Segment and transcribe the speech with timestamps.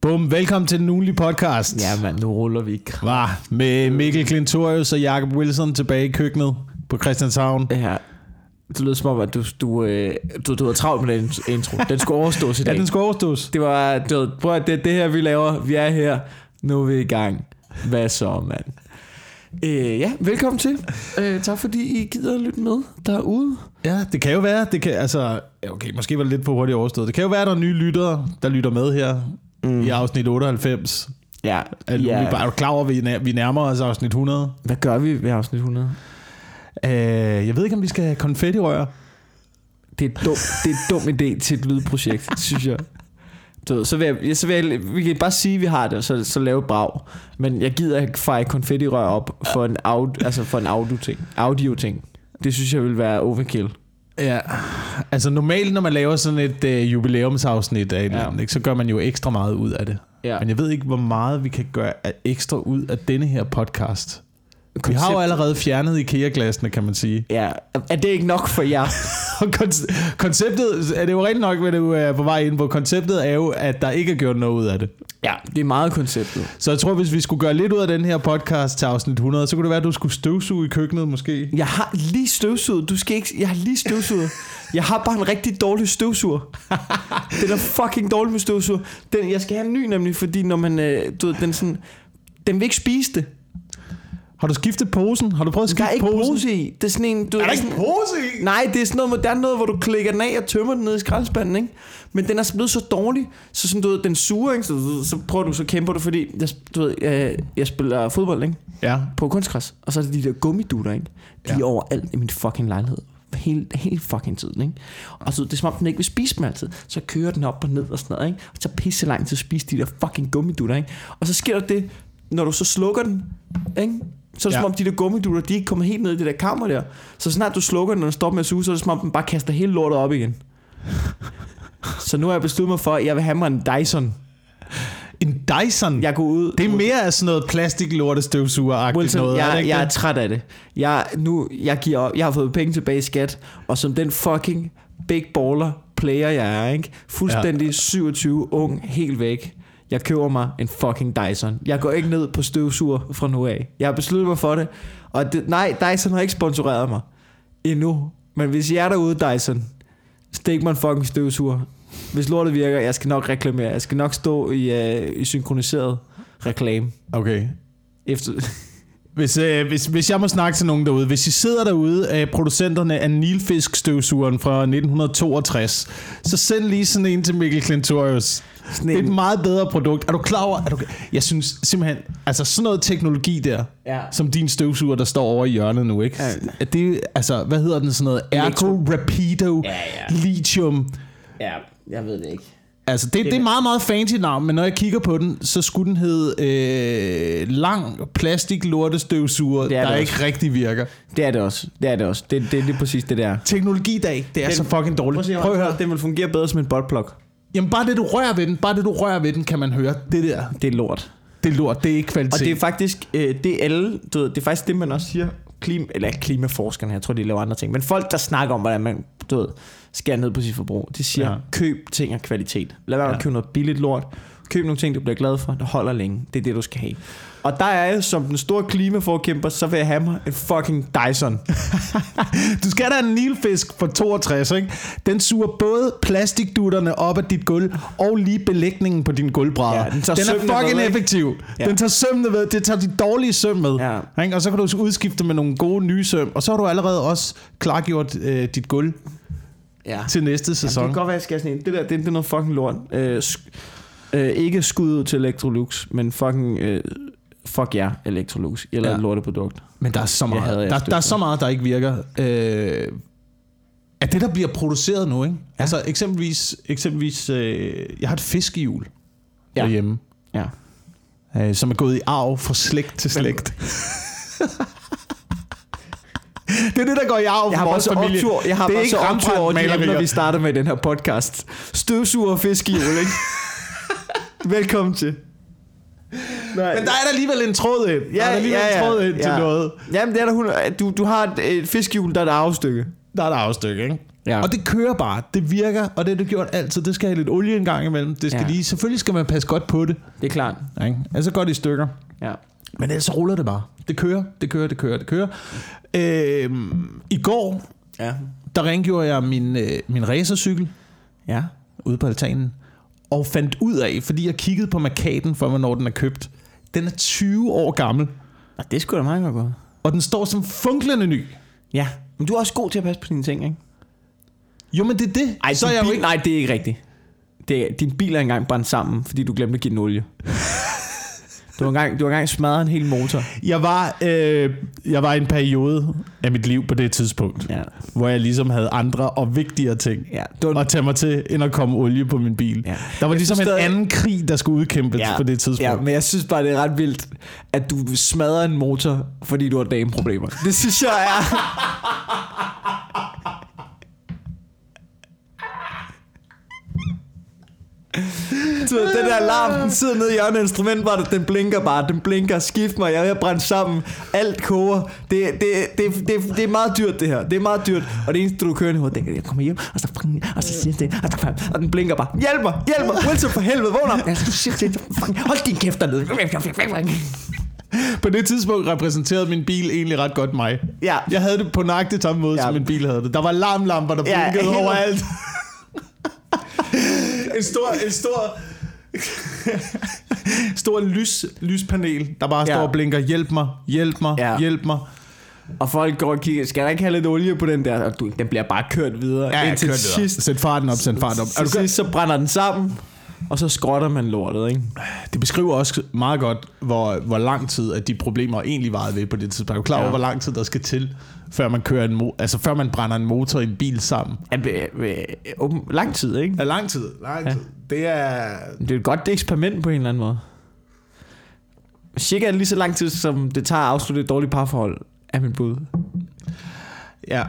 [0.00, 1.80] Bum, velkommen til den ugenlige podcast.
[1.80, 2.82] Ja, mand, nu ruller vi.
[3.02, 6.54] Var med Mikkel Klintorius og Jakob Wilson tilbage i køkkenet
[6.88, 7.66] på Christianshavn.
[7.70, 7.96] Ja,
[8.68, 10.14] det lyder som om, at du, du, øh,
[10.46, 11.76] du, du har travlt med den intro.
[11.88, 12.78] Den skulle overstås i Ja, dag.
[12.78, 13.48] den skal overstås.
[13.50, 15.60] Det var, du ved, prøv at det, det her, vi laver.
[15.60, 16.18] Vi er her.
[16.62, 17.44] Nu er vi i gang.
[17.88, 18.64] Hvad så, mand?
[19.64, 20.78] Øh, ja, velkommen til.
[21.18, 23.56] Øh, tak fordi I gider lytte med derude.
[23.84, 26.52] Ja, det kan jo være, det kan, altså, ja, okay, måske var det lidt for
[26.52, 27.06] hurtigt overstået.
[27.06, 29.20] Det kan jo være, at der er nye lyttere, der lytter med her
[29.64, 29.80] mm.
[29.82, 31.08] i afsnit 98.
[31.44, 32.24] Ja, Er, du, ja.
[32.24, 34.52] er du klar over, at vi, nær- vi nærmer os afsnit 100?
[34.64, 35.90] Hvad gør vi ved afsnit 100?
[36.84, 36.90] Uh,
[37.46, 38.84] jeg ved ikke, om vi skal have konfettirør.
[39.98, 42.76] Det er, dum, det er en dum idé til et lydprojekt, synes jeg.
[43.68, 45.98] Ved, så vil jeg, så vil jeg, vi kan bare sige, at vi har det,
[45.98, 46.90] og så, så lave brag.
[47.38, 51.18] Men jeg gider ikke feje konfettirør op for en, aud, altså for en audio-ting.
[51.36, 52.04] Audio-ting.
[52.44, 53.68] Det synes jeg vil være overkill.
[54.18, 54.40] Ja,
[55.12, 58.26] altså normalt, når man laver sådan et uh, jubilæumsafsnit af et eller Ja.
[58.26, 59.98] andet, ikke, så gør man jo ekstra meget ud af det.
[60.24, 60.38] Ja.
[60.38, 61.92] Men jeg ved ikke, hvor meget vi kan gøre
[62.24, 64.22] ekstra ud af denne her podcast.
[64.88, 67.26] Vi har jo allerede fjernet IKEA-glasene, kan man sige.
[67.30, 67.50] Ja,
[67.90, 68.86] er det ikke nok for jer?
[70.18, 72.66] Konceptet, er det jo rigtig nok, hvad du er på vej ind på.
[72.66, 74.88] Konceptet er jo, at der ikke er gjort noget ud af det.
[75.24, 76.48] ja, det er meget konceptet.
[76.58, 79.14] Så jeg tror, hvis vi skulle gøre lidt ud af den her podcast til afsnit
[79.14, 81.48] 100, så kunne det være, at du skulle støvsuge i køkkenet måske.
[81.56, 82.88] Jeg har lige støvsuget.
[82.88, 83.34] Du skal ikke...
[83.38, 84.30] Jeg har lige støvsuget.
[84.74, 86.38] Jeg har bare en rigtig dårlig støvsuger.
[87.40, 88.80] Den er fucking dårlig med støvsuger.
[89.12, 90.78] Den, jeg skal have en ny nemlig, fordi når man...
[90.78, 91.78] Øh, du ved, den sådan...
[92.46, 93.24] Den vil ikke spise det.
[94.38, 95.32] Har du skiftet posen?
[95.32, 96.34] Har du prøvet at Der skifte er ikke posen?
[96.34, 96.70] pose i.
[96.80, 97.28] Det er sådan en...
[97.28, 98.44] Du, Er der sådan, ikke pose i?
[98.44, 100.84] Nej, det er sådan noget moderne noget, hvor du klikker den af og tømmer den
[100.84, 101.68] ned i skraldespanden, ikke?
[102.12, 104.66] Men den er blevet så dårlig, så sådan, du ved, den suger, ikke?
[104.66, 108.42] Så, så prøver du, så kæmper du, fordi jeg, du ved, jeg, jeg spiller fodbold,
[108.42, 108.54] ikke?
[108.82, 108.98] Ja.
[109.16, 109.74] På kunstgræs.
[109.82, 111.04] Og så er det de der gummidutter, ikke?
[111.48, 111.58] De Ja.
[111.58, 112.98] er overalt i min fucking lejlighed.
[113.34, 114.74] Hele, hele fucking tiden, ikke?
[115.18, 116.68] Og så det er som om, den ikke vil spise dem altid.
[116.88, 118.40] Så kører den op og ned og sådan noget, ikke?
[118.50, 120.88] Og så pisse lang tid at spise de der fucking gummidutter, ikke?
[121.20, 121.90] Og så sker der det,
[122.30, 123.22] når du så slukker den,
[123.78, 123.94] ikke?
[124.38, 124.60] Så er det Ja.
[124.60, 126.82] som om, de der gummidutter, de ikke kommer helt ned i det der kammer der.
[127.18, 128.90] Så snart du slukker den, og den stopper med at suge, så er det som
[128.90, 130.34] om, den bare kaster hele lortet op igen.
[132.00, 134.14] så nu har jeg besluttet mig for, at jeg vil have mig en Dyson.
[135.20, 136.02] En Dyson?
[136.02, 136.52] Jeg går ud...
[136.58, 139.40] Det er mere af sådan noget plastik lortestøvsuger-agtigt Wilson, noget.
[139.40, 140.40] er det jeg, ikke jeg er træt af det.
[140.76, 142.12] Jeg, nu, jeg, giver op.
[142.16, 144.72] jeg har fået penge tilbage i skat, og som den fucking
[145.08, 146.90] big baller player jeg er, ikke?
[147.08, 147.72] fuldstændig ja.
[147.72, 149.54] 27, ung, helt væk.
[149.90, 151.58] Jeg køber mig en fucking Dyson.
[151.66, 153.68] Jeg går ikke ned på støvsuger fra nu af.
[153.78, 154.68] Jeg har besluttet mig for det.
[155.10, 157.00] Og det, nej, Dyson har ikke sponsoreret mig.
[157.64, 158.10] Endnu.
[158.34, 159.64] Men hvis I er derude, Dyson,
[160.32, 161.60] stik mig en fucking støvsuger.
[162.12, 163.70] Hvis lortet virker, jeg skal nok reklamere.
[163.70, 165.98] Jeg skal nok stå i, uh, i synkroniseret
[166.46, 166.92] reklame.
[167.12, 167.48] Okay.
[168.06, 168.32] Efter,
[169.18, 171.06] Hvis, øh, hvis, hvis jeg må snakke til nogen derude.
[171.06, 175.86] Hvis I sidder derude af producenterne af Nilfisk-støvsugeren fra 1962,
[176.24, 178.42] så send lige sådan en til Mikkel Klintorius.
[178.72, 180.08] Sådan Det er et meget bedre produkt.
[180.08, 180.58] Er du klar over?
[180.58, 180.78] Er du,
[181.12, 184.00] jeg synes simpelthen, altså sådan noget teknologi der, Ja.
[184.12, 186.16] som din støvsuger, der står over i hjørnet nu, ikke?
[186.22, 186.30] Ja.
[186.60, 188.22] Er det, altså, hvad hedder den sådan noget?
[188.32, 190.14] Ergo Rapido Ja, ja.
[190.28, 190.88] Lithium.
[191.40, 191.52] Ja,
[191.90, 192.44] jeg ved det ikke.
[192.90, 195.38] Altså, det, det er et meget, meget fancy navn, men når jeg kigger på den,
[195.42, 196.34] så skulle den hedde
[197.42, 200.24] øh, lang plastik lortestøvsuger, Det er der det ikke også.
[200.24, 200.84] rigtig virker.
[201.16, 201.66] Det er det også.
[201.82, 202.24] Det er det også.
[202.30, 203.36] Det, det er lige præcis det der.
[203.44, 205.38] Teknologidag, det er Den- så fucking dårligt.
[205.40, 205.76] Prøv at høre.
[205.78, 207.10] Den vil fungere bedre som en buttplug.
[207.54, 209.72] Jamen bare det, du rører ved den, bare det, du rører ved den, kan man
[209.72, 209.94] høre.
[210.12, 211.10] Det der, Det er lort.
[211.44, 212.34] det er lort, det er ikke kvalitet.
[212.34, 214.92] Og det er faktisk, øh, det er alle, du ved, det er faktisk det, man
[214.92, 215.28] også siger,
[215.60, 218.80] klima, eller klimaforskerne, jeg tror, de laver andre ting, men folk, der snakker om, hvordan
[218.80, 219.46] man, du ved,
[219.92, 221.36] skærer ned på sit forbrug, de siger, Ja.
[221.52, 222.76] køb ting af kvalitet.
[222.86, 223.16] Lad være med Ja.
[223.16, 224.04] at købe noget billigt lort.
[224.50, 226.20] Køb nogle ting, du bliver glad for, der holder længe.
[226.34, 226.92] Det er det, du skal have.
[227.42, 230.86] Og der er jeg som den store klimaforkæmper, så vil jeg have mig en fucking
[231.08, 231.38] Dyson.
[232.64, 234.72] Du skal da en nilfisk for 62, ikke?
[235.06, 239.84] Den suger både plastikdutterne op af dit gulv, og lige belægningen på din gulvbrædder.
[239.84, 240.84] Ja, den den er fucking ikke?
[240.84, 241.34] effektiv.
[241.58, 241.64] Ja.
[241.64, 243.76] Den tager sømmene med, det tager de dårlige søm med.
[244.16, 244.22] Ja.
[244.22, 244.36] Ikke?
[244.36, 247.02] Og så kan du udskifte med nogle gode nye søm, og så har du allerede
[247.02, 248.92] også klargjort øh, dit gulv
[249.88, 250.00] Ja.
[250.08, 250.84] til næste Jamen, det sæson.
[250.84, 251.64] kan godt være, at jeg skal sådan en.
[251.64, 252.74] Det der, det, det er noget fucking lort.
[252.92, 253.48] Øh, sk-
[254.12, 256.58] øh, ikke skud ud til Electrolux, men fucking...
[256.58, 256.84] Øh,
[257.46, 258.66] fuck jer, Electrolux.
[258.72, 258.92] Eller Ja.
[258.92, 258.96] ja.
[258.96, 259.62] et lorteprodukt.
[259.80, 261.96] Men der er så meget, hader der, der er så meget, der ikke virker.
[262.18, 262.88] Øh,
[264.00, 265.36] at det, der bliver produceret nu, ikke?
[265.58, 265.62] Ja.
[265.62, 268.86] Altså eksempelvis, eksempelvis øh, jeg har et fiskehjul
[269.56, 269.60] ja.
[269.60, 269.66] Ja.
[269.66, 269.98] derhjemme,
[270.34, 270.44] Ja.
[271.36, 273.54] øh, som er gået i arv fra slægt til slægt.
[276.74, 278.16] det er det, der går i arv Jeg har vores familie.
[278.18, 280.74] optur, jeg har det er ikke optur over de emner, vi starter med den her
[280.74, 281.46] podcast.
[281.72, 283.10] Støvsuger og fiskehjul, ikke?
[284.56, 285.14] Velkommen til.
[286.56, 286.74] Nej.
[286.74, 288.14] Men der er der alligevel en tråd ind.
[288.16, 289.72] der er alligevel en tråd ind til noget.
[289.92, 290.46] Jamen, det er der, hun,
[290.78, 292.86] du, du har et, et fiskehjul, der er et arvestykke.
[293.16, 293.98] Der er der afstykke, ikke?
[294.26, 294.40] Ja.
[294.42, 295.22] Og det kører bare.
[295.34, 296.82] Det virker, og det har det gjort altid.
[296.82, 298.14] Det skal have lidt olie en gang imellem.
[298.14, 298.48] Det skal Ja.
[298.52, 299.96] lige, selvfølgelig skal man passe godt på det.
[300.20, 300.54] Det er klart.
[300.84, 300.96] Ikke?
[301.14, 301.86] Altså godt i stykker.
[302.22, 302.32] Ja.
[302.78, 303.62] Men ellers så ruller det bare.
[303.88, 305.26] Det kører, det kører, det kører, det kører.
[305.94, 307.62] Øhm, I går,
[307.98, 308.14] Ja.
[308.56, 310.68] der rengjorde jeg min, øh, min racercykel
[311.28, 311.42] Ja.
[311.84, 312.52] ude på altanen.
[313.10, 316.30] Og fandt ud af, fordi jeg kiggede på markaden for, hvornår den er købt.
[316.74, 318.08] Den er 20 år gammel.
[318.58, 319.50] Og det skulle da meget godt gå.
[319.82, 321.24] Og den står som funklende ny.
[321.72, 321.88] Ja.
[322.18, 323.56] Men du er også god til at passe på dine ting, ikke?
[324.72, 325.36] Jo, men det er det.
[325.44, 326.02] Ej, så er jeg jo bil, ikke...
[326.02, 326.76] Nej, det er ikke rigtigt.
[327.48, 330.04] Det er, din bil er engang brændt sammen, fordi du glemte at give den olie.
[331.58, 333.22] Du har engang, du har engang smadret en hel motor.
[333.42, 334.50] Jeg var, øh,
[334.86, 337.58] jeg var i en periode af mit liv på det tidspunkt, Ja.
[337.94, 341.44] hvor jeg ligesom havde andre og vigtigere ting Ja, var, at tage mig til, end
[341.44, 342.62] at komme olie på min bil.
[342.66, 342.74] Ja.
[343.00, 345.16] Der var Jeg ligesom synes en stadig- anden krig, der skulle udkæmpes Ja.
[345.16, 345.60] på det tidspunkt.
[345.70, 347.06] ja, men jeg synes bare, det er ret vildt,
[347.52, 350.26] at du smadrer en motor, fordi du har dameproblemer.
[350.44, 352.57] Det synes jeg er...
[358.70, 362.00] Du ved, den der alarm, den sidder nede i hjørnet instrumentbrættet, den blinker bare, den
[362.00, 364.82] blinker, skift mig, jeg er ved at brænde sammen, alt koger.
[365.10, 367.82] Det, det, det, det, det er meget dyrt det her, det er meget dyrt.
[368.06, 369.88] Og det eneste du kører i hovedet, det er, jeg kommer hjem, og så,
[370.36, 373.30] og så siger det, og, så, og den blinker bare, hjælp mig, hjælp mig, Wilson
[373.30, 374.06] for helvede, vågn op.
[374.06, 374.76] Jeg siger til,
[375.26, 376.06] hold din kæft dernede.
[378.02, 380.58] På det tidspunkt repræsenterede min bil egentlig ret godt mig.
[380.82, 380.96] Ja.
[381.10, 382.40] Jeg havde det på nøjagtigt samme måde, Ja.
[382.40, 382.46] ja.
[382.46, 383.14] som min bil havde det.
[383.14, 385.04] Der var alarmlamper, der Ja, blinkede helt- overalt.
[387.36, 388.38] en stor, en stor,
[390.56, 392.54] stor lys, lyspanel, der bare Ja.
[392.54, 394.38] står og blinker, hjælp mig, hjælp mig, Ja.
[394.38, 394.78] hjælp mig.
[395.58, 397.80] Og folk går og kigger, skal der ikke have lidt olie på den der?
[397.80, 399.28] Og du, den bliver bare kørt videre.
[399.28, 400.08] Ja, jeg indtil kørte videre.
[400.08, 401.26] sidst, Sæt farten op, sæt farten op.
[401.38, 402.78] Er du sidst, så brænder den sammen,
[403.30, 404.62] og så skrotter man lortet, ikke?
[405.12, 409.06] Det beskriver også meget godt, hvor, hvor lang tid at de problemer egentlig varede ved
[409.06, 409.50] på det tidspunkt.
[409.50, 409.90] Er du klar over, Ja.
[409.90, 410.94] hvor lang tid der skal til,
[411.30, 414.18] før man, kører en mo- altså, før man brænder en motor i en bil sammen?
[414.32, 415.04] Ja, be- be-
[415.38, 416.34] åben- lang tid, ikke?
[416.38, 416.84] Ja, lang tid.
[417.02, 417.40] Lang tid.
[417.70, 418.28] Det er...
[418.58, 420.18] Det er et godt eksperiment på en eller anden måde.
[421.98, 425.34] Cirka lige så lang tid, som det tager at afslutte et dårligt parforhold, er mit
[425.36, 425.56] bud.
[427.08, 427.24] Ja.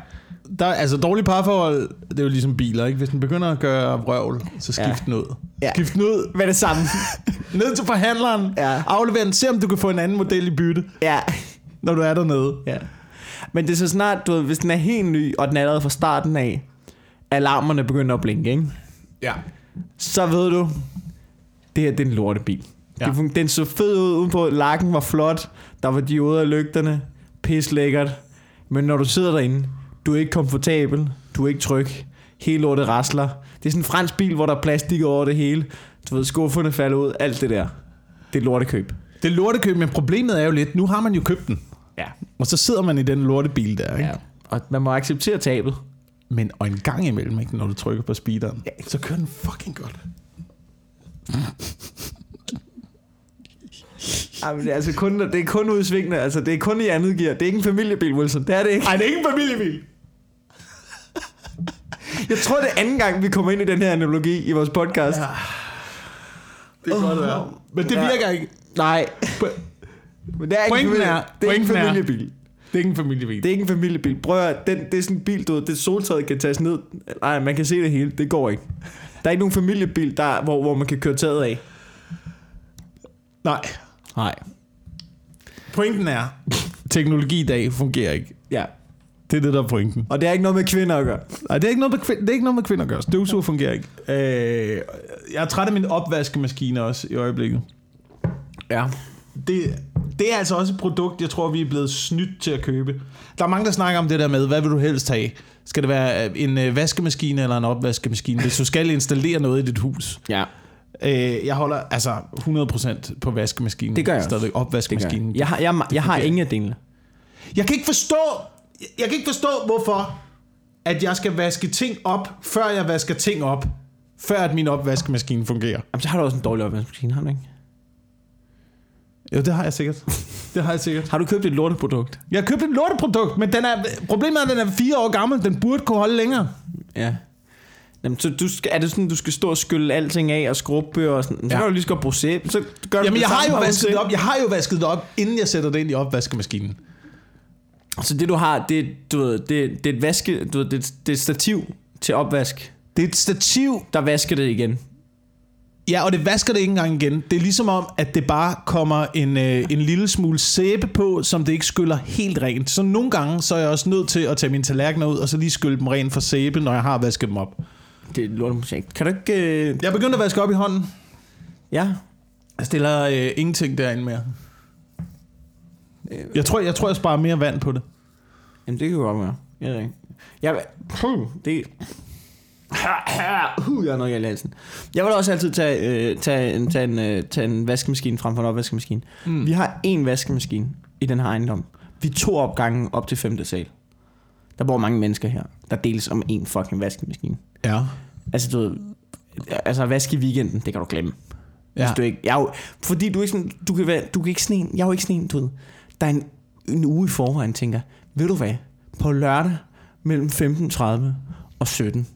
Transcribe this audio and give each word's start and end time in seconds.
Der, 0.59 0.65
altså 0.65 0.97
dårlige 0.97 1.25
parforhold, 1.25 1.89
det 2.09 2.19
er 2.19 2.23
jo 2.23 2.29
ligesom 2.29 2.57
biler, 2.57 2.85
ikke? 2.85 2.97
Hvis 2.97 3.09
den 3.09 3.19
begynder 3.19 3.51
at 3.51 3.59
gøre 3.59 3.99
vrøvl, 3.99 4.41
så 4.59 4.71
skift 4.73 4.87
Ja. 4.87 4.95
den 5.05 5.13
ud. 5.13 5.35
Ja. 5.61 5.71
Skift 5.75 5.93
den 5.93 6.01
ud. 6.01 6.31
Med 6.35 6.47
det 6.47 6.55
samme. 6.55 6.81
Ned 7.53 7.75
til 7.75 7.85
forhandleren. 7.85 8.53
Ja. 8.57 8.83
Aflever 8.87 9.23
den. 9.23 9.33
Se 9.33 9.49
om 9.49 9.59
du 9.59 9.67
kan 9.67 9.77
få 9.77 9.89
en 9.89 9.99
anden 9.99 10.17
model 10.17 10.47
i 10.47 10.55
bytte, 10.55 10.83
ja. 11.01 11.19
når 11.81 11.95
du 11.95 12.01
er 12.01 12.13
dernede. 12.13 12.55
ja. 12.67 12.77
Men 13.53 13.65
det 13.67 13.71
er 13.73 13.77
så 13.77 13.87
snart, 13.87 14.27
du 14.27 14.31
ved, 14.33 14.41
hvis 14.43 14.57
den 14.57 14.71
er 14.71 14.75
helt 14.75 15.07
ny, 15.07 15.35
og 15.37 15.47
den 15.47 15.57
er 15.57 15.61
allerede 15.61 15.81
fra 15.81 15.89
starten 15.89 16.35
af, 16.37 16.67
alarmerne 17.31 17.83
begynder 17.83 18.15
at 18.15 18.21
blinke, 18.21 18.49
ikke? 18.51 18.63
Ja. 19.21 19.33
så 19.97 20.25
ved 20.25 20.49
du, 20.49 20.69
det 21.75 21.83
her 21.83 21.91
det 21.91 21.99
er 21.99 22.05
en 22.05 22.11
lortebil. 22.15 22.65
Ja. 23.01 23.05
Det, 23.05 23.35
den 23.35 23.47
så 23.47 23.65
fed 23.65 23.97
ud 23.97 24.11
udenpå, 24.17 24.49
lakken 24.49 24.93
var 24.93 24.99
flot, 24.99 25.49
der 25.83 25.89
var 25.89 25.99
dioder 26.01 26.41
i 26.41 26.45
lygterne, 26.45 27.01
pis 27.41 27.71
lækkert. 27.71 28.11
Men 28.69 28.83
når 28.85 28.97
du 28.97 29.05
sidder 29.05 29.31
derinde, 29.31 29.65
du 30.05 30.15
er 30.15 30.19
ikke 30.19 30.31
komfortabel, 30.31 31.09
du 31.35 31.43
er 31.43 31.47
ikke 31.47 31.59
tryg, 31.59 31.87
hele 32.41 32.61
lortet 32.61 32.87
rasler. 32.87 33.29
Det 33.57 33.65
er 33.65 33.69
sådan 33.69 33.79
en 33.79 33.85
fransk 33.85 34.17
bil, 34.17 34.35
hvor 34.35 34.45
der 34.45 34.55
er 34.55 34.61
plastik 34.61 35.03
over 35.03 35.25
det 35.25 35.35
hele. 35.35 35.65
Du 36.09 36.15
ved, 36.15 36.23
skufferne 36.23 36.71
falder 36.71 36.97
ud, 36.97 37.13
alt 37.19 37.41
det 37.41 37.49
der. 37.49 37.67
Det 38.33 38.39
er 38.39 38.43
lortekøb. 38.43 38.93
Det 39.23 39.31
er 39.31 39.35
lortekøb, 39.35 39.77
men 39.77 39.89
problemet 39.89 40.41
er 40.41 40.45
jo 40.45 40.51
lidt, 40.51 40.75
nu 40.75 40.87
har 40.87 41.01
man 41.01 41.13
jo 41.13 41.21
købt 41.21 41.47
den. 41.47 41.61
Ja. 41.97 42.05
Og 42.39 42.47
så 42.47 42.57
sidder 42.57 42.81
man 42.81 42.97
i 42.97 43.03
den 43.03 43.23
lortebil 43.23 43.77
der, 43.77 43.97
ikke? 43.97 44.09
ja. 44.09 44.15
Og 44.49 44.61
man 44.69 44.81
må 44.81 44.91
acceptere 44.91 45.37
tabet. 45.37 45.73
Men 46.29 46.51
og 46.59 46.67
en 46.67 46.77
gang 46.77 47.07
imellem, 47.07 47.39
ikke, 47.39 47.57
når 47.57 47.67
du 47.67 47.73
trykker 47.73 48.03
på 48.03 48.13
speederen, 48.13 48.63
ja. 48.65 48.71
så 48.87 48.99
kører 48.99 49.17
den 49.17 49.27
fucking 49.27 49.75
godt. 49.75 49.99
Ej, 54.43 54.53
men 54.55 54.63
det, 54.65 54.71
er 54.71 54.75
altså 54.75 54.93
kun, 54.93 55.19
det 55.19 55.35
er 55.39 55.45
kun 55.45 55.69
udsvingende, 55.69 56.17
altså 56.17 56.41
det 56.41 56.53
er 56.53 56.57
kun 56.57 56.81
i 56.81 56.87
andet 56.87 57.17
gear. 57.17 57.33
Det 57.33 57.41
er 57.41 57.45
ikke 57.45 57.57
en 57.57 57.63
familiebil, 57.63 58.13
Wilson. 58.13 58.43
Det 58.43 58.55
er 58.55 58.63
det 58.63 58.69
ikke. 58.69 58.85
Nej, 58.85 58.93
det 58.97 59.01
er 59.01 59.07
ikke 59.07 59.19
en 59.19 59.25
familiebil. 59.31 59.81
Jeg 62.29 62.37
tror, 62.37 62.57
det 62.59 62.67
er 62.75 62.81
anden 62.81 62.97
gang, 62.97 63.23
vi 63.23 63.29
kommer 63.29 63.51
ind 63.51 63.61
i 63.61 63.65
den 63.65 63.81
her 63.81 63.91
analogi 63.91 64.43
i 64.43 64.51
vores 64.51 64.69
podcast. 64.69 65.17
Ja. 65.17 65.23
Det 66.85 66.93
kan 66.93 67.01
godt 67.01 67.21
være. 67.21 67.51
Men 67.73 67.83
det 67.85 67.91
Ja. 67.95 68.11
virker 68.11 68.29
ikke. 68.29 68.47
Nej. 68.77 69.05
Men 70.39 70.51
det 70.51 70.57
er 70.59 70.63
ikke 70.65 70.65
en 70.65 70.69
Pointen 70.69 70.89
familie, 70.89 71.05
er- 71.07 71.21
det 71.41 71.49
er 71.49 71.53
ikke 71.53 71.61
en 71.63 71.67
pointen 71.67 71.75
er- 71.77 71.87
familiebil. 71.93 72.19
Det 72.19 72.73
er 72.73 72.77
ikke 72.77 72.89
en 72.89 72.95
familiebil. 72.95 73.37
Det 73.43 73.45
er 73.45 73.51
ikke 73.51 73.61
en 73.61 73.67
familiebil. 73.67 74.15
Prøv 74.21 74.39
at, 74.47 74.67
den, 74.67 74.77
det 74.91 74.97
er 74.97 75.01
sådan 75.03 75.17
en 75.17 75.23
bil, 75.23 75.43
du 75.47 75.53
ved, 75.53 75.61
det 75.61 75.77
soltræet 75.77 76.25
kan 76.25 76.39
tages 76.39 76.59
ned. 76.59 76.79
Nej, 77.21 77.39
man 77.39 77.55
kan 77.55 77.65
se 77.65 77.81
det 77.81 77.91
hele. 77.91 78.11
Det 78.11 78.29
går 78.29 78.49
ikke. 78.49 78.63
Der 79.23 79.29
er 79.29 79.31
ikke 79.31 79.39
nogen 79.39 79.51
familiebil, 79.51 80.17
der, 80.17 80.41
hvor, 80.43 80.61
hvor 80.61 80.75
man 80.75 80.87
kan 80.87 80.99
køre 80.99 81.15
taget 81.15 81.43
af. 81.43 81.59
Nej. 83.43 83.61
Nej. 84.19 84.35
Pointen 85.73 86.07
er, 86.07 86.23
teknologi 86.89 87.39
i 87.39 87.43
dag 87.45 87.73
fungerer 87.73 88.11
ikke. 88.11 88.35
Ja. 88.51 88.65
Det 89.31 89.37
er 89.37 89.41
det, 89.41 89.53
der 89.53 89.63
er 89.63 89.67
pointen. 89.67 90.05
Og 90.09 90.21
det 90.21 90.27
er 90.29 90.31
ikke 90.31 90.43
noget 90.43 90.55
med 90.55 90.63
kvinder 90.63 90.95
at 90.97 91.05
gøre. 91.05 91.19
Nej, 91.49 91.57
det 91.57 91.65
er 91.65 91.69
ikke 91.69 91.79
noget 91.79 91.93
med, 91.93 91.99
kvind- 91.99 92.21
det 92.21 92.29
er 92.29 92.33
ikke 92.33 92.43
noget 92.45 92.55
med 92.55 92.63
kvinder 92.63 92.83
at 92.85 92.89
gøre. 92.89 93.01
Støvsuger 93.01 93.41
fungerer 93.41 93.71
ikke. 93.73 93.87
Øh, 94.07 94.81
jeg 95.33 95.41
er 95.43 95.45
træt 95.45 95.67
af 95.67 95.73
min 95.73 95.85
opvaskemaskine 95.85 96.81
også 96.83 97.07
i 97.11 97.15
øjeblikket. 97.15 97.61
Ja. 98.71 98.85
Det, 99.47 99.61
det 100.19 100.33
er 100.33 100.37
altså 100.37 100.55
også 100.55 100.73
et 100.73 100.79
produkt, 100.79 101.21
jeg 101.21 101.29
tror, 101.29 101.51
vi 101.51 101.61
er 101.61 101.69
blevet 101.69 101.89
snydt 101.89 102.41
til 102.41 102.51
at 102.51 102.61
købe. 102.61 103.01
Der 103.37 103.43
er 103.43 103.47
mange, 103.49 103.65
der 103.65 103.71
snakker 103.71 103.99
om 103.99 104.07
det 104.07 104.19
der 104.19 104.27
med, 104.27 104.47
hvad 104.47 104.61
vil 104.61 104.69
du 104.71 104.77
helst 104.77 105.09
have? 105.09 105.29
Skal 105.65 105.83
det 105.83 105.89
være 105.89 106.37
en 106.37 106.57
øh, 106.57 106.75
vaskemaskine 106.75 107.43
eller 107.43 107.57
en 107.57 107.65
opvaskemaskine, 107.65 108.41
hvis 108.41 108.57
du 108.57 108.65
skal 108.65 108.89
installere 108.89 109.39
noget 109.39 109.63
i 109.63 109.65
dit 109.65 109.77
hus? 109.77 110.19
Ja. 110.29 110.43
Øh, 111.03 111.45
jeg 111.45 111.55
holder 111.55 111.75
altså 111.91 112.15
100% 112.39 113.19
på 113.19 113.31
vaskemaskinen. 113.31 113.95
Det 113.95 114.05
gør 114.05 114.13
jeg 114.13 114.27
gør 114.29 114.49
opvaskemaskinen. 114.53 115.29
jeg. 115.29 115.39
Jeg 115.39 115.47
har, 115.47 115.57
jeg, 115.57 115.81
jeg 115.91 116.03
har 116.03 116.17
ingen 116.17 116.41
af 116.41 116.47
delene. 116.47 116.75
Jeg 117.55 117.65
kan 117.65 117.73
ikke 117.75 117.85
forstå, 117.85 118.15
jeg 118.81 119.05
kan 119.05 119.13
ikke 119.13 119.27
forstå, 119.27 119.47
hvorfor 119.65 120.19
at 120.85 121.03
jeg 121.03 121.15
skal 121.15 121.31
vaske 121.35 121.67
ting 121.67 121.97
op, 122.03 122.29
før 122.41 122.69
jeg 122.69 122.87
vasker 122.87 123.13
ting 123.13 123.43
op, 123.43 123.65
før 124.17 124.37
at 124.37 124.53
min 124.53 124.67
opvaskemaskine 124.67 125.45
fungerer. 125.45 125.81
Jamen, 125.93 126.01
så 126.01 126.07
har 126.07 126.19
du 126.19 126.25
også 126.25 126.37
en 126.37 126.43
dårlig 126.43 126.65
opvaskemaskine, 126.65 127.13
har 127.13 127.21
du 127.21 127.27
ikke? 127.27 127.39
Jo, 129.35 129.41
det 129.41 129.53
har 129.53 129.63
jeg 129.63 129.73
sikkert. 129.73 130.03
Det 130.53 130.63
har 130.63 130.71
jeg 130.71 130.79
sikkert. 130.79 131.09
Har 131.09 131.17
du 131.17 131.25
købt 131.25 131.45
et 131.45 131.51
lorteprodukt? 131.51 132.19
Jeg 132.31 132.39
har 132.39 132.45
købt 132.45 132.63
et 132.63 132.69
lorteprodukt, 132.69 133.37
men 133.37 133.53
den 133.53 133.65
er, 133.65 133.83
problemet 134.07 134.37
er, 134.37 134.43
at 134.43 134.49
den 134.49 134.59
er 134.59 134.71
fire 134.71 134.97
år 134.97 135.11
gammel. 135.11 135.43
Den 135.43 135.59
burde 135.59 135.85
kunne 135.85 135.97
holde 135.97 136.15
længere. 136.17 136.49
Ja. 136.95 137.15
Jamen, 138.03 138.19
så 138.19 138.29
du 138.29 138.47
skal, 138.47 138.71
er 138.73 138.79
det 138.79 138.89
sådan, 138.89 139.07
du 139.07 139.15
skal 139.15 139.33
stå 139.33 139.49
og 139.49 139.57
skylle 139.57 139.93
alting 139.93 140.31
af 140.31 140.49
og 140.49 140.55
skrubbe 140.55 141.11
og 141.11 141.23
sådan? 141.23 141.37
Så 141.49 141.55
Ja. 141.55 141.57
kan 141.57 141.67
du 141.67 141.71
lige 141.73 141.81
så 141.81 141.87
godt 141.87 141.99
bruge 141.99 142.13
sæbe. 142.15 142.49
Så 142.49 142.61
gør 142.89 142.99
du 142.99 143.05
Jamen, 143.05 143.15
det 143.15 143.21
jeg 143.21 143.29
har 143.29 143.45
jo 143.49 143.59
vasket 143.59 143.89
det 143.89 143.97
op. 143.97 144.11
Jeg 144.11 144.19
har 144.19 144.35
jo 144.41 144.47
vasket 144.49 144.77
det 144.77 144.87
op, 144.87 145.05
inden 145.17 145.39
jeg 145.39 145.47
sætter 145.47 145.69
det 145.69 145.79
ind 145.79 145.91
i 145.91 145.93
opvaskemaskinen. 145.93 146.77
Så 148.03 148.13
det 148.13 148.29
du 148.29 148.35
har, 148.35 148.65
det, 148.69 148.85
du 149.11 149.17
ved, 149.19 149.39
det, 149.39 149.83
det 149.83 149.89
er 149.89 149.93
et 149.95 150.01
vaske, 150.01 150.45
du 150.45 150.57
ved, 150.57 150.69
det, 150.69 150.93
det 151.05 151.11
er 151.11 151.15
et 151.15 151.19
stativ 151.19 151.73
til 152.01 152.15
opvask, 152.15 152.73
Det 152.97 153.03
er 153.03 153.07
et 153.07 153.15
stativ 153.15 153.85
der 153.93 153.99
vasker 153.99 154.35
det 154.35 154.49
igen. 154.49 154.79
Ja, 155.89 156.03
og 156.05 156.11
det 156.11 156.25
vasker 156.25 156.53
det 156.53 156.59
ikke 156.59 156.69
engang 156.71 157.03
igen. 157.03 157.23
Det 157.31 157.37
er 157.37 157.41
ligesom 157.41 157.69
om, 157.69 157.85
at 157.97 158.15
det 158.15 158.27
bare 158.27 158.55
kommer 158.65 159.05
en, 159.15 159.37
øh, 159.37 159.65
en 159.69 159.81
lille 159.81 160.07
smule 160.07 160.39
sæbe 160.39 160.87
på, 160.87 161.23
som 161.23 161.43
det 161.45 161.51
ikke 161.53 161.65
skyller 161.65 161.97
helt 162.05 162.41
rent. 162.41 162.69
Så 162.69 162.81
nogle 162.81 163.11
gange, 163.11 163.41
så 163.41 163.55
er 163.55 163.59
jeg 163.59 163.69
også 163.69 163.89
nødt 163.89 164.07
til 164.09 164.19
at 164.19 164.37
tage 164.37 164.49
mine 164.51 164.63
tallerkener 164.63 165.05
ud, 165.05 165.17
og 165.17 165.29
så 165.29 165.37
lige 165.37 165.49
skylle 165.49 165.77
dem 165.77 165.87
rent 165.87 166.13
for 166.13 166.19
sæbe, 166.19 166.59
når 166.59 166.73
jeg 166.73 166.81
har 166.81 166.97
vasket 166.97 167.29
dem 167.29 167.37
op. 167.37 167.57
Det 168.15 168.23
er 168.23 168.29
lorteprojekt. 168.29 168.93
Kan 168.93 169.05
du 169.05 169.13
ikke... 169.13 169.33
Øh... 169.33 169.77
Jeg 169.81 169.87
er 169.89 169.93
begyndt 169.93 170.13
at 170.13 170.19
vaske 170.19 170.41
op 170.41 170.51
i 170.51 170.53
hånden. 170.53 170.85
Ja. 171.71 171.93
Jeg 172.57 172.65
stiller 172.65 173.01
øh, 173.01 173.31
ingenting 173.37 173.77
derinde 173.77 174.03
mere. 174.03 174.23
Jeg 176.35 176.45
tror, 176.45 176.59
jeg 176.59 176.75
tror, 176.75 176.89
jeg 176.89 176.95
sparer 176.95 177.17
mere 177.17 177.39
vand 177.39 177.59
på 177.59 177.71
det. 177.71 177.81
Jamen, 178.67 178.79
det 178.79 178.89
kan 178.89 178.97
godt 178.97 179.19
være. 179.19 179.35
Jeg 179.61 179.71
ved 179.71 179.79
ikke. 179.79 179.93
Jeg, 180.41 180.65
puh, 180.89 181.27
det... 181.45 181.63
Uh, 182.71 183.85
jeg 183.85 183.93
er 183.93 183.97
noget 183.97 184.19
i 184.19 184.23
halsen. 184.23 184.53
Jeg 184.95 185.05
vil 185.05 185.13
også 185.13 185.31
altid 185.31 185.51
tage, 185.51 186.09
øh, 186.09 186.17
tage, 186.17 186.55
en, 186.55 186.71
tage, 186.71 186.83
en, 186.83 186.99
øh, 186.99 187.23
tage 187.23 187.45
en 187.45 187.67
vaskemaskine 187.67 188.17
frem 188.17 188.35
for 188.35 188.41
en 188.41 188.47
opvaskemaskine. 188.47 189.01
Mm. 189.25 189.45
Vi 189.45 189.51
har 189.51 189.79
én 189.87 190.05
vaskemaskine 190.05 190.67
i 191.01 191.05
den 191.05 191.19
her 191.19 191.27
ejendom. 191.27 191.65
Vi 192.01 192.09
to 192.09 192.35
opgange 192.35 192.89
op 192.93 193.07
til 193.07 193.17
femte 193.17 193.45
sal. 193.45 193.69
Der 194.59 194.65
bor 194.65 194.77
mange 194.77 194.99
mennesker 194.99 195.27
her, 195.27 195.43
der 195.71 195.75
deles 195.75 196.07
om 196.07 196.23
en 196.27 196.45
fucking 196.45 196.81
vaskemaskine. 196.81 197.37
Ja. 197.65 197.81
Altså, 198.33 198.49
du 198.49 198.59
ved, 198.59 198.77
altså 199.65 199.83
at 199.83 199.89
vaske 199.89 200.15
i 200.15 200.19
weekenden, 200.19 200.61
det 200.65 200.73
kan 200.73 200.79
du 200.79 200.85
glemme. 200.89 201.11
Ja. 201.75 201.85
Hvis 201.85 201.95
du 201.95 202.01
ikke, 202.01 202.19
jeg 202.23 202.35
er 202.35 202.39
jo, 202.39 202.51
fordi 202.83 203.09
du 203.09 203.21
ikke 203.21 203.31
sådan, 203.31 203.51
du 203.67 203.73
kan, 203.73 203.87
være, 203.87 204.03
du 204.13 204.21
kan 204.21 204.29
ikke 204.29 204.43
sådan 204.43 204.57
en, 204.57 204.69
jeg 204.73 204.83
er 204.83 204.85
jo 204.85 204.91
ikke 204.91 205.03
sådan 205.03 205.15
en, 205.15 205.27
du 205.27 205.39
ved, 205.39 205.49
der 206.01 206.07
er 206.07 206.11
en, 206.11 206.23
en 206.67 206.85
uge 206.85 207.05
i 207.05 207.09
forvejen 207.09 207.53
tænker, 207.53 207.79
ved 208.15 208.27
du 208.27 208.35
hvad, 208.35 208.53
på 208.99 209.11
lørdag 209.11 209.57
mellem 210.03 210.27
15.30 210.27 210.83
og 211.59 211.67
17, 211.67 212.07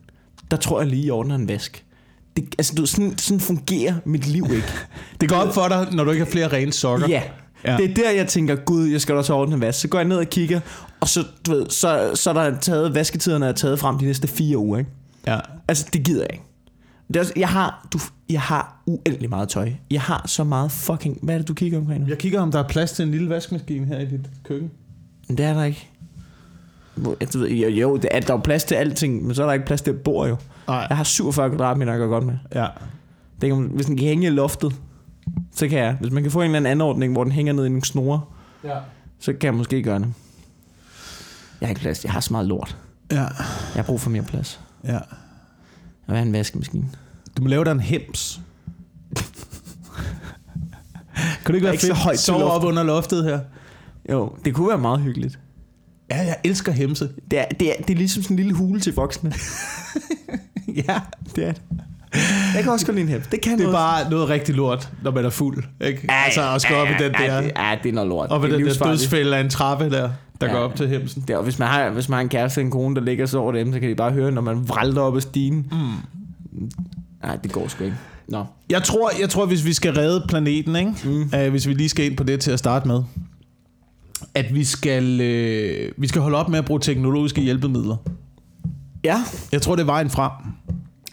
der 0.52 0.58
tror 0.58 0.82
jeg 0.82 0.90
lige, 0.90 1.06
jeg 1.06 1.14
ordner 1.14 1.36
en 1.36 1.48
vask. 1.48 1.86
Det, 2.38 2.56
altså, 2.58 2.76
du, 2.76 2.86
sådan, 2.86 3.18
sådan 3.18 3.40
fungerer 3.40 3.94
mit 4.06 4.28
liv 4.28 4.44
ikke. 4.44 4.68
Det 5.22 5.30
går 5.30 5.36
op 5.36 5.54
for 5.54 5.68
dig, 5.68 5.88
når 5.92 6.04
du 6.04 6.12
ikke 6.12 6.26
har 6.26 6.32
flere 6.32 6.48
rene 6.48 6.74
sokker. 6.74 7.08
Ja. 7.08 7.24
Ja. 7.66 7.78
Det 7.78 7.90
er 7.90 7.94
der, 7.94 8.12
jeg 8.12 8.28
tænker, 8.28 8.56
gud, 8.56 8.88
jeg 8.88 9.02
skal 9.02 9.16
da 9.16 9.24
så 9.24 9.34
ordne 9.34 9.56
en 9.56 9.62
vask. 9.62 9.82
Så 9.82 9.88
går 9.88 9.98
jeg 9.98 10.08
ned 10.08 10.18
og 10.18 10.26
kigger, 10.26 10.60
og 11.00 11.10
så, 11.10 11.26
du 11.46 11.52
ved, 11.52 11.70
så, 11.70 12.12
så 12.16 12.30
er 12.30 12.34
der 12.34 12.60
taget, 12.60 12.96
vasketiderne 12.96 13.46
er 13.46 13.52
taget 13.52 13.80
frem 13.80 13.98
de 13.98 14.06
næste 14.06 14.28
fire 14.28 14.58
uger, 14.58 14.78
ikke? 14.78 14.92
Ja. 15.27 15.39
Altså, 15.68 15.88
det 15.94 16.03
gider 16.06 16.22
jeg 16.22 16.30
ikke. 16.34 16.44
Det 17.08 17.15
er 17.15 17.20
også, 17.20 17.34
jeg, 17.36 17.50
har, 17.50 17.88
du, 17.94 18.00
jeg 18.30 18.42
har 18.42 18.82
uendelig 18.86 19.30
meget 19.30 19.50
tøj. 19.50 19.72
Jeg 19.92 20.01
har 20.01 20.24
så 20.27 20.44
meget 20.44 20.72
fucking... 20.72 21.20
Hvad 21.22 21.34
er 21.36 21.39
det, 21.39 21.48
du 21.48 21.53
kigger 21.53 21.77
omkring 21.80 22.01
nu? 22.01 22.08
Jeg 22.10 22.18
kigger, 22.18 22.42
om 22.42 22.51
der 22.51 22.60
er 22.63 22.68
plads 22.68 22.92
til 22.92 23.03
en 23.06 23.12
lille 23.12 23.30
vaskemaskine 23.30 23.86
her 23.86 24.00
i 24.00 24.06
dit 24.06 24.30
køkken. 24.44 24.72
Men 25.27 25.38
det 25.38 25.46
er 25.46 25.53
der 25.53 25.63
ikke. 25.63 25.89
Ved, 26.96 27.50
jo, 27.50 27.68
jo 27.70 27.98
det 27.98 28.08
er, 28.12 28.20
der 28.20 28.34
er 28.34 28.42
plads 28.42 28.63
til 28.63 28.75
alting, 28.75 29.24
men 29.25 29.36
så 29.36 29.42
er 29.42 29.46
der 29.46 29.53
ikke 29.53 29.65
plads 29.65 29.82
til 29.82 29.92
at 29.92 30.00
bo 30.01 30.25
jo. 30.25 30.36
Nej. 30.68 30.86
Jeg 30.89 30.98
har 30.98 31.03
47 31.03 31.50
kvadratmeter, 31.50 31.92
jeg 31.92 32.00
går 32.00 32.08
godt 32.08 32.25
med. 32.25 32.38
Ja. 32.56 32.68
Det 33.42 33.50
kan, 33.50 33.62
hvis 33.74 33.86
den 33.86 33.98
kan 33.98 34.08
hænge 34.08 34.27
i 34.27 34.30
loftet, 34.30 34.75
så 35.51 35.68
kan 35.68 35.80
jeg. 35.80 35.98
Hvis 36.00 36.12
man 36.12 36.24
kan 36.24 36.32
få 36.32 36.39
en 36.42 36.46
eller 36.46 36.58
anden 36.58 36.72
anordning, 36.72 37.13
hvor 37.13 37.24
den 37.24 37.32
hænger 37.32 37.53
ned 37.53 37.65
i 37.65 37.70
nogle 37.70 37.86
snore, 37.86 38.22
Ja. 38.63 38.77
så 39.20 39.34
kan 39.34 39.44
jeg 39.44 39.53
måske 39.53 39.84
gøre 39.84 40.00
det. 40.00 40.13
Jeg 41.62 41.68
har 41.68 41.70
ikke 41.72 41.82
plads. 41.82 42.03
Jeg 42.03 42.12
har 42.13 42.20
så 42.20 42.34
meget 42.34 42.48
lort. 42.48 42.77
Ja. 43.12 43.18
Jeg 43.22 43.30
har 43.75 43.84
brug 43.84 44.00
for 44.01 44.10
mere 44.10 44.24
plads. 44.24 44.60
Ja. 44.88 45.00
Vil 46.08 46.16
have 46.18 46.28
en 46.28 46.34
vaskemaskine. 46.34 46.86
Du 47.38 47.42
må 47.44 47.48
lave 47.50 47.66
dig 47.66 47.72
en 47.72 47.80
hems. 47.80 48.42
kan 51.46 51.48
du 51.48 51.54
ikke 51.54 51.63
være 51.66 51.74
Ikke 51.74 51.82
så 51.86 51.88
fedt? 51.88 51.98
højt 51.98 52.18
til 52.18 52.25
Sove 52.25 52.44
op 52.44 52.50
loftet. 52.50 52.68
under 52.68 52.84
loftet 52.84 53.24
her. 53.24 53.40
Jo, 54.12 54.36
det 54.46 54.54
kunne 54.56 54.70
være 54.70 54.78
meget 54.78 55.00
hyggeligt. 55.02 55.40
Ja, 56.12 56.18
jeg 56.18 56.36
elsker 56.44 56.72
hemse. 56.72 57.10
Det 57.32 57.40
er, 57.40 57.46
det 57.60 57.70
er, 57.70 57.84
det 57.84 57.94
er 57.94 57.98
ligesom 57.98 58.24
sådan 58.24 58.34
en 58.34 58.44
lille 58.44 58.54
hule 58.58 58.80
til 58.80 58.96
voksne. 58.96 59.34
Ja. 60.88 61.00
Det 61.36 61.44
er 61.48 61.52
det. 61.52 61.62
Jeg 62.56 62.63
kan 62.63 62.72
også 62.72 62.86
godt 62.86 62.96
lide 62.96 63.06
en 63.08 63.12
hems. 63.13 63.28
Det 63.28 63.42
kan 63.42 63.52
Det 63.52 63.60
er 63.60 63.72
noget. 63.72 63.74
bare 63.75 64.10
noget 64.10 64.30
rigtig 64.30 64.56
lort, 64.56 64.90
når 65.04 65.12
man 65.12 65.25
er 65.25 65.30
fuld. 65.30 65.63
Ikke? 65.82 66.08
altså 66.10 66.50
at 66.54 66.62
skal 66.62 66.75
op 66.75 66.88
i 66.88 66.92
den 67.04 67.12
ja, 67.20 67.28
der... 67.28 67.42
det, 67.42 67.52
ja, 67.58 67.78
det 67.84 67.90
er 67.90 67.94
noget 67.94 68.10
lort. 68.10 68.30
Og 68.30 68.42
det 68.44 68.54
er 68.54 68.58
den 68.58 68.68
der 68.68 68.74
dødsfælde 68.86 69.38
af 69.38 69.42
en 69.42 69.50
trappe 69.50 69.90
der, 69.90 70.10
der 70.44 70.52
Ja. 70.54 70.60
går 70.60 70.64
op 70.64 70.76
til 70.76 70.88
hemsen. 70.88 71.22
Det 71.28 71.30
er, 71.34 71.38
og 71.38 71.44
hvis 71.44 71.60
man, 71.60 71.68
har, 71.68 71.90
hvis 71.90 72.10
man 72.10 72.16
har 72.18 72.22
en 72.22 72.30
kæreste 72.30 72.62
en 72.62 72.72
kone, 72.72 72.96
der 72.96 73.02
ligger 73.02 73.26
så 73.26 73.38
over 73.40 73.52
dem, 73.52 73.74
så 73.74 73.80
kan 73.80 73.90
de 73.90 73.96
bare 73.96 74.12
høre, 74.12 74.32
når 74.32 74.42
man 74.42 74.68
vralter 74.70 75.02
op 75.02 75.16
ad 75.16 75.22
stigen. 75.22 75.68
Mm. 75.72 76.68
Nej, 77.24 77.36
det 77.36 77.52
går 77.52 77.68
sgu 77.68 77.84
ikke. 77.84 77.98
Nå. 78.28 78.46
Jeg 78.70 78.84
tror, 78.84 79.12
jeg 79.22 79.30
tror, 79.30 79.46
hvis 79.46 79.66
vi 79.66 79.74
skal 79.74 79.94
redde 79.94 80.26
planeten, 80.28 80.76
ikke? 80.76 80.94
Mm. 81.04 81.32
Uh, 81.46 81.50
hvis 81.50 81.68
vi 81.68 81.74
lige 81.74 81.90
skal 81.90 82.06
ind 82.06 82.18
på 82.18 82.24
det 82.24 82.40
til 82.40 82.52
at 82.52 82.60
starte 82.60 82.88
med, 82.88 83.04
at 84.36 84.56
vi 84.56 84.64
skal, 84.64 85.22
øh, 85.22 85.92
vi 85.98 86.08
skal 86.08 86.22
holde 86.22 86.38
op 86.38 86.50
med 86.50 86.60
at 86.60 86.66
bruge 86.66 86.80
teknologiske 86.80 87.42
hjælpemidler. 87.42 87.96
Ja. 89.04 89.24
Jeg 89.52 89.62
tror, 89.62 89.76
det 89.76 89.82
er 89.82 89.86
vejen 89.86 90.10
frem. 90.10 90.32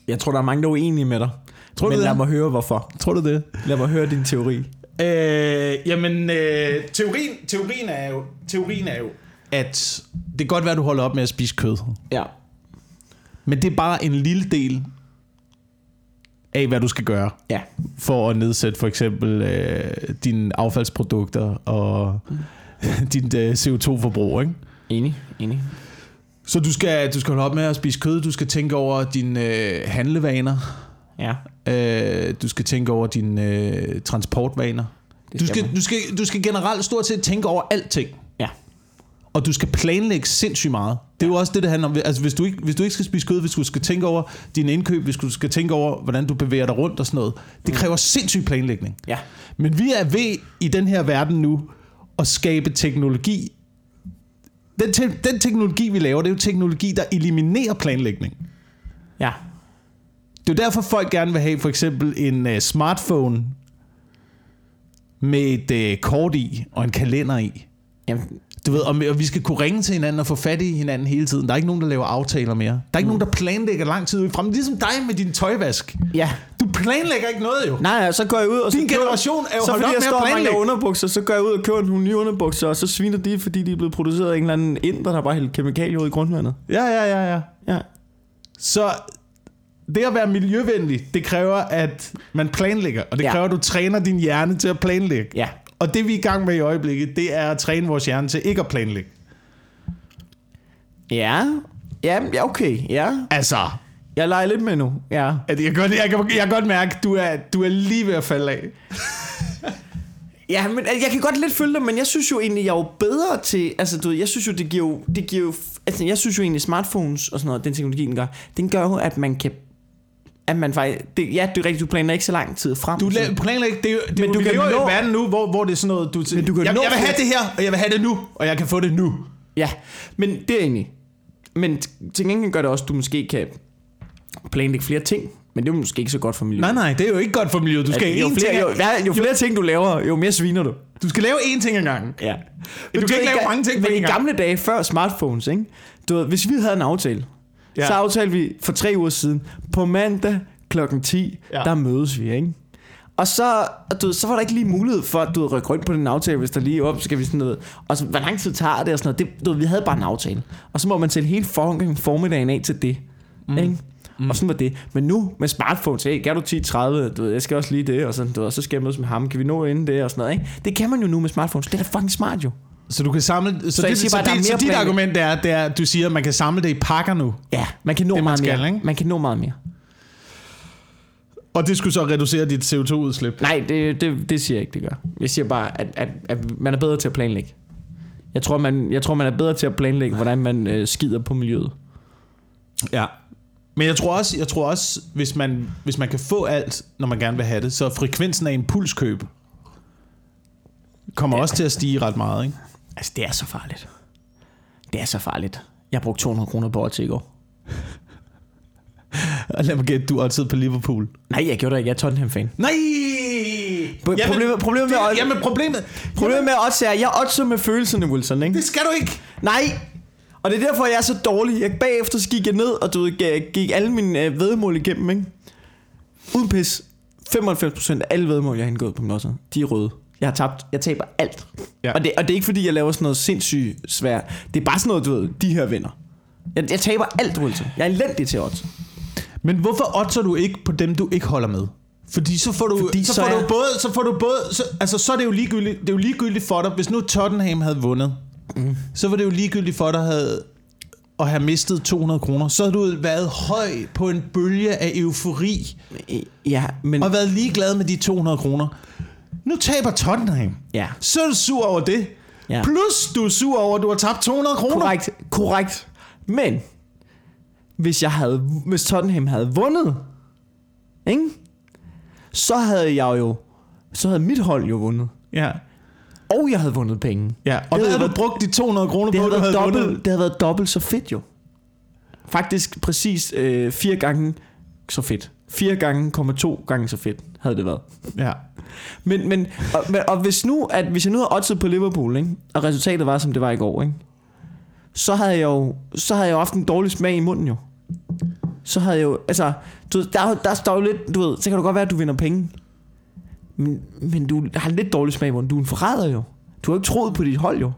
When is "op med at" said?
11.02-11.28, 27.44-27.76, 79.84-80.22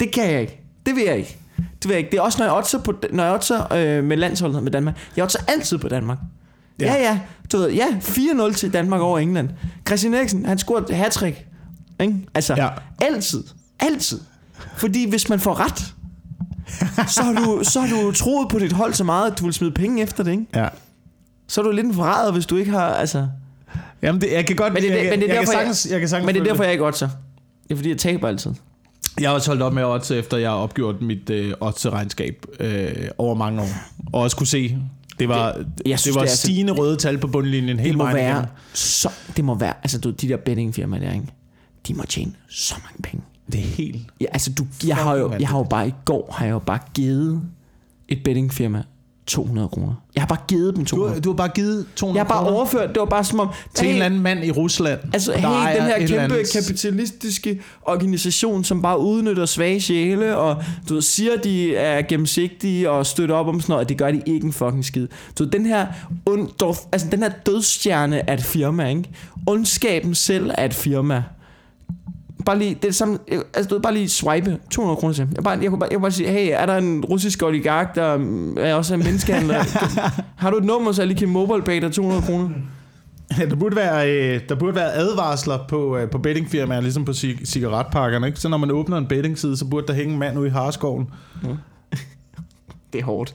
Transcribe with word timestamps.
Det 0.00 0.12
kan 0.12 0.30
jeg 0.30 0.40
ikke. 0.40 0.60
Det 0.86 0.94
vil 0.94 1.04
jeg 1.04 1.16
ikke. 1.16 1.38
Det 1.56 1.84
vil 1.84 1.90
jeg 1.90 1.98
ikke. 1.98 2.10
Det 2.10 2.18
er 2.18 2.22
også, 2.22 2.38
når 2.38 2.46
jeg 2.46 2.54
oddser, 2.54 2.78
på, 2.78 2.94
når 3.12 3.24
jeg 3.24 3.32
oddser 3.32 3.72
øh, 3.72 4.04
med 4.04 4.16
landsholdet 4.16 4.62
med 4.62 4.72
Danmark. 4.72 4.96
Jeg 5.16 5.24
oddser 5.24 5.38
altid 5.48 5.78
på 5.78 5.88
Danmark. 5.88 6.18
Ja. 6.80 6.94
Ja, 6.94 7.02
ja. 7.02 7.20
Du 7.52 7.56
ved, 7.58 7.70
ja, 7.70 7.86
4-0 8.00 8.54
til 8.54 8.72
Danmark 8.72 9.00
over 9.00 9.18
England. 9.18 9.48
Christian 9.86 10.14
Eriksen, 10.14 10.46
han 10.46 10.58
scorede 10.58 10.94
hat-trick. 10.94 11.46
Ikke? 12.00 12.14
Altså, 12.34 12.54
Ja. 12.54 12.68
altid. 13.00 13.44
Altid. 13.80 14.20
Fordi 14.76 15.08
hvis 15.10 15.28
man 15.28 15.40
får 15.40 15.60
ret, 15.60 15.94
så 17.10 17.22
har, 17.22 17.32
du, 17.32 17.60
så 17.62 17.80
har 17.80 17.88
du 18.02 18.12
troet 18.12 18.48
på 18.48 18.58
dit 18.58 18.72
hold 18.72 18.94
så 18.94 19.04
meget, 19.04 19.30
at 19.32 19.38
du 19.38 19.44
vil 19.44 19.52
smide 19.54 19.72
penge 19.72 20.02
efter 20.02 20.24
det, 20.24 20.30
ikke? 20.30 20.46
Ja. 20.54 20.68
Så 21.48 21.60
er 21.60 21.64
du 21.64 21.70
lidt 21.70 21.86
en 21.86 21.94
forræder, 21.94 22.32
hvis 22.32 22.46
du 22.46 22.56
ikke 22.56 22.70
har, 22.70 22.86
altså... 22.94 23.26
Jamen, 24.02 24.20
det, 24.20 24.32
jeg 24.32 24.46
kan 24.46 24.56
godt... 24.56 24.72
Men 24.72 24.82
det, 24.82 24.90
jeg, 24.90 24.98
men 25.10 25.20
det 25.20 25.30
er 25.30 25.34
jeg, 25.34 25.40
derfor, 25.40 25.52
sagtens, 25.52 25.86
jeg, 25.90 26.00
kan 26.00 26.08
sagtens 26.08 26.26
men 26.26 26.34
det 26.34 26.40
er 26.40 26.44
derfor, 26.44 26.62
jeg 26.62 26.72
ikke 26.72 26.84
oddser. 26.86 27.08
Det 27.62 27.70
er 27.70 27.76
fordi, 27.76 27.88
jeg 27.88 27.98
taber 27.98 28.28
altid. 28.28 28.50
Jeg 29.20 29.28
har 29.30 29.34
også 29.34 29.50
holdt 29.50 29.62
op 29.62 29.72
med 29.72 29.84
odds, 29.84 30.10
efter 30.10 30.36
jeg 30.36 30.50
har 30.50 30.56
opgjort 30.56 31.02
mit 31.02 31.30
øh, 31.30 31.54
odds-regnskab 31.60 32.46
øh, 32.60 32.92
over 33.18 33.34
mange 33.34 33.62
år. 33.62 33.68
Og 34.12 34.20
også 34.22 34.36
kunne 34.36 34.46
se, 34.46 34.78
det 35.22 35.28
var, 35.28 35.52
det, 35.52 35.64
jeg 35.86 35.92
det 35.92 36.00
synes, 36.00 36.14
var 36.16 36.22
det 36.22 36.30
er 36.30 36.36
stigende 36.36 36.72
røde 36.72 36.96
tal 36.96 37.18
på 37.18 37.26
bundlinjen 37.26 37.80
hele 37.80 37.88
Det 37.88 37.98
må 37.98 38.04
vejen 38.04 38.16
være 38.16 38.30
igennem. 38.30 38.74
så... 38.74 39.10
Det 39.36 39.44
må 39.44 39.54
være... 39.54 39.74
Altså, 39.82 39.98
du, 39.98 40.10
de 40.10 40.28
der 40.28 40.36
bettingfirmaer 40.36 41.00
der, 41.00 41.12
ikke? 41.12 41.26
De 41.88 41.94
må 41.94 42.04
tjene 42.08 42.32
så 42.48 42.74
mange 42.84 43.02
penge. 43.02 43.24
Det 43.52 43.60
er 43.60 43.64
helt... 43.64 44.06
Ja, 44.20 44.26
altså, 44.32 44.52
du, 44.52 44.66
jeg, 44.86 44.96
har 44.96 45.16
jo, 45.16 45.32
jeg 45.40 45.48
har 45.48 45.58
jo 45.58 45.64
bare 45.64 45.88
i 45.88 45.94
går, 46.04 46.34
har 46.38 46.44
jeg 46.44 46.52
jo 46.52 46.58
bare 46.58 46.78
givet 46.94 47.42
et 48.08 48.24
bettingfirma 48.24 48.82
200 49.26 49.68
kroner. 49.68 49.94
Jeg 50.14 50.22
har 50.22 50.26
bare 50.28 50.38
givet 50.48 50.76
dem 50.76 50.84
Du, 50.84 50.88
200. 50.88 51.14
har- 51.14 51.20
du 51.20 51.30
har 51.30 51.36
bare 51.36 51.48
givet 51.48 51.86
200 51.96 52.18
Jeg 52.18 52.24
har 52.26 52.34
bare 52.34 52.44
kroner 52.44 52.56
overført, 52.56 52.88
det 52.88 53.00
var 53.00 53.04
bare 53.06 53.24
som 53.24 53.40
om... 53.40 53.48
til 53.74 53.84
en 53.84 53.88
hey, 53.88 53.92
eller 53.94 54.06
anden 54.06 54.20
mand 54.20 54.44
i 54.44 54.50
Rusland. 54.50 55.00
Altså, 55.12 55.32
hey, 55.32 55.40
den 55.76 55.82
her 55.82 55.98
kæmpe 55.98 56.16
andet- 56.20 56.52
kapitalistiske 56.52 57.60
organisation, 57.82 58.64
som 58.64 58.82
bare 58.82 58.98
udnytter 58.98 59.46
svage 59.46 59.80
sjæle, 59.80 60.36
og 60.36 60.62
du 60.88 60.94
ved, 60.94 61.02
siger, 61.02 61.36
de 61.36 61.76
er 61.76 62.02
gennemsigtige 62.02 62.90
og 62.90 63.06
støtter 63.06 63.34
op 63.34 63.48
om 63.48 63.60
sådan 63.60 63.72
noget, 63.72 63.84
og 63.84 63.88
det 63.88 63.98
gør 63.98 64.10
de 64.10 64.22
ikke 64.26 64.46
en 64.46 64.52
fucking 64.52 64.84
skid. 64.84 65.08
Så 65.36 65.44
den 65.44 65.66
her, 65.66 65.86
und, 66.26 66.48
altså, 66.92 67.06
den 67.12 67.22
her 67.22 67.30
dødstjerne 67.46 68.28
er 68.30 68.34
et 68.34 68.42
firma, 68.42 68.88
ikke? 68.88 69.10
Ondskaben 69.46 70.14
selv 70.14 70.50
er 70.58 70.64
et 70.64 70.74
firma. 70.74 71.22
Bare 72.46 72.58
lige, 72.58 72.74
det 72.74 72.88
er 72.88 72.92
samme, 72.92 73.18
altså 73.54 73.68
du 73.68 73.74
ved, 73.74 73.82
bare 73.82 73.94
lige 73.94 74.08
swipe 74.08 74.58
200 74.70 74.96
kroner 75.00 75.14
til. 75.14 75.28
Jeg, 75.34 75.44
bare, 75.44 75.58
jeg, 75.62 75.68
kunne 75.70 75.78
bare, 75.78 75.88
jeg 75.90 75.96
kunne 75.96 76.02
bare 76.02 76.12
sige, 76.12 76.28
hey, 76.28 76.50
er 76.52 76.66
der 76.66 76.76
en 76.76 77.04
russisk 77.04 77.42
oligark, 77.42 77.94
der 77.94 78.16
mm, 78.16 78.56
er 78.58 78.74
også 78.74 78.94
en 78.94 79.00
menneskehandler? 79.04 79.64
Har 80.42 80.50
du 80.50 80.56
et 80.56 80.64
nummer, 80.64 80.92
så 80.92 81.02
jeg 81.02 81.06
lige 81.08 81.18
kan 81.18 81.28
mobile 81.28 81.62
pay 81.62 81.80
dig 81.80 81.92
200 81.92 82.22
kroner? 82.22 82.48
Ja, 83.38 83.44
der 83.46 83.56
burde 83.56 83.76
være, 83.76 84.10
øh, 84.12 84.40
der 84.48 84.54
burde 84.54 84.74
være 84.76 84.92
advarsler 84.92 85.58
på, 85.68 85.96
øh, 85.96 86.10
på 86.10 86.18
bettingfirmaer, 86.18 86.80
ligesom 86.80 87.04
på 87.04 87.12
cig- 87.12 87.44
cigaretpakkerne. 87.44 88.26
Ikke? 88.26 88.40
Så 88.40 88.48
når 88.48 88.56
man 88.56 88.70
åbner 88.70 88.96
en 88.98 89.06
bettingside, 89.06 89.56
så 89.56 89.64
burde 89.64 89.86
der 89.86 89.92
hænge 89.92 90.12
en 90.12 90.18
mand 90.18 90.38
ude 90.38 90.46
i 90.48 90.50
Harskoven, 90.50 91.10
Det 92.92 93.00
er 93.00 93.04
hårdt. 93.04 93.34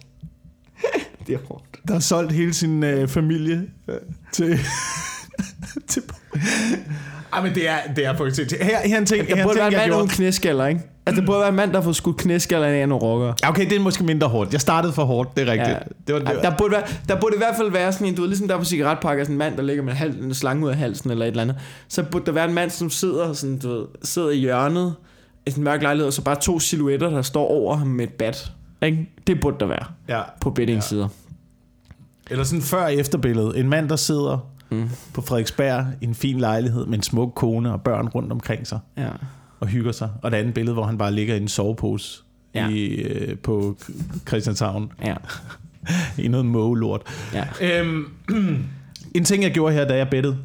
det 1.28 1.36
er 1.36 1.40
hårdt. 1.48 1.64
der 1.88 1.94
har 1.94 2.00
solgt 2.00 2.32
hele 2.32 2.54
sin 2.54 2.84
øh, 2.84 3.08
familie 3.08 3.62
øh, 3.88 3.96
til... 4.34 4.60
til 5.88 6.02
ej, 7.38 7.44
men 7.44 7.56
det 7.56 7.70
er, 7.70 7.78
det 7.96 8.06
er 8.06 8.18
faktisk... 8.18 8.52
Her, 8.62 8.66
her 8.66 8.96
er 8.96 8.98
en 8.98 9.06
ting, 9.06 9.28
her 9.28 9.28
Der 9.28 9.36
er 9.36 9.40
en 9.40 9.44
burde 9.44 9.60
ting, 9.60 9.74
være 9.74 9.84
en 9.86 9.90
mand 9.90 10.02
uden 10.02 10.10
knæskaller, 10.10 10.66
ikke? 10.66 10.82
Altså, 11.06 11.22
der 11.22 11.26
burde 11.26 11.40
være 11.40 11.50
en 11.50 11.56
mand, 11.56 11.74
der 11.74 11.82
får 11.82 11.92
skudt 11.92 12.18
knæskaller 12.18 12.68
af 12.68 12.90
nogle 12.90 13.04
rockere. 13.04 13.34
Ja, 13.44 13.50
Okay, 13.50 13.70
det 13.70 13.76
er 13.76 13.80
måske 13.80 14.04
mindre 14.04 14.28
hårdt. 14.28 14.54
Jeg 14.54 14.62
startede 14.62 14.94
for 14.94 15.04
hårdt, 15.06 15.38
det 15.38 15.48
er 15.48 15.52
rigtigt. 15.52 15.70
Ja. 15.70 15.80
Det 16.08 16.16
var, 16.16 16.20
det 16.20 16.36
var, 16.36 16.42
Der 16.42 16.58
burde, 16.58 16.72
være, 16.72 16.84
der 17.08 17.20
burde 17.20 17.36
i 17.36 17.38
hvert 17.38 17.56
fald 17.58 17.72
være 17.72 17.94
sådan 17.94 18.08
en, 18.08 18.16
du 18.16 18.22
ved, 18.22 18.30
ligesom 18.30 18.48
der 18.48 18.58
på 18.58 18.64
cigaretpakker, 18.64 19.24
sådan 19.24 19.34
en 19.34 19.38
mand, 19.38 19.58
der 19.58 19.64
ligger 19.64 19.84
med 19.84 19.92
en, 19.92 19.98
hal, 19.98 20.16
en 20.24 20.34
slange 20.34 20.66
ud 20.66 20.70
af 20.70 20.76
halsen 20.76 21.12
eller 21.12 21.26
et 21.26 21.30
eller 21.30 21.42
andet. 21.42 21.56
Så 21.88 22.04
burde 22.04 22.26
der 22.26 22.32
være 22.32 22.46
en 22.46 22.54
mand, 22.54 22.70
som 22.70 22.90
sidder, 22.90 23.34
sådan, 23.34 23.60
du 23.60 23.70
ved, 23.70 23.86
sidder 24.04 24.30
i 24.30 24.38
hjørnet 24.38 24.96
i 25.46 25.54
en 25.58 25.64
mørk 25.64 25.82
lejlighed, 25.82 26.08
og 26.08 26.14
så 26.14 26.22
bare 26.22 26.40
to 26.40 26.60
silhuetter, 26.60 27.10
der 27.10 27.22
står 27.22 27.48
over 27.48 27.76
ham 27.76 27.88
med 27.88 28.04
et 28.06 28.14
bat. 28.14 28.52
Ikke? 28.82 29.10
Det 29.28 29.40
burde 29.42 29.58
der 29.60 29.66
være 29.66 29.86
ja. 30.08 30.22
på 30.42 30.50
bettingsider. 30.50 31.08
Eller 32.32 32.44
sådan 32.44 32.62
før- 32.62 32.84
og 32.84 32.94
efterbillede. 32.94 33.58
En 33.58 33.70
mand, 33.70 33.90
der 33.90 33.96
sidder 33.96 34.50
Mm. 34.72 34.90
på 35.14 35.22
Frederiksberg 35.22 35.86
i 36.02 36.06
en 36.06 36.16
fin 36.16 36.40
lejlighed 36.40 36.86
med 36.86 36.98
en 36.98 37.04
smuk 37.04 37.32
kone 37.36 37.74
og 37.74 37.82
børn 37.82 38.08
rundt 38.08 38.32
omkring 38.32 38.68
sig 38.68 38.80
Ja. 38.98 39.10
og 39.60 39.68
hygger 39.68 39.92
sig. 39.92 40.10
Og 40.22 40.32
det 40.32 40.38
andet 40.38 40.54
billede, 40.54 40.74
hvor 40.74 40.84
han 40.86 40.98
bare 40.98 41.12
ligger 41.14 41.36
i 41.36 41.38
en 41.42 41.48
sovepose 41.48 42.22
Ja. 42.56 42.70
i, 42.70 42.86
øh, 42.86 43.38
på 43.38 43.78
Christianshavn. 44.28 44.92
ja. 45.06 45.16
I 46.24 46.28
noget 46.28 46.46
mågelort. 46.46 47.02
Ja. 47.34 47.44
Øhm, 47.62 48.06
en 49.16 49.24
ting, 49.26 49.44
jeg 49.44 49.52
gjorde 49.52 49.74
her, 49.76 49.86
da 49.88 49.98
jeg 49.98 50.08
bettede, 50.10 50.38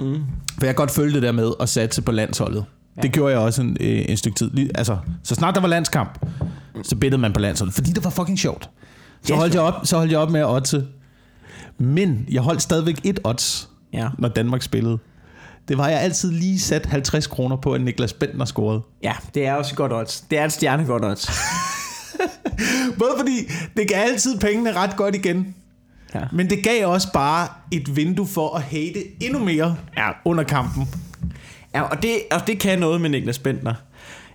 Mm. 0.00 0.22
for 0.58 0.66
jeg 0.66 0.74
godt 0.74 0.90
følge 0.90 1.14
det 1.14 1.22
der 1.22 1.32
med 1.32 1.52
at 1.60 1.68
satse 1.68 2.02
på 2.02 2.12
landsholdet. 2.12 2.64
Ja. 2.96 3.02
Det 3.02 3.12
gjorde 3.12 3.32
jeg 3.32 3.40
også 3.40 3.62
en, 3.62 3.76
øh, 3.80 4.04
en 4.08 4.16
stykke 4.16 4.36
tid. 4.36 4.50
Altså, 4.74 4.96
så 5.22 5.34
snart 5.34 5.54
der 5.54 5.60
var 5.60 5.68
landskamp, 5.68 6.26
så 6.82 6.96
bettede 6.96 7.20
man 7.20 7.32
på 7.32 7.40
landsholdet, 7.40 7.74
fordi 7.74 7.90
det 7.90 8.04
var 8.04 8.10
fucking 8.10 8.38
sjovt. 8.38 8.70
Så 9.22 9.34
holdt 9.34 9.54
jeg 9.54 9.62
op, 9.62 9.74
så 9.86 9.96
holdt 9.98 10.12
jeg 10.12 10.18
op 10.20 10.30
med 10.30 10.40
at 10.40 10.46
oddse. 10.50 10.86
Men 11.78 12.26
jeg 12.30 12.42
holdt 12.42 12.62
stadigvæk 12.62 13.00
et 13.04 13.20
odds, 13.24 13.68
Ja. 13.92 14.08
når 14.18 14.28
Danmark 14.28 14.62
spillede. 14.62 14.98
Det 15.68 15.78
var, 15.78 15.88
jeg 15.88 16.00
altid 16.00 16.30
lige 16.30 16.60
sat 16.60 16.86
50 16.86 17.26
kroner 17.26 17.56
på, 17.56 17.72
at 17.72 17.80
Niklas 17.80 18.12
Bentner 18.12 18.44
scorede. 18.44 18.82
ja, 19.02 19.12
det 19.34 19.46
er 19.46 19.54
også 19.54 19.72
et 19.72 19.76
godt 19.76 19.92
odds. 19.92 20.20
Det 20.30 20.38
er 20.38 20.44
et 20.44 20.52
stjernegodt 20.52 21.04
odds. 21.04 21.28
Både 22.98 23.10
fordi 23.18 23.38
det 23.76 23.88
gav 23.88 23.98
altid 24.12 24.38
pengene 24.38 24.72
ret 24.72 24.96
godt 24.96 25.14
igen, 25.14 25.54
Ja. 26.14 26.20
men 26.32 26.50
det 26.50 26.64
gav 26.64 26.86
også 26.88 27.12
bare 27.12 27.48
et 27.72 27.96
vindue 27.96 28.26
for 28.26 28.56
at 28.56 28.62
hate 28.62 29.22
endnu 29.24 29.38
mere 29.44 29.76
Ja. 29.96 30.08
under 30.24 30.44
kampen. 30.44 30.88
Ja, 31.74 31.82
og 31.82 32.02
det, 32.02 32.10
og 32.32 32.46
det 32.46 32.58
kan 32.60 32.78
noget 32.78 33.00
med 33.00 33.10
Niklas 33.10 33.38
Bentner. 33.38 33.74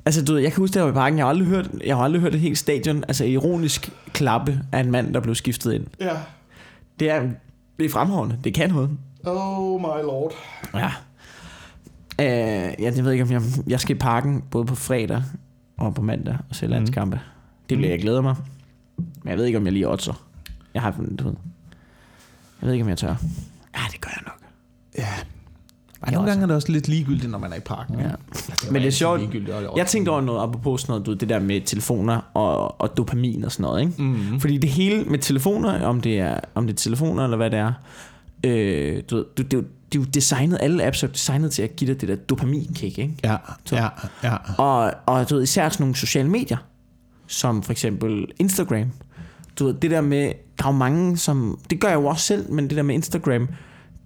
Altså, 0.05 0.25
du 0.25 0.33
ved, 0.33 0.41
jeg 0.41 0.51
kan 0.51 0.61
huske, 0.61 0.73
der 0.73 0.81
var 0.81 0.89
i 0.89 0.93
parken, 0.93 1.17
jeg 1.19 1.25
har 1.25 1.29
aldrig 1.29 1.47
hørt, 1.47 1.69
jeg 1.85 1.95
har 1.95 2.03
aldrig 2.03 2.21
hørt 2.21 2.33
et 2.35 2.39
helt 2.41 2.57
stadion, 2.57 3.03
altså 3.07 3.23
ironisk 3.25 3.89
klappe 4.13 4.59
af 4.71 4.79
en 4.79 4.91
mand, 4.91 5.13
der 5.13 5.19
blev 5.19 5.35
skiftet 5.35 5.73
ind. 5.73 5.85
Ja. 5.99 6.13
Det 6.99 7.09
er, 7.09 7.29
det 7.79 7.85
er 7.85 7.89
fremragende. 7.89 8.39
Det 8.43 8.53
kan 8.53 8.69
noget. 8.69 8.97
Oh 9.25 9.81
my 9.81 10.01
lord. 10.03 10.31
Ja. 10.73 10.91
Øh, 12.21 12.73
ja, 12.79 12.91
jeg 12.95 13.03
ved 13.05 13.11
ikke, 13.11 13.23
om 13.23 13.31
jeg, 13.31 13.41
jeg 13.67 13.79
skal 13.79 13.95
i 13.95 13.99
parken 13.99 14.41
både 14.51 14.65
på 14.65 14.75
fredag 14.75 15.23
og 15.77 15.95
på 15.95 16.01
mandag 16.01 16.37
og 16.49 16.55
se 16.55 16.67
landskampe. 16.67 17.19
Det 17.69 17.77
bliver 17.77 17.79
Mhm. 17.89 17.91
jeg 17.91 17.99
glæder 18.01 18.21
mig. 18.21 18.35
Men 18.97 19.29
jeg 19.29 19.37
ved 19.37 19.45
ikke, 19.45 19.57
om 19.57 19.65
jeg 19.65 19.73
lige 19.73 19.89
oddser. 19.89 20.25
Jeg 20.73 20.81
har 20.81 20.91
du 21.15 21.23
ved. 21.23 21.33
Jeg 22.61 22.67
ved 22.67 22.73
ikke, 22.73 22.83
om 22.83 22.89
jeg 22.89 22.97
tør. 22.97 23.15
Ja, 23.75 23.81
det 23.91 24.01
gør 24.01 24.09
jeg 24.15 24.23
nok. 24.25 24.39
Ja. 24.97 25.13
Jeg 26.05 26.13
Nogle 26.13 26.29
gange 26.29 26.43
er 26.43 26.47
det 26.47 26.55
også 26.55 26.71
lidt 26.71 26.87
ligegyldigt, 26.87 27.31
når 27.31 27.37
man 27.37 27.51
er 27.51 27.57
i 27.57 27.59
parken. 27.59 27.99
Ja. 27.99 28.05
ikke? 28.05 28.13
Men 28.71 28.81
det 28.81 28.87
er 28.87 28.91
sjovt. 28.91 29.21
Jeg 29.77 29.87
tænkte 29.87 30.09
over 30.09 30.21
noget, 30.21 30.43
apropos 30.43 30.81
sådan 30.81 30.91
noget, 30.91 31.05
du 31.05 31.13
det 31.13 31.29
der 31.29 31.39
med 31.39 31.61
telefoner 31.61 32.21
og, 32.33 32.81
og 32.81 32.97
dopamin 32.97 33.43
og 33.43 33.51
sådan 33.51 33.63
noget, 33.63 33.81
ikke? 33.81 34.03
Mm. 34.03 34.39
Fordi 34.39 34.57
det 34.57 34.69
hele 34.69 35.03
med 35.03 35.19
telefoner, 35.19 35.85
om 35.85 36.01
det 36.01 36.19
er, 36.19 36.39
om 36.55 36.67
det 36.67 36.73
er 36.73 36.77
telefoner 36.77 37.23
eller 37.23 37.37
hvad 37.37 37.49
det 37.49 37.59
er, 37.59 37.73
øh, 38.43 39.03
du 39.09 39.15
ved, 39.15 39.25
du, 39.37 39.43
det, 39.43 39.53
er 39.53 39.57
jo, 39.57 39.63
det 39.93 39.99
er 39.99 40.03
jo 40.03 40.05
designet, 40.13 40.57
alle 40.61 40.83
apps 40.83 41.03
er 41.03 41.07
designet 41.07 41.51
til 41.51 41.61
at 41.61 41.75
give 41.75 41.93
dig 41.93 42.01
det 42.01 42.09
der 42.09 42.15
dopaminkick, 42.15 42.97
ikke? 42.97 43.13
Ja, 43.23 43.37
ja, 43.71 43.87
ja. 44.23 44.35
Og, 44.57 44.93
og 45.05 45.29
du 45.29 45.35
ved, 45.35 45.43
især 45.43 45.69
sådan 45.69 45.83
nogle 45.83 45.95
sociale 45.95 46.29
medier, 46.29 46.57
som 47.27 47.63
for 47.63 47.71
eksempel 47.71 48.27
Instagram. 48.39 48.91
Du 49.59 49.65
ved, 49.65 49.73
det 49.73 49.91
der 49.91 50.01
med, 50.01 50.31
der 50.57 50.63
er 50.63 50.67
jo 50.67 50.77
mange, 50.77 51.17
som, 51.17 51.59
det 51.69 51.79
gør 51.79 51.87
jeg 51.87 51.95
jo 51.95 52.05
også 52.05 52.25
selv, 52.25 52.51
men 52.51 52.67
det 52.67 52.77
der 52.77 52.83
med 52.83 52.95
Instagram, 52.95 53.47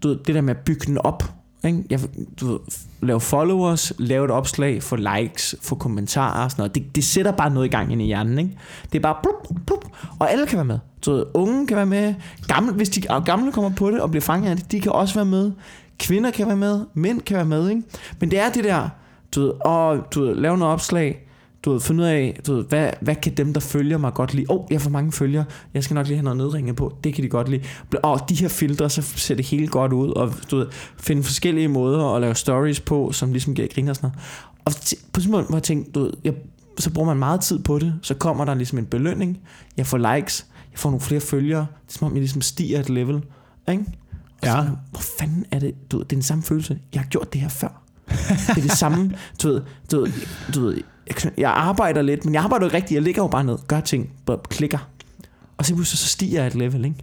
du 0.03 0.07
ved, 0.07 0.17
det 0.27 0.35
der 0.35 0.41
med 0.41 0.55
at 0.55 0.61
bygge 0.65 0.85
den 0.85 0.97
op, 0.97 1.23
ikke? 1.65 1.83
Jeg, 1.89 1.99
du 2.41 2.47
ved, 2.47 2.59
lave 3.01 3.19
followers, 3.19 3.93
lave 3.97 4.25
et 4.25 4.31
opslag, 4.31 4.83
få 4.83 4.95
likes, 4.95 5.55
få 5.61 5.75
kommentarer 5.75 6.43
og 6.43 6.51
sådan 6.51 6.61
noget. 6.61 6.75
Det, 6.75 6.95
det 6.95 7.03
sætter 7.03 7.31
bare 7.31 7.49
noget 7.49 7.65
i 7.67 7.69
gang 7.69 7.91
ind 7.91 8.01
i 8.01 8.05
hjernen, 8.05 8.39
ikke? 8.39 8.57
Det 8.91 8.97
er 8.97 9.01
bare 9.01 9.15
plup, 9.23 9.65
plup, 9.67 9.85
og 10.19 10.31
alle 10.31 10.47
kan 10.47 10.57
være 10.57 10.65
med. 10.65 10.79
Du 11.05 11.11
ved, 11.11 11.25
unge 11.33 11.67
kan 11.67 11.77
være 11.77 11.85
med, 11.85 12.13
gamle, 12.47 12.73
hvis 12.73 12.89
de 12.89 13.01
og 13.09 13.23
gamle 13.23 13.51
kommer 13.51 13.71
på 13.75 13.91
det 13.91 14.01
og 14.01 14.09
bliver 14.09 14.21
fanget 14.21 14.49
af 14.49 14.57
det, 14.57 14.71
de 14.71 14.81
kan 14.81 14.91
også 14.91 15.15
være 15.15 15.25
med. 15.25 15.51
Kvinder 15.99 16.31
kan 16.31 16.47
være 16.47 16.57
med, 16.57 16.85
mænd 16.93 17.21
kan 17.21 17.37
være 17.37 17.45
med, 17.45 17.69
ikke? 17.69 17.83
Men 18.19 18.31
det 18.31 18.39
er 18.39 18.49
det 18.49 18.63
der, 18.63 18.89
du 19.35 19.41
ved, 19.41 19.51
og 19.65 19.97
du 20.13 20.25
ved, 20.25 20.35
lave 20.35 20.57
noget 20.57 20.73
opslag, 20.73 21.27
du 21.65 21.71
ved, 21.71 21.81
finde 21.81 22.03
ud 22.03 22.07
af, 22.07 22.39
du 22.47 22.55
ved, 22.55 22.63
hvad, 22.63 22.89
hvad 23.01 23.15
kan 23.15 23.33
dem, 23.33 23.53
der 23.53 23.59
følger 23.61 23.97
mig 23.97 24.13
godt 24.13 24.33
lide? 24.33 24.45
Åh, 24.49 24.57
oh, 24.59 24.65
jeg 24.71 24.81
for 24.81 24.89
mange 24.89 25.11
følgere, 25.11 25.45
jeg 25.73 25.83
skal 25.83 25.93
nok 25.95 26.07
lige 26.07 26.17
have 26.17 26.23
noget 26.23 26.37
nedringet 26.37 26.75
på, 26.75 26.97
det 27.03 27.13
kan 27.13 27.23
de 27.23 27.29
godt 27.29 27.49
lide. 27.49 27.63
Og 28.03 28.11
oh, 28.11 28.19
de 28.29 28.35
her 28.35 28.47
filtre, 28.47 28.89
så 28.89 29.01
ser 29.01 29.35
det 29.35 29.45
helt 29.45 29.71
godt 29.71 29.93
ud, 29.93 30.09
og 30.09 30.33
du 30.51 30.57
ved, 30.57 30.67
finde 30.97 31.23
forskellige 31.23 31.67
måder 31.67 32.15
at 32.15 32.21
lave 32.21 32.35
stories 32.35 32.79
på, 32.79 33.11
som 33.11 33.31
ligesom 33.31 33.55
giver 33.55 33.67
griner 33.75 33.89
og 33.91 33.95
sådan 33.95 34.09
noget. 34.09 34.23
Og 34.65 34.73
på 35.13 35.19
sådan 35.19 35.31
måde, 35.31 35.43
hvor 35.43 35.55
jeg 35.55 35.63
tænkte, 35.63 35.91
du 35.91 35.99
ved, 36.03 36.13
jeg, 36.23 36.33
så 36.79 36.89
bruger 36.89 37.07
man 37.07 37.17
meget 37.17 37.41
tid 37.41 37.59
på 37.59 37.79
det, 37.79 37.93
så 38.01 38.13
kommer 38.13 38.45
der 38.45 38.53
ligesom 38.53 38.77
en 38.79 38.85
belønning, 38.85 39.39
jeg 39.77 39.87
får 39.87 40.15
likes, 40.15 40.45
jeg 40.71 40.79
får 40.79 40.89
nogle 40.89 41.01
flere 41.01 41.21
følgere, 41.21 41.59
det 41.87 41.93
er 41.93 41.97
som 41.97 42.05
om 42.07 42.13
jeg 42.13 42.19
ligesom 42.21 42.41
stiger 42.41 42.79
et 42.79 42.89
level, 42.89 43.21
ikke? 43.71 43.83
Og 44.41 44.47
så, 44.47 44.57
Ja. 44.57 44.63
hvor 44.91 45.01
fanden 45.19 45.45
er 45.51 45.59
det, 45.59 45.91
du 45.91 45.97
ved, 45.97 46.05
det 46.05 46.11
er 46.11 46.15
den 46.15 46.23
samme 46.23 46.43
følelse, 46.43 46.79
jeg 46.93 47.01
har 47.01 47.07
gjort 47.07 47.33
det 47.33 47.41
her 47.41 47.49
før. 47.49 47.81
Det 48.47 48.57
er 48.57 48.61
det 48.61 48.71
samme, 48.71 49.11
du 49.43 49.47
ved, 49.47 49.61
du 49.91 49.99
ved, 49.99 50.11
du 50.55 50.61
ved 50.61 50.81
jeg, 51.07 51.31
jeg 51.37 51.51
arbejder 51.51 52.01
lidt, 52.01 52.25
men 52.25 52.33
jeg 52.33 52.43
arbejder 52.43 52.65
jo 52.65 52.67
ikke 52.67 52.77
rigtigt, 52.77 52.95
jeg 52.95 53.01
ligger 53.01 53.21
jo 53.21 53.27
bare 53.27 53.43
ned, 53.43 53.57
gør 53.67 53.79
ting, 53.79 54.09
bare 54.25 54.39
klikker. 54.49 54.89
Og 55.57 55.65
så 55.65 55.75
pludselig 55.75 55.97
så 55.99 56.07
stiger 56.07 56.39
jeg 56.39 56.47
et 56.47 56.55
level, 56.55 56.85
ikke? 56.85 56.97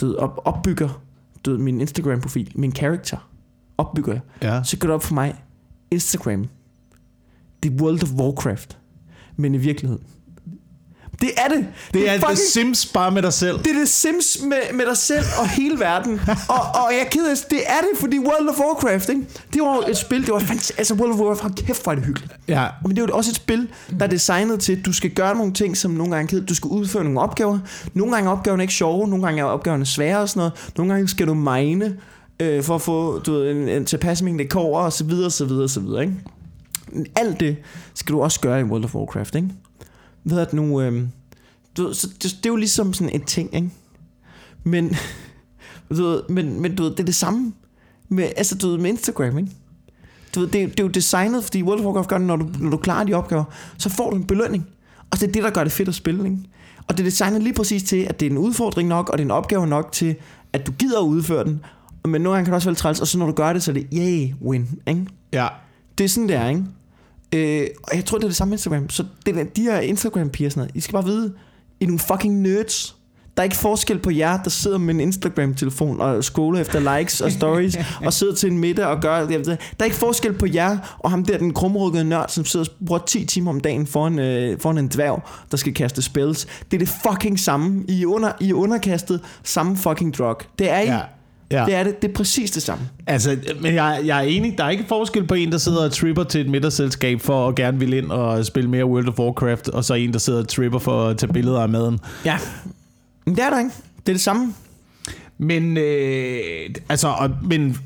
Du 0.00 0.16
op, 0.16 0.40
opbygger, 0.44 1.02
du 1.44 1.58
min 1.58 1.80
Instagram-profil, 1.80 2.52
min 2.54 2.72
character, 2.72 3.30
opbygger 3.78 4.12
jeg. 4.12 4.22
ja. 4.42 4.62
Så 4.62 4.78
går 4.78 4.88
det 4.88 4.94
op 4.94 5.02
for 5.02 5.14
mig, 5.14 5.44
Instagram, 5.90 6.48
det 7.62 7.72
er 7.72 7.82
World 7.82 8.02
of 8.02 8.12
Warcraft, 8.12 8.78
men 9.36 9.54
i 9.54 9.58
virkeligheden. 9.58 10.04
Det 11.20 11.30
er 11.36 11.48
det. 11.48 11.66
Det 11.94 12.08
er 12.10 12.14
fucking- 12.18 12.26
The 12.26 12.36
Sims 12.36 12.86
bare 12.86 13.10
med 13.10 13.22
dig 13.22 13.32
selv. 13.32 13.58
det 13.58 13.66
er 13.66 13.78
det 13.78 13.88
Sims 13.88 14.38
med, 14.42 14.58
med 14.74 14.86
dig 14.86 14.96
selv 14.96 15.24
og 15.38 15.48
hele 15.48 15.80
verden. 15.80 16.20
og, 16.48 16.60
og 16.74 16.88
jeg 16.92 17.00
er 17.00 17.08
ked 17.10 17.26
af 17.30 17.36
det. 17.36 17.50
Det 17.50 17.60
er 17.66 17.80
det, 17.80 18.00
fordi 18.00 18.18
World 18.18 18.48
of 18.48 18.58
Warcraft, 18.60 19.08
ikke? 19.08 19.22
Det 19.54 19.62
var 19.62 19.84
et 19.88 19.96
spil, 19.96 20.20
det 20.26 20.32
var 20.32 20.38
fantastisk. 20.38 20.78
Altså 20.78 20.94
World 20.94 21.12
of 21.12 21.18
Warcraft, 21.18 21.54
kæft, 21.66 21.82
hvor 21.82 21.92
er 21.92 21.96
det 21.96 22.04
hyggeligt. 22.04 22.32
Ja. 22.48 22.66
Men 22.82 22.90
det 22.96 23.02
er 23.02 23.06
jo 23.08 23.16
også 23.16 23.30
et 23.30 23.36
spil, 23.36 23.68
der 23.98 24.04
er 24.04 24.10
designet 24.10 24.60
til, 24.60 24.72
at 24.76 24.86
du 24.86 24.92
skal 24.92 25.10
gøre 25.10 25.36
nogle 25.36 25.52
ting, 25.52 25.76
som 25.76 25.90
nogle 25.90 26.12
gange 26.12 26.24
er 26.24 26.28
kedeligt. 26.30 26.48
Du 26.48 26.54
skal 26.54 26.68
udføre 26.68 27.04
nogle 27.04 27.20
opgaver. 27.20 27.58
Nogle 27.94 28.14
gange 28.14 28.28
er 28.30 28.32
opgaverne 28.32 28.62
ikke 28.62 28.74
sjove, 28.74 29.08
nogle 29.08 29.24
gange 29.24 29.40
er 29.40 29.44
opgaverne 29.44 29.86
svære 29.86 30.18
og 30.18 30.28
sådan 30.28 30.38
noget. 30.40 30.52
Nogle 30.76 30.92
gange 30.92 31.08
skal 31.08 31.26
du 31.26 31.34
mine 31.34 31.96
øh, 32.40 32.62
for 32.62 32.74
at 32.74 32.82
få 32.82 33.18
du 33.18 33.32
ved, 33.32 33.50
en, 33.50 33.68
en 33.68 33.84
tilpas 33.84 34.22
mængde 34.22 34.44
kover 34.44 34.80
og 34.80 34.92
så 34.92 35.04
videre, 35.04 35.26
og 35.26 35.32
så 35.32 35.44
videre, 35.44 35.64
og 35.64 35.70
så 35.70 35.80
videre, 35.80 36.02
ikke? 36.02 36.14
Alt 37.16 37.40
det 37.40 37.56
skal 37.94 38.12
du 38.14 38.22
også 38.22 38.40
gøre 38.40 38.60
i 38.60 38.64
World 38.64 38.84
of 38.84 38.94
Warcraft, 38.94 39.34
ikke? 39.34 39.48
Ved 40.24 40.38
at 40.38 40.52
nu... 40.52 40.80
Øh, 40.80 41.02
du 41.76 41.82
ved, 41.86 41.94
så 41.94 42.06
det, 42.08 42.22
det, 42.22 42.46
er 42.46 42.50
jo 42.50 42.56
ligesom 42.56 42.92
sådan 42.92 43.14
en 43.14 43.24
ting, 43.24 43.54
ikke? 43.54 43.70
Men, 44.64 44.88
du 45.90 46.02
ved, 46.02 46.22
men, 46.28 46.60
men 46.60 46.74
du 46.76 46.82
ved, 46.82 46.90
det 46.90 47.00
er 47.00 47.04
det 47.04 47.14
samme 47.14 47.52
med, 48.08 48.24
altså, 48.36 48.54
du 48.58 48.68
ved, 48.68 48.78
med 48.78 48.90
Instagram, 48.90 49.38
ikke? 49.38 49.50
Du 50.34 50.40
ved, 50.40 50.48
det, 50.48 50.62
er- 50.62 50.66
det 50.68 50.80
er 50.80 50.84
jo 50.84 50.90
designet, 50.90 51.44
fordi 51.44 51.62
World 51.62 51.80
of 51.80 51.86
Warcraft 51.86 52.08
gør 52.08 52.18
det, 52.18 52.26
når 52.26 52.36
du, 52.36 52.48
når 52.60 52.70
du 52.70 52.76
klarer 52.76 53.04
de 53.04 53.14
opgaver, 53.14 53.44
så 53.78 53.88
får 53.88 54.10
du 54.10 54.16
en 54.16 54.24
belønning. 54.24 54.66
Og 55.10 55.20
det 55.20 55.28
er 55.28 55.32
det, 55.32 55.42
der 55.42 55.50
gør 55.50 55.64
det 55.64 55.72
fedt 55.72 55.88
at 55.88 55.94
spille, 55.94 56.24
ikke? 56.24 56.38
Og 56.88 56.96
det 56.98 57.04
er 57.04 57.08
designet 57.10 57.42
lige 57.42 57.52
præcis 57.54 57.82
til, 57.82 57.96
at 57.96 58.20
det 58.20 58.26
er 58.26 58.30
en 58.30 58.38
udfordring 58.38 58.88
nok, 58.88 59.08
og 59.08 59.18
det 59.18 59.22
er 59.22 59.26
en 59.26 59.30
opgave 59.30 59.66
nok 59.66 59.92
til, 59.92 60.16
at 60.52 60.66
du 60.66 60.72
gider 60.72 60.98
at 61.00 61.04
udføre 61.06 61.44
den. 61.44 61.60
Men 62.04 62.20
nogle 62.20 62.36
gange 62.36 62.44
kan 62.44 62.52
det 62.52 62.56
også 62.56 62.68
være 62.68 62.74
træls, 62.76 63.00
og 63.00 63.06
så 63.06 63.18
når 63.18 63.26
du 63.26 63.32
gør 63.32 63.52
det, 63.52 63.62
så 63.62 63.70
er 63.70 63.74
det, 63.74 63.86
yay, 63.92 64.34
win, 64.42 64.68
ikke? 64.86 65.06
Ja. 65.32 65.48
Det 65.98 66.04
er 66.04 66.08
sådan, 66.08 66.28
det 66.28 66.36
er, 66.36 66.48
ikke? 66.48 66.64
Øh, 67.34 67.66
og 67.82 67.96
jeg 67.96 68.04
tror, 68.04 68.18
det 68.18 68.24
er 68.24 68.28
det 68.28 68.36
samme 68.36 68.54
Instagram. 68.54 68.90
Så 68.90 69.04
det 69.26 69.34
der, 69.34 69.44
de 69.44 69.62
her 69.62 69.80
Instagram-piger 69.80 70.50
sådan 70.50 70.60
noget, 70.60 70.76
I 70.76 70.80
skal 70.80 70.92
bare 70.92 71.04
vide, 71.04 71.32
I 71.80 71.84
er 71.84 71.88
nogle 71.88 71.98
fucking 71.98 72.40
nerds. 72.40 72.96
Der 73.36 73.42
er 73.42 73.44
ikke 73.44 73.56
forskel 73.56 73.98
på 73.98 74.10
jer, 74.10 74.42
der 74.42 74.50
sidder 74.50 74.78
med 74.78 74.94
en 74.94 75.00
Instagram-telefon 75.00 76.00
og 76.00 76.24
scroller 76.24 76.60
efter 76.60 76.98
likes 76.98 77.20
og 77.20 77.32
stories, 77.32 77.78
og 78.06 78.12
sidder 78.12 78.34
til 78.34 78.50
en 78.50 78.58
middag 78.58 78.86
og 78.86 79.00
gør 79.00 79.26
det. 79.26 79.46
Der 79.46 79.56
er 79.80 79.84
ikke 79.84 79.96
forskel 79.96 80.32
på 80.32 80.46
jer 80.54 80.96
og 80.98 81.10
ham 81.10 81.24
der, 81.24 81.38
den 81.38 81.54
krumrykkede 81.54 82.04
nørd, 82.04 82.28
som 82.28 82.44
sidder 82.44 82.66
og 82.66 82.86
bruger 82.86 83.00
10 83.06 83.24
timer 83.24 83.50
om 83.50 83.60
dagen 83.60 83.86
foran, 83.86 84.18
øh, 84.18 84.60
foran 84.60 84.78
en 84.78 84.88
dværg, 84.88 85.22
der 85.50 85.56
skal 85.56 85.74
kaste 85.74 86.02
spells. 86.02 86.46
Det 86.70 86.74
er 86.74 86.78
det 86.78 86.88
fucking 87.10 87.40
samme. 87.40 87.84
I 87.88 88.02
er, 88.02 88.06
under, 88.06 88.32
I 88.40 88.50
er 88.50 88.54
underkastet 88.54 89.20
samme 89.42 89.76
fucking 89.76 90.18
drug. 90.18 90.36
Det 90.58 90.70
er 90.70 90.80
I. 90.80 90.86
Ja. 90.86 91.00
Ja. 91.52 91.64
Det 91.66 91.74
er 91.74 91.82
det. 91.82 92.02
Det 92.02 92.10
er 92.10 92.14
præcis 92.14 92.50
det 92.50 92.62
samme. 92.62 92.88
Altså, 93.06 93.36
men 93.60 93.74
jeg, 93.74 94.00
jeg 94.04 94.18
er 94.18 94.22
enig, 94.22 94.58
der 94.58 94.64
er 94.64 94.70
ikke 94.70 94.84
forskel 94.88 95.26
på 95.26 95.34
en, 95.34 95.52
der 95.52 95.58
sidder 95.58 95.84
og 95.84 95.92
tripper 95.92 96.24
til 96.24 96.40
et 96.40 96.50
middagsselskab 96.50 97.20
for 97.20 97.48
at 97.48 97.54
gerne 97.54 97.78
vil 97.78 97.92
ind 97.92 98.10
og 98.10 98.46
spille 98.46 98.70
mere 98.70 98.84
World 98.84 99.08
of 99.08 99.18
Warcraft, 99.18 99.68
og 99.68 99.84
så 99.84 99.94
en, 99.94 100.12
der 100.12 100.18
sidder 100.18 100.38
og 100.38 100.48
tripper 100.48 100.78
for 100.78 101.08
at 101.08 101.18
tage 101.18 101.32
billeder 101.32 101.60
af 101.60 101.68
maden. 101.68 101.98
Ja. 102.24 102.38
Men 103.26 103.36
det 103.36 103.44
er 103.44 103.50
der 103.50 103.58
ikke. 103.58 103.70
Det 103.96 104.08
er 104.08 104.12
det 104.12 104.20
samme. 104.20 104.54
Men, 105.38 105.76
øh, 105.76 106.40
altså, 106.88 107.08
og, 107.08 107.30
men, 107.42 107.76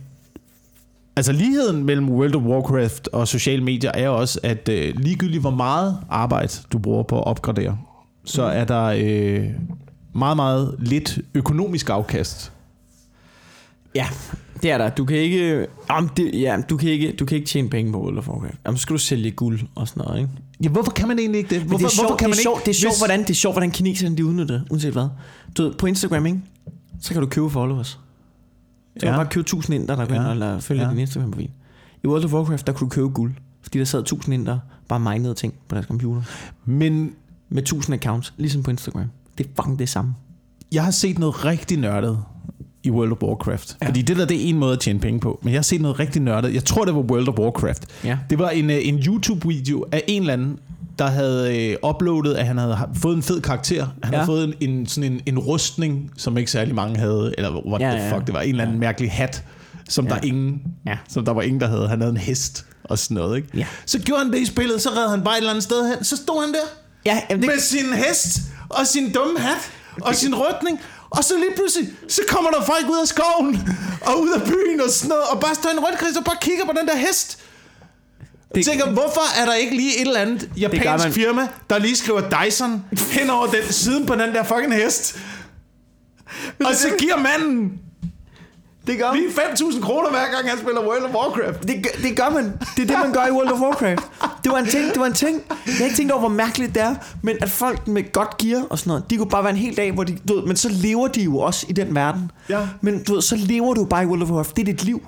altså 1.16 1.32
ligheden 1.32 1.84
mellem 1.84 2.10
World 2.10 2.34
of 2.34 2.42
Warcraft 2.42 3.08
og 3.12 3.28
sociale 3.28 3.64
medier 3.64 3.90
er 3.94 4.08
også, 4.08 4.40
at 4.42 4.68
øh, 4.68 4.94
ligegyldigt 4.96 5.40
hvor 5.40 5.50
meget 5.50 5.98
arbejde 6.10 6.52
du 6.72 6.78
bruger 6.78 7.02
på 7.02 7.18
at 7.18 7.26
opgradere, 7.26 7.78
så 8.24 8.42
er 8.42 8.64
der 8.64 8.84
øh, 8.84 9.44
meget, 10.14 10.36
meget 10.36 10.74
lidt 10.78 11.18
økonomisk 11.34 11.90
afkast. 11.90 12.52
Ja, 13.94 14.06
det 14.62 14.70
er 14.70 14.78
der. 14.78 14.90
Du 14.90 15.04
kan 15.04 15.16
ikke, 15.16 15.66
om 15.88 16.08
det, 16.08 16.30
ja, 16.40 16.56
du 16.70 16.76
kan 16.76 16.88
ikke, 16.90 17.12
du 17.12 17.24
kan 17.24 17.34
ikke 17.36 17.46
tjene 17.48 17.70
penge 17.70 17.92
på 17.92 18.02
World 18.02 18.18
of 18.18 18.28
Warcraft. 18.28 18.54
Jamen, 18.66 18.78
så 18.78 18.82
skal 18.82 18.94
du 18.94 18.98
sælge 18.98 19.30
guld 19.30 19.60
og 19.74 19.88
sådan 19.88 20.02
noget, 20.06 20.20
ikke? 20.20 20.30
Ja, 20.62 20.68
hvorfor 20.68 20.92
kan 20.92 21.08
man 21.08 21.18
egentlig 21.18 21.38
ikke 21.38 21.50
det? 21.54 21.60
Men 21.60 21.68
Hvorfor, 21.68 21.78
det 21.86 21.92
er 21.92 21.96
sjovt, 21.96 22.06
hvorfor 22.08 22.16
kan 22.16 22.28
man 22.28 22.32
det 22.32 22.38
er 22.38 22.42
sjovt, 22.42 22.58
ikke? 22.58 22.64
det 22.66 22.70
er 22.70 22.80
sjovt, 22.80 22.92
hvis- 22.92 23.00
hvordan, 23.00 23.20
det 23.20 23.30
er 23.30 23.34
sjovt, 23.34 23.54
hvordan 23.54 23.70
kineserne 23.70 24.16
de 24.16 24.24
udnytter 24.26 24.54
det, 24.58 24.64
uanset 24.70 24.92
hvad. 24.92 25.08
Du 25.56 25.62
ved, 25.62 25.72
på 25.74 25.86
Instagram, 25.86 26.26
ikke? 26.26 26.40
Så 27.00 27.12
kan 27.12 27.22
du 27.22 27.28
købe 27.28 27.50
followers. 27.50 27.88
Så 27.88 27.98
kan 29.00 29.08
Ja. 29.08 29.12
du 29.14 29.18
bare 29.18 29.26
købe 29.30 29.40
1000 29.44 29.74
ind, 29.74 29.88
der 29.88 29.96
går 30.06 30.14
Ja. 30.14 30.30
eller 30.30 30.60
følger 30.60 30.84
Ja. 30.84 30.90
din 30.90 30.98
Instagram-profil. 30.98 31.50
I 32.04 32.06
World 32.06 32.24
of 32.24 32.32
Warcraft, 32.32 32.66
der 32.66 32.72
kunne 32.72 32.84
du 32.90 32.94
købe 32.94 33.08
guld. 33.08 33.32
Fordi 33.62 33.78
der 33.78 33.84
sad 33.84 34.00
1000 34.00 34.34
ind, 34.34 34.46
der 34.46 34.58
bare 34.88 35.00
minede 35.00 35.34
ting 35.34 35.54
på 35.68 35.74
deres 35.74 35.86
computer. 35.86 36.22
Men 36.64 37.12
Med 37.48 37.62
1000 37.62 37.94
accounts, 37.94 38.34
ligesom 38.36 38.62
på 38.62 38.70
Instagram. 38.70 39.04
Det 39.38 39.46
er 39.46 39.50
fucking 39.56 39.78
det 39.78 39.88
samme. 39.88 40.14
jeg 40.72 40.84
har 40.84 40.90
set 40.90 41.18
noget 41.18 41.44
rigtig 41.44 41.78
nørdet 41.78 42.18
i 42.84 42.90
World 42.90 43.12
of 43.12 43.18
Warcraft. 43.22 43.76
Ja. 43.82 43.86
Fordi 43.86 44.02
det 44.02 44.16
der, 44.16 44.24
det 44.24 44.44
er 44.44 44.48
en 44.48 44.58
måde 44.58 44.72
at 44.72 44.80
tjene 44.80 44.98
penge 45.00 45.20
på. 45.20 45.38
Men 45.42 45.52
jeg 45.52 45.58
har 45.58 45.62
set 45.62 45.80
noget 45.80 45.98
rigtig 45.98 46.22
nørdet. 46.22 46.54
Jeg 46.54 46.64
tror, 46.64 46.84
det 46.84 46.94
var 46.94 47.00
World 47.00 47.28
of 47.28 47.34
Warcraft. 47.38 47.86
Ja. 48.04 48.18
Det 48.30 48.38
var 48.38 48.50
en, 48.50 48.70
øh, 48.70 48.76
en 48.88 48.98
YouTube-video 48.98 49.84
af 49.92 50.02
en 50.08 50.22
eller 50.22 50.32
anden, 50.32 50.58
der 50.98 51.06
havde 51.06 51.68
øh, 51.70 51.76
uploadet, 51.90 52.34
at 52.34 52.46
han 52.46 52.58
havde 52.58 52.74
ha- 52.74 52.84
fået 52.94 53.16
en 53.16 53.22
fed 53.22 53.40
karakter. 53.40 53.86
Han 54.02 54.12
Ja. 54.12 54.18
havde 54.18 54.26
fået 54.26 54.54
en, 54.60 54.70
en, 54.70 54.86
sådan 54.86 55.12
en, 55.12 55.20
en 55.26 55.38
rustning, 55.38 56.10
som 56.16 56.38
ikke 56.38 56.50
særlig 56.50 56.74
mange 56.74 56.96
havde. 56.98 57.34
Eller 57.38 57.66
what 57.66 57.80
Ja, 57.80 57.88
ja, 57.88 57.94
the 57.96 58.04
ja. 58.04 58.14
fuck, 58.16 58.26
det 58.26 58.34
var 58.34 58.40
en 58.40 58.50
eller 58.50 58.64
anden 58.64 58.78
mærkelig 58.80 59.12
hat, 59.12 59.44
som, 59.88 60.06
Ja. 60.06 60.14
der 60.14 60.20
ingen, 60.22 60.62
Ja. 60.86 60.96
som 61.08 61.24
der 61.24 61.32
var 61.32 61.42
ingen, 61.42 61.60
der 61.60 61.66
havde. 61.66 61.88
Han 61.88 62.00
havde 62.00 62.10
en 62.10 62.16
hest 62.16 62.66
og 62.84 62.98
sådan 62.98 63.14
noget. 63.14 63.36
Ikke? 63.36 63.48
Ja. 63.54 63.66
Så 63.86 63.98
gjorde 63.98 64.22
han 64.22 64.32
det 64.32 64.38
i 64.38 64.44
spillet, 64.46 64.82
så 64.82 64.88
red 64.88 65.10
han 65.10 65.22
bare 65.24 65.34
et 65.34 65.38
eller 65.38 65.50
andet 65.50 65.64
sted 65.64 65.88
hen. 65.94 66.04
Så 66.04 66.16
stod 66.16 66.44
han 66.44 66.52
der 66.52 66.58
Ja, 67.06 67.18
jamen, 67.30 67.42
det, 67.42 67.50
med 67.54 67.60
sin 67.60 67.92
hest 68.08 68.38
og 68.68 68.86
sin 68.86 69.12
dumme 69.12 69.38
hat 69.38 69.70
og 70.02 70.14
sin 70.14 70.34
rødning. 70.34 70.80
Og 71.16 71.24
så 71.24 71.34
lige 71.38 71.50
pludselig, 71.56 71.88
så 72.08 72.20
kommer 72.28 72.50
der 72.50 72.62
folk 72.64 72.86
ud 72.90 72.98
af 73.00 73.08
skoven 73.08 73.68
og 74.00 74.20
ud 74.22 74.30
af 74.32 74.42
byen 74.42 74.80
og 74.80 74.90
sådan 74.90 75.08
noget, 75.08 75.24
og 75.24 75.40
bare 75.40 75.54
står 75.54 75.70
en 75.70 75.78
rundkreds 75.80 76.16
og 76.16 76.24
bare 76.24 76.36
kigger 76.40 76.64
på 76.64 76.72
den 76.80 76.88
der 76.88 76.96
hest. 76.96 77.38
Det- 78.54 78.64
tænker, 78.66 78.90
hvorfor 78.90 79.40
er 79.40 79.46
der 79.46 79.54
ikke 79.54 79.76
lige 79.76 79.94
et 79.96 80.06
eller 80.06 80.20
andet 80.20 80.50
japansk 80.56 81.04
man. 81.04 81.12
firma, 81.12 81.48
der 81.70 81.78
lige 81.78 81.96
skriver 81.96 82.20
Dyson 82.44 82.84
hen 83.10 83.30
over 83.30 83.46
den 83.46 83.72
siden 83.72 84.06
på 84.06 84.14
den 84.14 84.34
der 84.34 84.42
fucking 84.44 84.74
hest? 84.74 85.16
Og 86.64 86.74
så 86.74 86.88
giver 86.98 87.16
manden 87.16 87.72
det 88.86 88.98
gør 88.98 89.12
lige 89.14 89.28
5.000 89.28 89.80
kroner 89.82 90.10
hver 90.10 90.30
gang, 90.34 90.48
han 90.50 90.58
spiller 90.58 90.80
World 90.80 91.02
of 91.04 91.14
Warcraft. 91.14 91.62
Det, 91.62 91.74
gør- 91.82 92.02
det 92.08 92.16
gør 92.16 92.30
man. 92.30 92.44
Det 92.76 92.82
er 92.82 92.86
det, 92.86 92.98
man 93.04 93.12
gør 93.12 93.26
i 93.26 93.30
World 93.30 93.52
of 93.52 93.60
Warcraft. 93.60 94.02
Det 94.44 94.52
var 94.52 94.58
en 94.58 94.66
ting, 94.66 94.88
det 94.92 95.00
var 95.00 95.06
en 95.06 95.12
ting. 95.12 95.42
Jeg 95.66 95.74
har 95.78 95.84
ikke 95.84 95.96
tænkt 95.96 96.12
over, 96.12 96.20
hvor 96.20 96.28
mærkeligt 96.28 96.74
det 96.74 96.82
er, 96.82 96.94
men 97.22 97.36
at 97.40 97.50
folk 97.50 97.88
med 97.88 98.12
godt 98.12 98.36
gear 98.38 98.62
og 98.70 98.78
sådan 98.78 98.88
noget, 98.88 99.10
de 99.10 99.16
kunne 99.16 99.30
bare 99.30 99.44
være 99.44 99.50
en 99.52 99.58
hel 99.58 99.76
dag, 99.76 99.92
hvor 99.92 100.04
de, 100.04 100.18
du 100.28 100.34
ved, 100.34 100.42
men 100.46 100.56
så 100.56 100.68
lever 100.68 101.08
de 101.08 101.22
jo 101.22 101.38
også 101.38 101.66
i 101.68 101.72
den 101.72 101.94
verden. 101.94 102.30
Ja. 102.48 102.68
Men 102.80 103.02
du 103.04 103.14
ved, 103.14 103.22
så 103.22 103.36
lever 103.36 103.74
du 103.74 103.84
bare 103.84 104.02
i 104.02 104.06
World 104.06 104.22
of 104.22 104.28
Warcraft. 104.30 104.56
Det 104.56 104.62
er 104.68 104.72
dit 104.72 104.84
liv. 104.84 105.02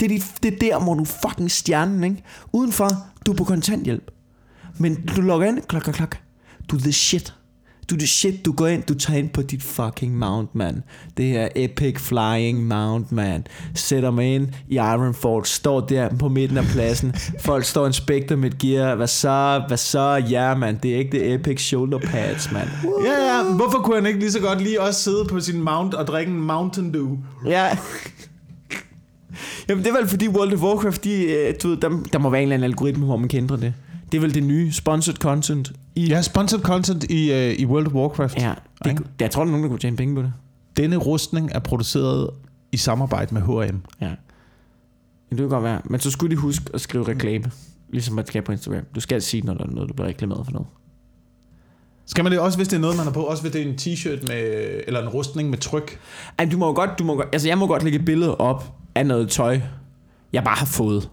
Det 0.00 0.06
er, 0.06 0.08
dit, 0.08 0.24
det 0.42 0.52
er 0.54 0.58
der, 0.58 0.84
hvor 0.84 0.94
du 0.94 1.04
fucking 1.04 1.50
stjernen, 1.50 2.04
ikke? 2.04 2.22
Udenfor, 2.52 2.90
du 3.26 3.32
er 3.32 3.36
på 3.36 3.44
kontanthjælp. 3.44 4.10
Men 4.78 5.06
du 5.16 5.20
logger 5.20 5.46
ind, 5.48 5.60
klok, 5.68 5.82
klok, 5.82 5.94
klok. 5.94 6.16
Du 6.70 6.76
er 6.76 6.80
the 6.80 6.92
shit. 6.92 7.34
Du 7.90 7.94
er 7.94 8.06
shit, 8.06 8.44
du 8.44 8.52
går 8.52 8.66
ind, 8.66 8.82
du 8.82 8.94
tager 8.94 9.18
ind 9.18 9.28
på 9.28 9.42
dit 9.42 9.62
fucking 9.62 10.18
mount, 10.18 10.54
man. 10.54 10.82
Det 11.16 11.24
her 11.24 11.48
epic 11.56 11.98
flying 11.98 12.66
mount, 12.66 13.12
man. 13.12 13.46
Sætter 13.74 14.10
mig 14.10 14.34
ind 14.34 14.48
i 14.68 14.74
Ironford, 14.74 15.44
står 15.44 15.80
der 15.80 16.16
på 16.18 16.28
midten 16.28 16.58
af 16.58 16.64
pladsen. 16.64 17.14
Folk 17.40 17.64
står 17.64 17.80
og 17.80 17.86
inspekter 17.86 18.36
mit 18.36 18.58
gear. 18.58 18.94
Hvad 18.94 19.06
så? 19.06 19.62
Hvad 19.68 19.76
så? 19.76 20.24
Ja, 20.30 20.54
man. 20.54 20.78
Det 20.82 20.94
er 20.94 20.98
ikke 20.98 21.18
det 21.18 21.34
epic 21.34 21.60
shoulder 21.60 21.98
pads, 21.98 22.52
man. 22.52 22.68
Ja, 23.04 23.36
ja. 23.36 23.54
Hvorfor 23.54 23.78
kunne 23.78 23.96
han 23.96 24.06
ikke 24.06 24.18
lige 24.18 24.32
så 24.32 24.40
godt 24.40 24.62
lige 24.62 24.80
også 24.80 25.02
sidde 25.02 25.24
på 25.24 25.40
sin 25.40 25.60
mount 25.60 25.94
og 25.94 26.06
drikke 26.06 26.32
en 26.32 26.40
Mountain 26.40 26.94
Dew? 26.94 27.16
Ja. 27.46 27.78
Jamen, 29.68 29.84
det 29.84 29.90
er 29.90 29.98
vel 29.98 30.08
fordi 30.08 30.28
World 30.28 30.52
of 30.52 30.62
Warcraft, 30.62 31.04
de, 31.04 31.24
øh, 31.24 31.54
du 31.62 31.68
ved, 31.68 31.76
der, 31.76 32.02
der 32.12 32.18
må 32.18 32.30
være 32.30 32.42
en 32.42 32.48
eller 32.48 32.54
anden 32.54 32.70
algoritme, 32.70 33.04
hvor 33.04 33.16
man 33.16 33.28
kan 33.28 33.38
ændre 33.38 33.56
det. 33.56 33.74
Det 34.12 34.18
er 34.18 34.20
vel 34.20 34.34
det 34.34 34.42
nye 34.42 34.72
sponsored 34.72 35.16
content 35.16 35.72
i... 35.94 36.06
Ja, 36.06 36.22
sponsored 36.22 36.62
content 36.62 37.04
i, 37.10 37.30
uh, 37.30 37.60
i 37.60 37.66
World 37.66 37.86
of 37.86 37.92
Warcraft. 37.92 38.36
Ja, 38.36 38.54
det, 38.84 38.90
Ikke? 38.90 39.02
jeg 39.20 39.30
tror, 39.30 39.42
der 39.42 39.46
er 39.46 39.50
nogen, 39.50 39.62
der 39.64 39.68
kunne 39.70 39.78
tjene 39.78 39.96
penge 39.96 40.14
på 40.14 40.22
det. 40.22 40.32
Denne 40.76 40.96
rustning 40.96 41.50
er 41.54 41.58
produceret 41.58 42.30
i 42.72 42.76
samarbejde 42.76 43.34
med 43.34 43.42
H&M. 43.42 43.80
Ja. 44.00 44.10
Det 45.30 45.38
kan 45.38 45.48
godt 45.48 45.64
være. 45.64 45.80
Men 45.84 46.00
så 46.00 46.10
skulle 46.10 46.36
de 46.36 46.40
huske 46.40 46.64
at 46.74 46.80
skrive 46.80 47.08
reklame. 47.08 47.44
Ligesom 47.92 48.14
man 48.14 48.26
skal 48.26 48.42
på 48.42 48.52
Instagram. 48.52 48.84
Du 48.94 49.00
skal 49.00 49.22
sige, 49.22 49.40
når 49.42 49.54
der 49.54 49.64
er 49.64 49.70
noget, 49.70 49.88
du 49.88 49.94
bliver 49.94 50.08
reklameret 50.08 50.44
for 50.44 50.52
noget. 50.52 50.68
Skal 52.06 52.24
man 52.24 52.32
det 52.32 52.40
også, 52.40 52.58
hvis 52.58 52.68
det 52.68 52.76
er 52.76 52.80
noget, 52.80 52.96
man 52.96 53.06
har 53.06 53.12
på? 53.12 53.22
Også 53.22 53.42
hvis 53.42 53.52
det 53.52 53.62
er 53.62 53.66
en 53.66 53.74
t-shirt 53.80 54.26
med, 54.28 54.80
eller 54.86 55.02
en 55.02 55.08
rustning 55.08 55.50
med 55.50 55.58
tryk? 55.58 56.00
Ej, 56.38 56.44
du 56.52 56.58
må 56.58 56.72
godt, 56.72 56.90
du 56.98 57.04
må 57.04 57.14
godt, 57.16 57.28
altså 57.32 57.48
jeg 57.48 57.58
må 57.58 57.66
godt 57.66 57.82
lægge 57.82 57.98
et 57.98 58.04
billede 58.04 58.36
op 58.36 58.74
af 58.94 59.06
noget 59.06 59.28
tøj, 59.28 59.60
jeg 60.32 60.44
bare 60.44 60.56
har 60.56 60.66
fået. 60.66 61.10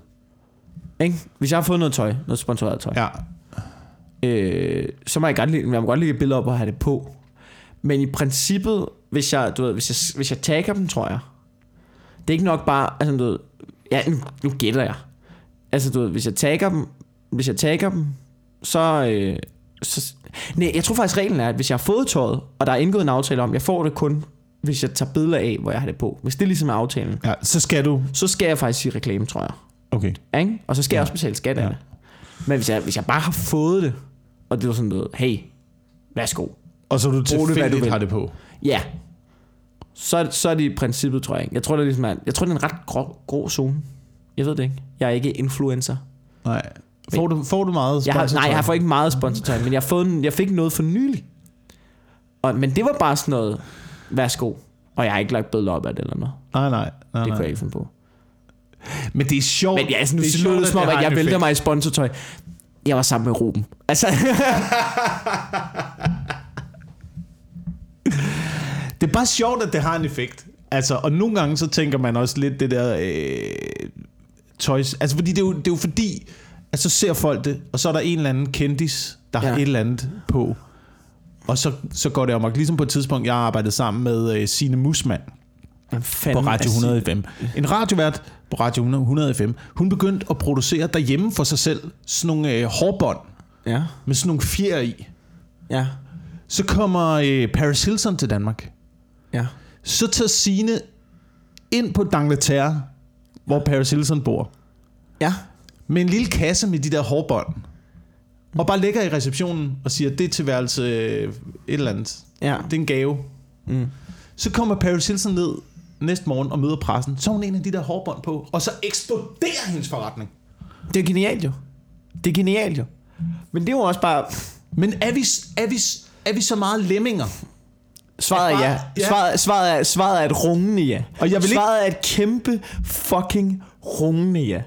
Ikke? 1.04 1.16
Hvis 1.40 1.52
jeg 1.52 1.58
har 1.58 1.64
fået 1.64 1.80
noget 1.80 1.94
tøj, 1.94 2.14
noget 2.28 2.40
sponsoreret 2.40 2.80
tøj, 2.80 2.94
Ja. 2.96 3.08
øh, 4.24 4.90
så 5.08 5.20
må 5.20 5.28
jeg, 5.28 5.36
godt, 5.36 5.52
lægge- 5.52 5.72
jeg 5.74 5.82
må 5.82 5.88
godt 5.88 6.00
lægge 6.00 6.14
et 6.14 6.20
billede 6.20 6.38
op 6.40 6.48
og 6.48 6.58
have 6.58 6.72
det 6.72 6.80
på. 6.80 7.10
Men 7.82 8.02
i 8.02 8.06
princippet, 8.12 8.86
hvis 9.10 9.34
jeg, 9.34 9.54
du 9.58 9.64
ved, 9.64 9.74
hvis 9.74 9.90
jeg, 9.90 10.18
hvis 10.18 10.32
jeg 10.32 10.40
tagger 10.42 10.74
dem, 10.74 10.88
tror 10.88 11.08
jeg, 11.10 11.20
det 12.22 12.30
er 12.30 12.34
ikke 12.34 12.46
nok 12.46 12.66
bare, 12.66 12.90
altså 13.00 13.18
du 13.18 13.24
ved, 13.24 13.40
ja, 13.92 14.02
nu, 14.08 14.18
nu 14.44 14.50
gætter 14.50 14.82
jeg. 14.84 14.94
Altså 15.72 15.90
du 15.92 16.00
ved, 16.02 16.10
hvis 16.10 16.26
jeg 16.26 16.36
tagger 16.36 16.70
dem, 16.70 16.88
hvis 17.30 17.48
jeg 17.48 17.56
tagger 17.58 17.90
dem, 17.90 18.06
så, 18.64 18.80
øh, 19.10 19.36
så 19.82 20.14
nej, 20.56 20.72
jeg 20.76 20.84
tror 20.84 20.96
faktisk 20.96 21.18
reglen 21.18 21.40
er, 21.40 21.50
at 21.50 21.56
hvis 21.56 21.70
jeg 21.70 21.78
har 21.78 21.84
fået 21.84 22.08
tøjet, 22.08 22.40
og 22.60 22.66
der 22.68 22.72
er 22.74 22.78
indgået 22.78 23.02
en 23.02 23.10
aftale 23.10 23.42
om, 23.42 23.54
jeg 23.54 23.62
får 23.62 23.84
det 23.84 23.94
kun, 23.96 24.24
hvis 24.62 24.84
jeg 24.84 24.94
tager 24.94 25.14
billeder 25.14 25.38
af, 25.38 25.58
hvor 25.62 25.72
jeg 25.72 25.80
har 25.80 25.88
det 25.88 25.96
på. 25.98 26.20
Hvis 26.24 26.36
det 26.36 26.48
ligesom 26.48 26.70
er 26.70 26.74
aftalen, 26.74 27.20
ja. 27.26 27.34
Så 27.42 27.60
skal 27.60 27.86
du... 27.86 28.02
så 28.14 28.28
skal 28.28 28.48
jeg 28.48 28.58
faktisk 28.58 28.80
sige 28.80 28.96
reklame, 28.96 29.26
tror 29.26 29.42
jeg. 29.42 29.52
Okay. 29.96 30.14
Ikke? 30.40 30.62
Og 30.68 30.76
så 30.76 30.84
skal 30.84 30.96
ja. 30.96 30.98
jeg 30.98 31.02
også 31.02 31.14
betale 31.14 31.36
skat 31.36 31.58
af 31.58 31.64
Ja. 31.64 31.68
det. 31.70 31.78
Men 32.48 32.58
hvis 32.58 32.70
jeg, 32.70 32.82
hvis 32.82 32.96
jeg 32.96 33.06
bare 33.06 33.20
har 33.20 33.32
fået 33.32 33.84
det, 33.84 33.94
og 34.50 34.62
det 34.62 34.68
var 34.68 34.74
sådan 34.74 34.90
noget, 34.90 35.08
hey, 35.16 35.40
værsgo. 36.16 36.48
Og 36.90 37.00
så 37.00 37.08
du 37.10 37.14
Brug 37.14 37.24
det, 37.24 37.32
hvad 37.32 37.48
du 37.48 37.54
tilfældigt 37.54 37.92
har 37.92 37.98
det 37.98 38.10
på. 38.10 38.32
Ja. 38.64 38.82
Så, 39.94 40.28
så 40.32 40.50
er 40.50 40.54
det 40.54 40.64
i 40.72 40.76
princippet, 40.76 41.24
tror 41.24 41.36
jeg. 41.38 41.48
Jeg 41.52 41.64
tror, 41.64 41.76
det 41.76 41.82
er, 41.82 41.86
ligesom, 41.86 42.06
er- 42.06 42.16
jeg 42.26 42.34
tror, 42.36 42.46
det 42.46 42.52
er 42.54 42.56
en 42.58 42.64
ret 42.64 42.86
grå, 42.86 43.18
grå 43.28 43.50
zone. 43.50 43.76
Jeg 44.38 44.46
ved 44.46 44.56
det 44.56 44.64
ikke. 44.64 44.76
Jeg 45.00 45.06
er 45.06 45.10
ikke 45.14 45.32
influencer. 45.32 45.96
Nej. 46.46 46.62
Får 47.16 47.28
du, 47.28 47.44
får 47.44 47.64
du 47.64 47.72
meget 47.72 48.08
Jeg 48.08 48.14
har, 48.14 48.34
nej, 48.34 48.44
jeg 48.48 48.56
har 48.56 48.62
fået 48.62 48.76
ikke 48.76 48.88
meget 48.88 49.14
sponsortøj, 49.14 49.60
men 49.64 49.74
jeg, 49.74 49.82
har 49.82 49.88
fået 49.88 50.08
en, 50.08 50.24
jeg 50.24 50.34
fik 50.34 50.52
noget 50.52 50.74
for 50.74 50.84
nylig. 50.84 51.26
Og, 52.42 52.56
men 52.56 52.70
det 52.76 52.84
var 52.86 52.96
bare 53.00 53.16
sådan 53.16 53.32
noget, 53.32 53.62
værsgo. 54.10 54.54
Og 54.96 55.04
jeg 55.06 55.12
har 55.14 55.20
ikke 55.20 55.34
lagt 55.34 55.52
billeder 55.52 55.72
op 55.72 55.86
af 55.86 55.96
det 55.96 56.04
eller 56.04 56.18
noget. 56.18 56.34
Nej, 56.54 56.70
nej. 56.70 56.80
nej, 56.80 56.90
Det 56.90 57.14
nej. 57.14 57.24
kunne 57.26 57.38
jeg 57.40 57.48
ikke 57.48 57.60
finde 57.60 57.72
på. 57.72 57.88
Men 59.14 59.30
det 59.30 59.38
er 59.38 59.42
sjovt. 59.42 59.82
Men 59.82 59.90
ja, 59.90 59.98
altså, 59.98 60.16
nu 60.16 60.22
det 60.22 60.36
er 60.36 60.38
lyder 60.38 60.60
det 60.60 60.68
sjovt, 60.68 60.72
som 60.72 60.90
om, 60.90 60.98
at 60.98 61.04
jeg 61.04 61.16
vælter 61.16 61.40
mig 61.40 61.52
i 61.52 61.56
sponsortøj. 61.56 62.10
Jeg 62.86 62.96
var 62.96 63.02
sammen 63.02 63.26
med 63.30 63.42
Ruben. 63.42 63.66
Altså, 63.88 64.08
Det 69.04 69.10
er 69.10 69.14
bare 69.14 69.26
sjovt, 69.26 69.64
at 69.64 69.74
det 69.74 69.82
har 69.82 69.96
en 69.96 70.06
effekt. 70.06 70.46
Altså, 70.72 70.96
og 70.96 71.12
nogle 71.12 71.36
gange 71.36 71.58
så 71.58 71.68
tænker 71.68 71.98
man 71.98 72.18
også 72.18 72.38
lidt 72.38 72.60
det 72.60 72.72
der 72.72 72.98
øh, 73.00 73.90
tøjs. 74.60 74.94
Altså, 74.94 75.16
fordi 75.16 75.32
det 75.32 75.38
er, 75.38 75.46
jo, 75.46 75.52
det 75.54 75.68
er 75.68 75.72
jo 75.72 75.76
fordi, 75.76 76.28
at 76.72 76.80
så 76.80 76.90
ser 76.90 77.14
folk 77.14 77.46
det, 77.46 77.62
og 77.72 77.80
så 77.80 77.90
er 77.90 77.94
der 77.94 78.00
en 78.00 78.18
eller 78.18 78.30
anden 78.30 78.52
kendis, 78.52 79.18
der 79.34 79.40
ja. 79.44 79.48
Har 79.48 79.56
et 79.56 79.62
eller 79.62 79.80
andet 79.80 80.10
på. 80.28 80.56
Og 81.48 81.58
så, 81.58 81.72
så 81.92 82.10
går 82.10 82.26
det 82.26 82.34
amok. 82.34 82.56
Ligesom 82.56 82.78
på 82.78 82.84
et 82.84 82.90
tidspunkt, 82.90 83.28
jeg 83.28 83.36
arbejdede 83.36 83.72
sammen 83.72 84.04
med 84.04 84.38
øh, 84.38 84.48
Signe 84.48 84.78
Musmand 84.78 85.22
på 86.34 86.40
Radio 86.40 86.52
altså, 86.52 86.70
105. 86.70 87.24
En 87.58 87.72
radiovært 87.72 88.24
på 88.52 88.56
Radio 88.60 88.84
105. 88.84 89.56
Hun 89.76 89.90
begyndte 89.90 90.26
at 90.30 90.38
producere 90.38 90.88
derhjemme 90.88 91.32
for 91.32 91.44
sig 91.44 91.60
selv 91.60 91.92
sådan 92.06 92.28
nogle 92.28 92.54
øh, 92.54 92.66
hårbånd 92.66 93.18
Ja, 93.66 93.84
med 94.06 94.16
sådan 94.16 94.28
nogle 94.28 94.42
fjer 94.42 94.80
i. 94.80 95.08
ja, 95.70 95.88
Så 96.48 96.66
kommer 96.66 97.10
øh, 97.12 97.48
Paris 97.54 97.84
Hilton 97.86 98.18
til 98.18 98.30
Danmark. 98.30 98.72
ja. 99.34 99.46
Så 99.84 100.08
tager 100.08 100.28
Signe 100.28 100.80
ind 101.72 101.94
på 101.94 102.02
D'Angleterre, 102.16 102.74
hvor 103.46 103.60
Paris 103.66 103.90
Hilton 103.90 104.22
bor, 104.22 104.52
Ja, 105.22 105.34
med 105.88 106.02
en 106.02 106.10
lille 106.10 106.28
kasse 106.28 106.68
med 106.68 106.80
de 106.80 106.90
der 106.90 107.02
hårbånd, 107.02 107.48
og 108.58 108.68
bare 108.68 108.80
ligger 108.80 109.02
i 109.04 109.10
receptionen 109.10 109.72
og 109.86 109.92
siger, 109.92 110.10
det 110.16 110.26
er 110.26 110.30
til 110.30 110.48
værelse 110.48 110.82
øh, 110.82 111.24
et 111.30 111.34
eller 111.68 111.92
andet. 111.92 112.18
ja. 112.42 112.58
Det 112.66 112.74
er 112.74 112.80
en 112.80 112.86
gave. 112.86 113.18
Mm. 113.68 113.86
Så 114.36 114.52
kommer 114.52 114.76
Paris 114.76 115.08
Hilton 115.08 115.34
ned 115.34 115.50
næste 116.06 116.30
morgen 116.30 116.52
og 116.52 116.60
møder 116.60 116.76
pressen. 116.76 117.16
Så 117.20 117.30
har 117.30 117.34
hun 117.36 117.44
en 117.44 117.56
af 117.56 117.64
de 117.64 117.72
der 117.72 117.82
hårbånd 117.84 118.22
på, 118.22 118.48
og 118.52 118.62
så 118.62 118.72
eksploderer 118.84 119.68
hendes 119.72 119.90
forretning. 119.90 120.30
Det 120.94 121.00
er 121.00 121.04
genialt 121.04 121.44
jo. 121.44 121.52
Det 122.24 122.30
er 122.30 122.34
genialt 122.34 122.78
jo. 122.78 122.84
Men 123.52 123.62
det 123.64 123.70
er 123.70 123.78
jo 123.78 123.80
også 123.80 124.02
bare... 124.02 124.26
Men 124.78 124.94
er 125.02 125.14
vi, 125.14 125.26
er 125.58 125.70
vi, 125.70 125.76
er 126.26 126.34
vi 126.34 126.42
så 126.42 126.56
meget 126.56 126.84
lemminger? 126.84 127.26
Svaret 128.20 128.54
er 128.56 128.60
ja. 128.60 128.80
ja. 128.98 129.08
Svaret, 129.08 129.40
svaret, 129.40 129.80
er, 129.80 129.84
svaret 129.84 130.22
er 130.22 130.26
et 130.26 130.44
rungende 130.44 130.84
ja. 130.84 131.04
Og 131.20 131.32
jeg 131.32 131.42
vil 131.42 131.46
ikke- 131.46 131.54
svaret 131.56 131.84
er 131.84 131.88
et 131.92 132.02
kæmpe 132.02 132.60
fucking 132.86 133.64
rungende 133.86 134.42
ja. 134.42 134.62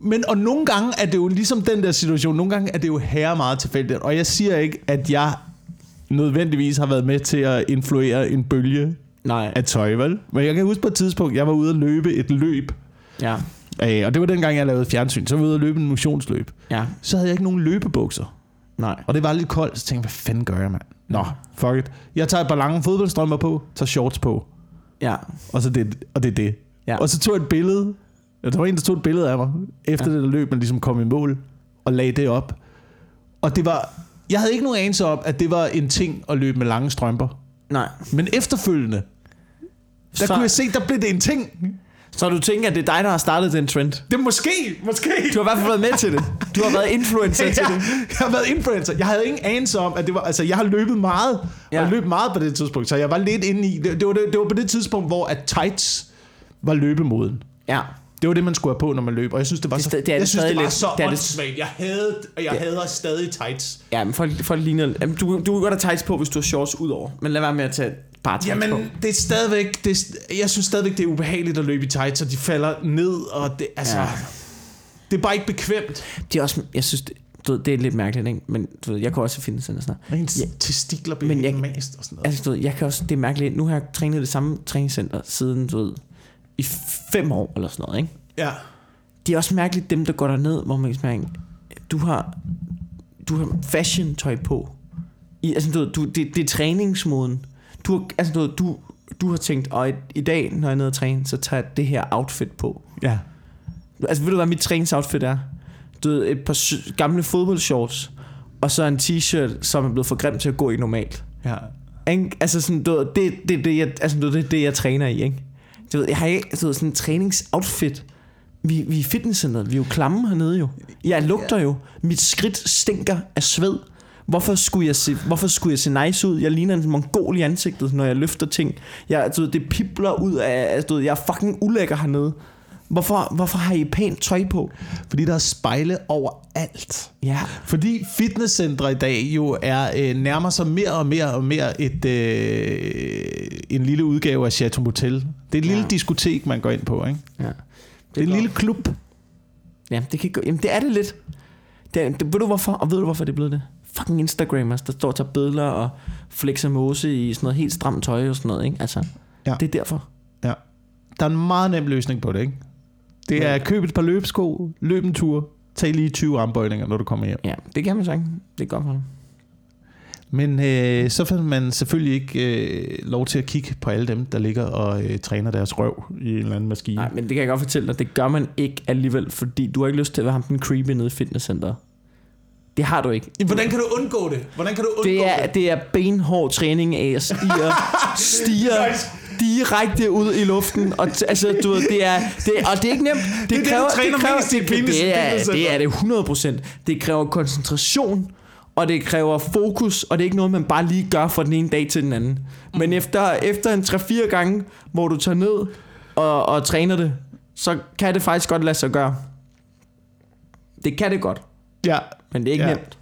Men 0.00 0.28
og 0.28 0.38
nogle 0.38 0.66
gange 0.66 0.92
er 0.98 1.06
det 1.06 1.14
jo 1.14 1.28
ligesom 1.28 1.62
den 1.62 1.82
der 1.82 1.92
situation, 1.92 2.36
nogle 2.36 2.50
gange 2.50 2.70
er 2.74 2.78
det 2.78 2.88
jo 2.88 2.98
herre 2.98 3.36
meget 3.36 3.58
tilfældigt. 3.58 3.98
Og 4.00 4.16
jeg 4.16 4.26
siger 4.26 4.56
ikke, 4.56 4.78
at 4.86 5.10
jeg 5.10 5.32
nødvendigvis 6.10 6.76
har 6.76 6.86
været 6.86 7.04
med 7.06 7.20
til 7.20 7.36
at 7.36 7.64
influere 7.68 8.30
en 8.30 8.44
bølge 8.44 8.96
Nej. 9.24 9.52
af 9.56 9.64
tøj, 9.64 9.94
vel? 9.94 10.18
Men 10.32 10.44
jeg 10.44 10.54
kan 10.54 10.64
huske 10.64 10.82
på 10.82 10.88
et 10.88 10.94
tidspunkt, 10.94 11.36
jeg 11.36 11.46
var 11.46 11.52
ude 11.52 11.70
at 11.70 11.76
løbe 11.76 12.14
et 12.14 12.30
løb. 12.30 12.72
Ja. 13.22 13.34
Øh, 13.82 14.06
og 14.06 14.14
det 14.14 14.20
var 14.20 14.26
dengang, 14.26 14.56
jeg 14.56 14.66
lavede 14.66 14.84
fjernsyn. 14.84 15.26
Så 15.26 15.34
var 15.34 15.42
jeg 15.42 15.46
ude 15.48 15.54
at 15.54 15.60
løbe 15.60 15.80
en 15.80 15.88
motionsløb. 15.88 16.50
Ja. 16.70 16.84
Så 17.02 17.16
havde 17.16 17.28
jeg 17.28 17.32
ikke 17.34 17.44
nogen 17.44 17.60
løbebukser. 17.60 18.36
Nej. 18.78 19.02
Og 19.06 19.14
det 19.14 19.22
var 19.22 19.32
lidt 19.32 19.48
koldt, 19.48 19.78
så 19.78 19.86
tænkte 19.86 19.96
jeg, 19.96 20.02
hvad 20.02 20.10
fanden 20.10 20.44
gør 20.44 20.60
jeg, 20.60 20.70
mand? 20.70 20.82
Nå, 21.08 21.24
fuck 21.54 21.76
it. 21.76 21.92
Jeg 22.16 22.28
tager 22.28 22.42
et 22.42 22.48
par 22.48 22.54
lange 22.54 22.82
fodboldstrømper 22.82 23.36
på, 23.36 23.62
tager 23.74 23.86
shorts 23.86 24.18
på, 24.18 24.46
Ja. 25.00 25.16
og, 25.52 25.62
så 25.62 25.70
det, 25.70 26.04
og 26.14 26.22
det 26.22 26.28
er 26.30 26.34
det. 26.34 26.54
Ja. 26.86 26.96
Og 26.96 27.08
så 27.08 27.18
tog 27.18 27.34
jeg 27.34 27.42
et 27.42 27.48
billede. 27.48 27.94
Der 28.44 28.58
var 28.58 28.66
en, 28.66 28.74
der 28.74 28.80
tog 28.80 28.96
et 28.96 29.02
billede 29.02 29.30
af 29.30 29.36
mig, 29.38 29.50
efter 29.84 30.10
ja. 30.10 30.16
det 30.16 30.22
der 30.22 30.28
løb, 30.30 30.50
man 30.50 30.58
ligesom 30.60 30.80
kom 30.80 31.00
i 31.00 31.04
mål, 31.04 31.38
og 31.84 31.92
lagde 31.92 32.12
det 32.12 32.28
op. 32.28 32.56
Og 33.42 33.56
det 33.56 33.64
var... 33.64 33.92
Jeg 34.30 34.40
havde 34.40 34.52
ikke 34.52 34.64
nogen 34.64 34.78
anelse 34.78 35.04
om, 35.06 35.18
at 35.24 35.40
det 35.40 35.50
var 35.50 35.66
en 35.66 35.88
ting 35.88 36.24
at 36.28 36.38
løbe 36.38 36.58
med 36.58 36.66
lange 36.66 36.90
strømper. 36.90 37.38
Nej. 37.70 37.88
Men 38.12 38.28
efterfølgende, 38.32 39.02
der 40.20 40.26
Så- 40.26 40.34
kunne 40.34 40.42
jeg 40.42 40.50
se, 40.50 40.70
der 40.72 40.80
blev 40.86 41.00
det 41.00 41.10
en 41.10 41.20
ting. 41.20 41.50
Så 42.16 42.28
du 42.28 42.38
tænker, 42.38 42.68
at 42.68 42.74
det 42.74 42.88
er 42.88 42.94
dig, 42.94 43.04
der 43.04 43.10
har 43.10 43.18
startet 43.18 43.52
den 43.52 43.66
trend? 43.66 43.92
Det 43.92 44.14
er 44.14 44.16
måske, 44.18 44.50
måske. 44.84 45.10
Du 45.34 45.42
har 45.42 45.50
i 45.50 45.54
hvert 45.54 45.58
fald 45.58 45.66
været 45.68 45.80
med 45.80 45.98
til 45.98 46.12
det. 46.12 46.24
Du 46.56 46.62
har 46.64 46.70
været 46.72 46.88
influencer 46.90 47.44
til 47.52 47.54
jeg, 47.56 47.66
det. 47.68 47.82
jeg 48.08 48.16
har 48.18 48.30
været 48.30 48.46
influencer. 48.46 48.92
Jeg 48.98 49.06
havde 49.06 49.26
ingen 49.26 49.44
anelse 49.44 49.78
om, 49.78 49.92
at 49.96 50.06
det 50.06 50.14
var... 50.14 50.20
Altså, 50.20 50.42
jeg 50.42 50.56
har 50.56 50.64
løbet 50.64 50.98
meget. 50.98 51.40
Ja. 51.72 51.76
Ja. 51.76 51.82
Jeg 51.82 51.90
løb 51.90 52.06
meget 52.06 52.32
på 52.32 52.38
det 52.38 52.54
tidspunkt, 52.54 52.88
så 52.88 52.96
jeg 52.96 53.10
var 53.10 53.18
lidt 53.18 53.44
inde 53.44 53.68
i... 53.68 53.78
Det, 53.78 54.00
det, 54.00 54.06
var, 54.06 54.12
det, 54.12 54.22
det 54.32 54.38
var 54.38 54.48
på 54.48 54.54
det 54.54 54.70
tidspunkt, 54.70 55.06
hvor 55.08 55.26
at 55.26 55.38
tights 55.46 56.06
var 56.62 56.74
løbemoden. 56.74 57.42
Ja. 57.68 57.80
Det 58.22 58.28
var 58.28 58.34
det, 58.34 58.44
man 58.44 58.54
skulle 58.54 58.74
have 58.74 58.78
på, 58.78 58.92
når 58.92 59.02
man 59.02 59.14
løb. 59.14 59.32
Og 59.32 59.38
jeg 59.38 59.46
synes, 59.46 59.60
det 59.60 59.70
var 59.70 59.76
Det 59.76 59.84
så, 59.84 59.90
sta- 59.90 59.96
det 60.00 60.08
er 60.08 60.12
jeg 60.12 60.20
det 60.20 60.28
synes, 60.28 60.44
det 60.44 60.56
var 60.56 60.62
lidt. 60.62 60.72
så 60.72 60.86
Det 60.96 61.02
er 61.04 61.06
det- 61.06 61.12
åndssvagt. 61.12 61.58
Jeg 61.58 61.66
havde, 61.66 62.16
og 62.36 62.44
jeg 62.44 62.52
hader 62.52 62.86
stadig 62.86 63.30
tights. 63.30 63.78
Ja, 63.92 64.04
men 64.04 64.14
folk, 64.14 64.44
folk 64.44 64.62
ligner... 64.64 64.92
Jamen, 65.00 65.16
du, 65.16 65.26
du 65.46 65.52
kan 65.52 65.60
godt 65.60 65.72
have 65.74 65.78
tights 65.78 66.02
på, 66.02 66.16
hvis 66.16 66.28
du 66.28 66.38
har 66.38 66.42
shorts 66.42 66.80
udover. 66.80 67.10
Men 67.20 67.32
lad 67.32 67.40
være 67.40 67.54
med 67.54 67.64
at 67.64 67.72
tage 67.72 67.90
bare 68.22 68.38
tights 68.42 68.66
på. 68.66 68.76
Jamen, 68.76 68.90
det 69.02 69.10
er 69.10 69.14
stadigvæk... 69.14 69.84
Det 69.84 69.90
er, 70.30 70.34
jeg 70.38 70.50
synes 70.50 70.66
stadigvæk, 70.66 70.96
det 70.96 71.02
er 71.02 71.06
ubehageligt 71.06 71.58
at 71.58 71.64
løbe 71.64 71.84
i 71.84 71.88
tights, 71.88 72.22
og 72.22 72.30
de 72.30 72.36
falder 72.36 72.74
ned, 72.84 73.14
og 73.32 73.58
det, 73.58 73.66
altså... 73.76 73.98
Ja. 73.98 74.08
Det 75.10 75.18
er 75.18 75.22
bare 75.22 75.34
ikke 75.34 75.46
bekvemt. 75.46 76.04
Det 76.32 76.38
er 76.38 76.42
også... 76.42 76.62
Jeg 76.74 76.84
synes, 76.84 77.02
det, 77.02 77.12
du 77.46 77.52
ved, 77.52 77.60
det 77.60 77.74
er 77.74 77.78
lidt 77.78 77.94
mærkeligt, 77.94 78.28
ikke? 78.28 78.40
Men 78.46 78.66
du 78.86 78.92
ved, 78.92 79.00
jeg 79.00 79.12
kan 79.14 79.22
også 79.22 79.40
finde 79.40 79.62
sådan 79.62 79.82
noget. 79.86 79.98
Og 80.10 80.18
ens 80.18 80.40
Ja. 80.40 80.44
testikler 80.58 81.14
bliver 81.14 81.34
Men 81.34 81.44
jeg- 81.44 81.54
mast 81.54 81.96
og 81.98 82.04
sådan 82.04 82.16
noget. 82.16 82.26
Altså, 82.26 82.42
du 82.44 82.50
ved, 82.50 82.58
jeg 82.58 82.74
kan 82.74 82.86
også... 82.86 83.04
Det 83.04 83.12
er 83.12 83.16
mærkeligt. 83.16 83.56
Nu 83.56 83.66
har 83.66 83.72
jeg 83.74 83.82
trænet 83.94 84.20
det 84.20 84.28
samme 84.28 84.58
træningscenter 84.66 85.20
siden, 85.24 85.66
du 85.66 85.78
ved, 85.84 85.92
i 86.58 86.62
fem 87.12 87.32
år 87.32 87.52
eller 87.56 87.68
sådan 87.68 87.84
noget, 87.88 87.98
ikke? 87.98 88.10
Ja. 88.38 88.50
Det 89.26 89.32
er 89.32 89.36
også 89.36 89.54
mærkeligt, 89.54 89.90
dem 89.90 90.04
der 90.04 90.12
går 90.12 90.26
derned, 90.28 90.64
hvor 90.64 90.76
man 90.76 90.94
kan 90.94 91.26
du 91.90 91.98
har, 91.98 92.38
du 93.28 93.36
har 93.36 93.58
fashion 93.62 94.14
tøj 94.14 94.36
på. 94.36 94.68
I, 95.42 95.54
altså, 95.54 95.70
du, 95.70 95.78
ved, 95.78 95.92
du, 95.92 96.04
det, 96.04 96.28
det 96.34 96.38
er 96.42 96.46
træningsmåden. 96.46 97.44
Du, 97.84 97.98
har, 97.98 98.06
altså, 98.18 98.32
du, 98.32 98.46
du, 98.46 98.78
du 99.20 99.30
har 99.30 99.36
tænkt, 99.36 99.68
og 99.68 99.88
i, 99.88 99.92
i 100.14 100.20
dag, 100.20 100.52
når 100.52 100.68
jeg 100.68 100.72
er 100.72 100.76
nede 100.76 100.88
og 100.88 100.94
træne, 100.94 101.26
så 101.26 101.36
tager 101.36 101.62
jeg 101.62 101.76
det 101.76 101.86
her 101.86 102.04
outfit 102.10 102.50
på. 102.50 102.82
Ja. 103.02 103.18
Altså, 104.08 104.22
ved 104.22 104.30
du, 104.30 104.36
hvad 104.36 104.46
mit 104.46 104.60
træningsoutfit 104.60 105.22
er? 105.22 105.38
Du 106.04 106.08
ved, 106.08 106.28
et 106.28 106.38
par 106.38 106.92
gamle 106.96 107.22
fodboldshorts, 107.22 108.10
og 108.60 108.70
så 108.70 108.84
en 108.84 108.96
t-shirt, 108.96 109.62
som 109.62 109.84
er 109.84 109.92
blevet 109.92 110.06
for 110.06 110.16
grim 110.16 110.38
til 110.38 110.48
at 110.48 110.56
gå 110.56 110.70
i 110.70 110.76
normalt. 110.76 111.24
Ja. 111.44 111.56
Ikke? 112.10 112.30
Altså 112.40 112.60
sådan, 112.60 112.82
du 112.82 112.96
ved, 112.96 113.06
det, 113.16 113.34
det, 113.48 113.64
det, 113.64 113.76
jeg, 113.76 113.92
altså, 114.00 114.20
du 114.20 114.26
ved, 114.26 114.42
det, 114.42 114.50
det, 114.50 114.62
jeg 114.62 114.74
træner 114.74 115.06
i, 115.06 115.22
ikke? 115.22 115.36
Du 115.92 115.98
ved, 115.98 116.08
jeg 116.08 116.16
har 116.16 116.26
ikke 116.26 116.56
du 116.60 116.66
ved, 116.66 116.74
sådan 116.74 116.88
en 116.88 116.94
træningsoutfit. 116.94 118.04
Vi, 118.62 118.84
vi 118.88 118.96
er 118.96 119.00
i 119.00 119.02
fitnesscenteret, 119.02 119.70
vi 119.70 119.72
er 119.72 119.76
jo 119.76 119.84
klamme 119.90 120.28
hernede 120.28 120.58
jo. 120.58 120.68
Jeg 121.04 121.22
lugter 121.22 121.58
jo. 121.58 121.76
Mit 122.02 122.20
skridt 122.20 122.68
stinker 122.68 123.18
af 123.36 123.42
sved. 123.42 123.78
Hvorfor 124.26 124.54
skulle, 124.54 124.86
jeg 124.86 124.96
se, 124.96 125.14
hvorfor 125.14 125.46
skulle 125.46 125.70
jeg 125.72 125.78
se 125.78 126.04
nice 126.04 126.28
ud? 126.28 126.38
Jeg 126.40 126.50
ligner 126.50 126.74
en 126.74 126.88
mongol 126.90 127.38
i 127.38 127.40
ansigtet, 127.40 127.92
når 127.92 128.04
jeg 128.04 128.16
løfter 128.16 128.46
ting. 128.46 128.74
Jeg, 129.08 129.30
du 129.36 129.40
ved, 129.40 129.50
det 129.50 129.62
pipler 129.70 130.20
ud 130.22 130.34
af... 130.34 130.74
Altså, 130.74 130.86
du 130.86 130.94
ved, 130.94 131.02
jeg 131.02 131.10
er 131.10 131.32
fucking 131.32 131.58
ulækker 131.62 131.96
hernede. 131.96 132.32
Hvorfor, 132.88 133.34
hvorfor 133.34 133.58
har 133.58 133.74
I 133.74 133.84
pænt 133.84 134.20
tøj 134.22 134.44
på? 134.50 134.70
Fordi 135.08 135.24
der 135.24 135.34
er 135.34 135.38
spejle 135.38 135.98
overalt. 136.08 137.10
Ja, 137.22 137.38
Fordi 137.64 138.04
fitnesscentre 138.16 138.92
i 138.92 138.94
dag 138.94 139.22
jo 139.22 139.58
er 139.62 139.90
øh, 139.96 140.16
nærmer 140.16 140.50
sig 140.50 140.66
mere 140.66 140.92
og 140.92 141.06
mere 141.06 141.34
og 141.34 141.44
mere 141.44 141.80
et 141.80 142.04
øh, 142.04 143.46
en 143.70 143.82
lille 143.86 144.04
udgave 144.04 144.46
af 144.46 144.52
Chateau 144.52 144.84
Motel. 144.84 145.14
Det 145.14 145.24
er 145.52 145.58
et 145.58 145.64
lille 145.64 145.82
Ja. 145.82 145.88
diskotek, 145.88 146.46
man 146.46 146.60
går 146.60 146.70
ind 146.70 146.82
på, 146.84 147.06
ikke? 147.06 147.18
ja. 147.40 147.44
Det 148.14 148.20
er 148.20 148.22
en 148.22 148.28
lille 148.32 148.48
klub. 148.48 148.88
Ja, 149.90 150.02
det 150.12 150.20
kan. 150.20 150.30
Jamen, 150.46 150.60
det 150.62 150.74
er 150.74 150.80
det 150.80 150.92
lidt. 150.92 151.14
Det, 151.94 152.20
det, 152.20 152.32
ved 152.32 152.40
du 152.40 152.46
hvorfor? 152.46 152.72
Og 152.72 152.90
ved 152.90 152.98
du 152.98 153.04
hvorfor 153.04 153.24
det 153.24 153.32
er 153.32 153.36
blevet 153.36 153.52
det? 153.52 153.62
Fucking 153.96 154.20
Instagrammers, 154.20 154.82
der 154.82 154.92
står 154.92 155.08
og 155.08 155.14
tager 155.16 155.30
billeder 155.30 155.62
og 155.68 155.88
flexer 156.28 156.68
mose 156.68 157.14
i 157.16 157.34
sådan 157.34 157.46
noget 157.46 157.56
helt 157.56 157.72
stramt 157.72 158.04
tøj 158.04 158.28
og 158.28 158.36
sådan 158.36 158.48
noget, 158.48 158.64
ikke? 158.64 158.76
Altså, 158.80 159.06
Ja. 159.46 159.54
det 159.60 159.66
er 159.66 159.70
derfor. 159.70 160.08
Ja. 160.44 160.52
Der 161.20 161.26
er 161.26 161.30
en 161.30 161.46
meget 161.46 161.70
nem 161.70 161.86
løsning 161.86 162.20
på 162.22 162.32
det, 162.32 162.40
ikke? 162.40 162.52
Det 163.28 163.46
er 163.46 163.52
Ja. 163.52 163.58
køb 163.64 163.84
et 163.84 163.94
par 163.94 164.02
løbesko, 164.02 164.70
løb 164.80 165.04
en 165.04 165.14
tur, 165.14 165.48
tag 165.74 165.92
lige 165.94 166.08
20 166.10 166.40
armbøjninger, 166.40 166.86
når 166.86 166.96
du 166.96 167.04
kommer 167.04 167.26
hjem. 167.26 167.38
Ja, 167.44 167.54
det 167.74 167.84
kan 167.84 167.96
man 167.96 168.04
sige. 168.04 168.24
Det 168.58 168.64
er 168.64 168.68
godt 168.68 168.84
for 168.84 168.92
dig. 168.92 169.02
Men 170.34 170.60
øh, 170.60 171.10
så 171.10 171.24
får 171.24 171.36
man 171.42 171.72
selvfølgelig 171.72 172.14
ikke 172.14 172.66
øh, 172.82 172.98
lov 173.02 173.26
til 173.26 173.38
at 173.38 173.46
kigge 173.46 173.74
på 173.80 173.90
alle 173.90 174.06
dem, 174.06 174.26
der 174.26 174.38
ligger 174.38 174.62
og 174.64 175.04
øh, 175.04 175.18
træner 175.18 175.50
deres 175.50 175.78
røv 175.78 176.04
i 176.20 176.30
en 176.30 176.36
eller 176.38 176.56
anden 176.56 176.68
maskine. 176.68 176.96
Nej, 176.96 177.10
men 177.14 177.22
det 177.24 177.28
kan 177.28 177.38
jeg 177.38 177.48
godt 177.48 177.60
fortælle 177.60 177.88
dig. 177.88 177.98
Det 177.98 178.14
gør 178.14 178.28
man 178.28 178.48
ikke 178.56 178.82
alligevel, 178.86 179.30
fordi 179.30 179.66
du 179.66 179.80
har 179.80 179.86
ikke 179.86 179.98
lyst 179.98 180.14
til 180.14 180.20
at 180.20 180.24
være 180.24 180.32
ham 180.32 180.42
den 180.42 180.58
creepy 180.58 180.90
nede 180.90 181.06
i 181.06 181.10
fitnesscenteret. 181.10 181.74
Det 182.76 182.84
har 182.84 183.00
du 183.02 183.10
ikke. 183.10 183.30
Hvordan 183.46 183.68
kan 183.70 183.78
du 183.78 183.84
undgå 183.98 184.28
det? 184.28 184.46
Hvordan 184.54 184.74
kan 184.74 184.84
du 184.84 184.90
undgå 184.96 185.02
Det 185.10 185.26
er, 185.28 185.46
det 185.46 185.70
er 185.70 185.78
benhård 185.92 186.50
træning 186.50 186.96
af 186.96 187.12
at 187.16 187.22
stige, 187.22 187.38
stige 188.16 188.70
direkte 189.40 190.10
ud 190.10 190.34
i 190.34 190.44
luften. 190.44 191.00
Og 191.00 191.06
t- 191.06 191.22
altså, 191.28 191.56
du 191.62 191.70
ved, 191.70 191.82
det 191.88 192.04
er, 192.04 192.18
det, 192.44 192.52
og 192.70 192.76
det 192.82 192.84
er 192.84 192.92
ikke 192.92 193.04
nemt. 193.04 193.18
Det, 193.40 193.50
det, 193.50 193.58
du 193.58 193.64
kræver, 193.70 193.88
træner 193.94 194.16
det, 194.16 194.26
kræver, 194.26 194.40
det, 194.50 194.70
fitness- 194.70 195.02
det, 195.02 195.18
er, 195.18 195.44
det 195.44 195.72
er 195.74 195.78
det 195.78 195.88
100% 196.58 196.58
Det 196.86 197.00
kræver 197.00 197.24
koncentration, 197.24 198.30
og 198.76 198.88
det 198.88 199.04
kræver 199.04 199.38
fokus, 199.38 200.02
og 200.02 200.18
det 200.18 200.22
er 200.22 200.26
ikke 200.26 200.36
noget, 200.36 200.50
man 200.52 200.64
bare 200.64 200.86
lige 200.86 201.06
gør 201.10 201.28
fra 201.28 201.44
den 201.44 201.52
ene 201.52 201.68
dag 201.68 201.86
til 201.90 202.02
den 202.02 202.12
anden. 202.12 202.38
Men 202.78 202.92
efter, 202.92 203.30
efter 203.32 203.72
en 203.74 203.80
3-4 203.80 204.28
gange, 204.30 204.64
hvor 204.92 205.08
du 205.08 205.16
tager 205.16 205.34
ned 205.34 205.66
og, 206.14 206.46
og 206.46 206.64
træner 206.64 206.96
det, 206.96 207.12
så 207.56 207.78
kan 207.98 208.14
det 208.14 208.22
faktisk 208.22 208.48
godt 208.48 208.64
lade 208.64 208.74
sig 208.74 208.90
gøre. 208.90 209.16
Det 210.84 210.98
kan 210.98 211.10
det 211.10 211.20
godt, 211.20 211.42
Ja, 211.86 211.98
men 212.32 212.42
det 212.42 212.48
er 212.48 212.52
ikke 212.52 212.64
Ja. 212.64 212.70
ja. 212.70 212.76
nemt. 212.76 212.98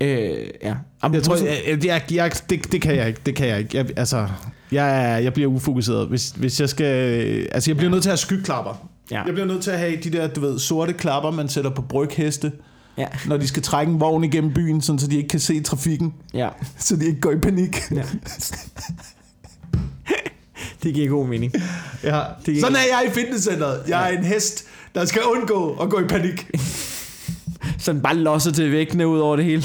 Øh, 0.00 0.46
ja. 0.62 0.74
jeg 1.12 1.22
tror, 1.22 1.36
jeg, 1.36 1.84
jeg, 1.84 2.02
jeg, 2.12 2.32
det, 2.50 2.72
det 2.72 2.82
kan 2.82 2.96
jeg 2.96 3.08
ikke. 3.08 3.20
Det 3.26 3.34
kan 3.34 3.48
jeg 3.48 3.58
ikke. 3.58 3.76
Jeg, 3.76 3.86
altså, 3.96 4.28
jeg, 4.72 5.12
er- 5.12 5.18
jeg 5.18 5.32
bliver 5.32 5.50
ufokuseret. 5.50 6.08
Hvis, 6.08 6.30
hvis 6.30 6.60
jeg 6.60 6.68
skal... 6.68 6.84
Altså, 7.52 7.70
jeg 7.70 7.76
bliver 7.76 7.90
nødt 7.90 8.02
til 8.02 8.08
at 8.10 8.12
have 8.12 8.16
skyklapper. 8.16 8.88
Ja. 9.10 9.22
Jeg 9.22 9.32
bliver 9.34 9.46
nødt 9.46 9.62
til 9.62 9.70
at 9.70 9.78
have 9.78 9.96
de 9.96 10.10
der, 10.12 10.26
du 10.28 10.40
ved, 10.40 10.58
sorte 10.58 10.92
klapper, 10.92 11.30
man 11.30 11.48
sætter 11.48 11.70
på 11.70 11.82
brygheste, 11.82 12.52
Ja. 12.98 13.06
når 13.26 13.36
de 13.36 13.48
skal 13.48 13.62
trække 13.62 13.92
en 13.92 14.00
vogn 14.00 14.24
igennem 14.24 14.54
byen, 14.54 14.80
sådan, 14.80 14.98
så 14.98 15.06
de 15.06 15.16
ikke 15.16 15.28
kan 15.28 15.40
se 15.40 15.62
trafikken, 15.62 16.14
ja. 16.34 16.48
så 16.78 16.96
de 16.96 17.06
ikke 17.06 17.20
går 17.20 17.30
i 17.32 17.38
panik. 17.38 17.76
Ja. 17.94 18.02
Det 20.82 20.94
giver 20.94 21.08
god 21.08 21.26
mening. 21.26 21.52
Ja. 22.04 22.20
Det- 22.46 22.60
Sådan 22.60 22.76
er 22.76 22.80
jeg 23.00 23.04
i 23.06 23.10
fitnesscenteret. 23.10 23.82
Jeg 23.88 24.12
er 24.14 24.18
en 24.18 24.24
hest, 24.24 24.64
der 24.94 25.04
skal 25.04 25.22
undgå 25.22 25.72
at 25.74 25.90
gå 25.90 26.00
i 26.00 26.04
panik. 26.04 26.50
Sådan 27.78 28.00
bare 28.00 28.16
losser 28.16 28.52
til 28.52 28.72
væggene 28.72 29.08
ud 29.08 29.18
over 29.18 29.36
det 29.36 29.44
hele. 29.44 29.62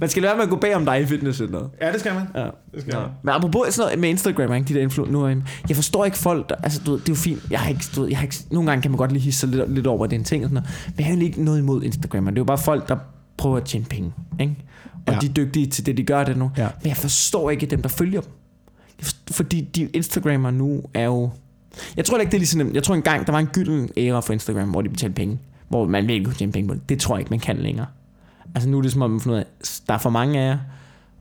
Man 0.00 0.08
skal 0.08 0.22
lade 0.22 0.30
være 0.30 0.36
med 0.36 0.44
at 0.44 0.50
gå 0.50 0.56
bag 0.56 0.76
om 0.76 0.84
dig 0.84 1.00
i 1.00 1.06
fitnesscenteret. 1.06 1.70
Ja, 1.82 1.92
det 1.92 2.00
skal 2.00 2.14
man. 2.14 2.22
Ja. 2.34 2.44
Det 2.74 2.80
skal 2.80 2.94
Ja. 2.94 3.00
man. 3.00 3.08
Men 3.22 3.34
apropos 3.34 3.74
sådan 3.74 3.86
noget 3.86 3.98
med 3.98 4.08
Instagram, 4.08 4.54
ikke? 4.54 4.74
de 4.74 4.74
der 4.80 5.06
nu, 5.10 5.28
jeg 5.68 5.76
forstår 5.76 6.04
ikke 6.04 6.18
folk, 6.18 6.48
der, 6.48 6.54
altså 6.62 6.80
du 6.86 6.90
ved, 6.90 7.00
det 7.00 7.08
er 7.08 7.12
jo 7.12 7.16
fint, 7.16 7.40
jeg 7.50 7.60
har 7.60 7.68
ikke, 7.68 7.84
du 7.96 8.00
ved, 8.00 8.08
jeg 8.08 8.18
har 8.18 8.22
ikke, 8.22 8.36
nogle 8.50 8.70
gange 8.70 8.82
kan 8.82 8.90
man 8.90 8.98
godt 8.98 9.12
lige 9.12 9.22
hisse 9.22 9.40
sig 9.40 9.48
lidt, 9.48 9.74
lidt 9.74 9.86
over, 9.86 10.04
at 10.04 10.10
det 10.10 10.16
er 10.16 10.20
en 10.20 10.24
ting 10.24 10.44
og 10.44 10.50
sådan 10.50 10.54
noget, 10.62 10.92
men 10.96 11.06
jeg 11.06 11.14
har 11.16 11.22
ikke 11.22 11.44
noget 11.44 11.58
imod 11.58 11.82
Instagram, 11.82 12.24
det 12.24 12.32
er 12.32 12.40
jo 12.40 12.44
bare 12.44 12.58
folk, 12.58 12.88
der 12.88 12.96
prøver 13.38 13.56
at 13.56 13.64
tjene 13.64 13.84
penge, 13.84 14.12
ikke? 14.40 14.56
Og 15.06 15.12
Ja. 15.12 15.18
de 15.18 15.26
er 15.26 15.32
dygtige 15.32 15.66
til 15.66 15.86
det, 15.86 15.96
de 15.96 16.02
gør 16.04 16.24
det 16.24 16.36
nu. 16.36 16.50
Ja. 16.56 16.68
Men 16.82 16.88
jeg 16.88 16.96
forstår 16.96 17.50
ikke 17.50 17.66
dem, 17.66 17.82
der 17.82 17.88
følger 17.88 18.20
dem. 18.20 18.30
Forstår, 19.02 19.32
fordi 19.34 19.60
de 19.60 19.82
Instagrammer 19.82 20.50
nu 20.50 20.82
er 20.94 21.04
jo... 21.04 21.30
Jeg 21.96 22.04
tror 22.04 22.18
ikke, 22.18 22.30
det 22.30 22.36
er 22.36 22.38
lige 22.38 22.48
så 22.48 22.58
nemt. 22.58 22.74
Jeg 22.74 22.82
tror 22.82 22.94
engang, 22.94 23.26
der 23.26 23.32
var 23.32 23.38
en 23.38 23.46
gylden 23.46 23.88
æra 23.96 24.20
for 24.20 24.32
Instagram, 24.32 24.70
hvor 24.70 24.82
de 24.82 24.88
betalte 24.88 25.14
penge. 25.14 25.38
Hvor 25.70 25.86
man 25.86 26.02
virkelig 26.08 26.24
kunne 26.26 26.34
tjene 26.34 26.52
penge 26.52 26.68
på 26.68 26.74
det. 26.74 26.88
Det 26.88 27.00
tror 27.00 27.14
jeg 27.16 27.20
ikke, 27.20 27.30
man 27.30 27.40
kan 27.40 27.56
længere. 27.56 27.86
Altså 28.54 28.68
nu 28.70 28.78
er 28.78 28.82
det 28.82 28.92
som 28.92 29.02
om, 29.02 29.10
man 29.10 29.20
ud 29.26 29.34
af, 29.34 29.44
der 29.88 29.94
er 29.94 29.98
for 29.98 30.10
mange 30.10 30.40
af 30.40 30.48
jer, 30.48 30.58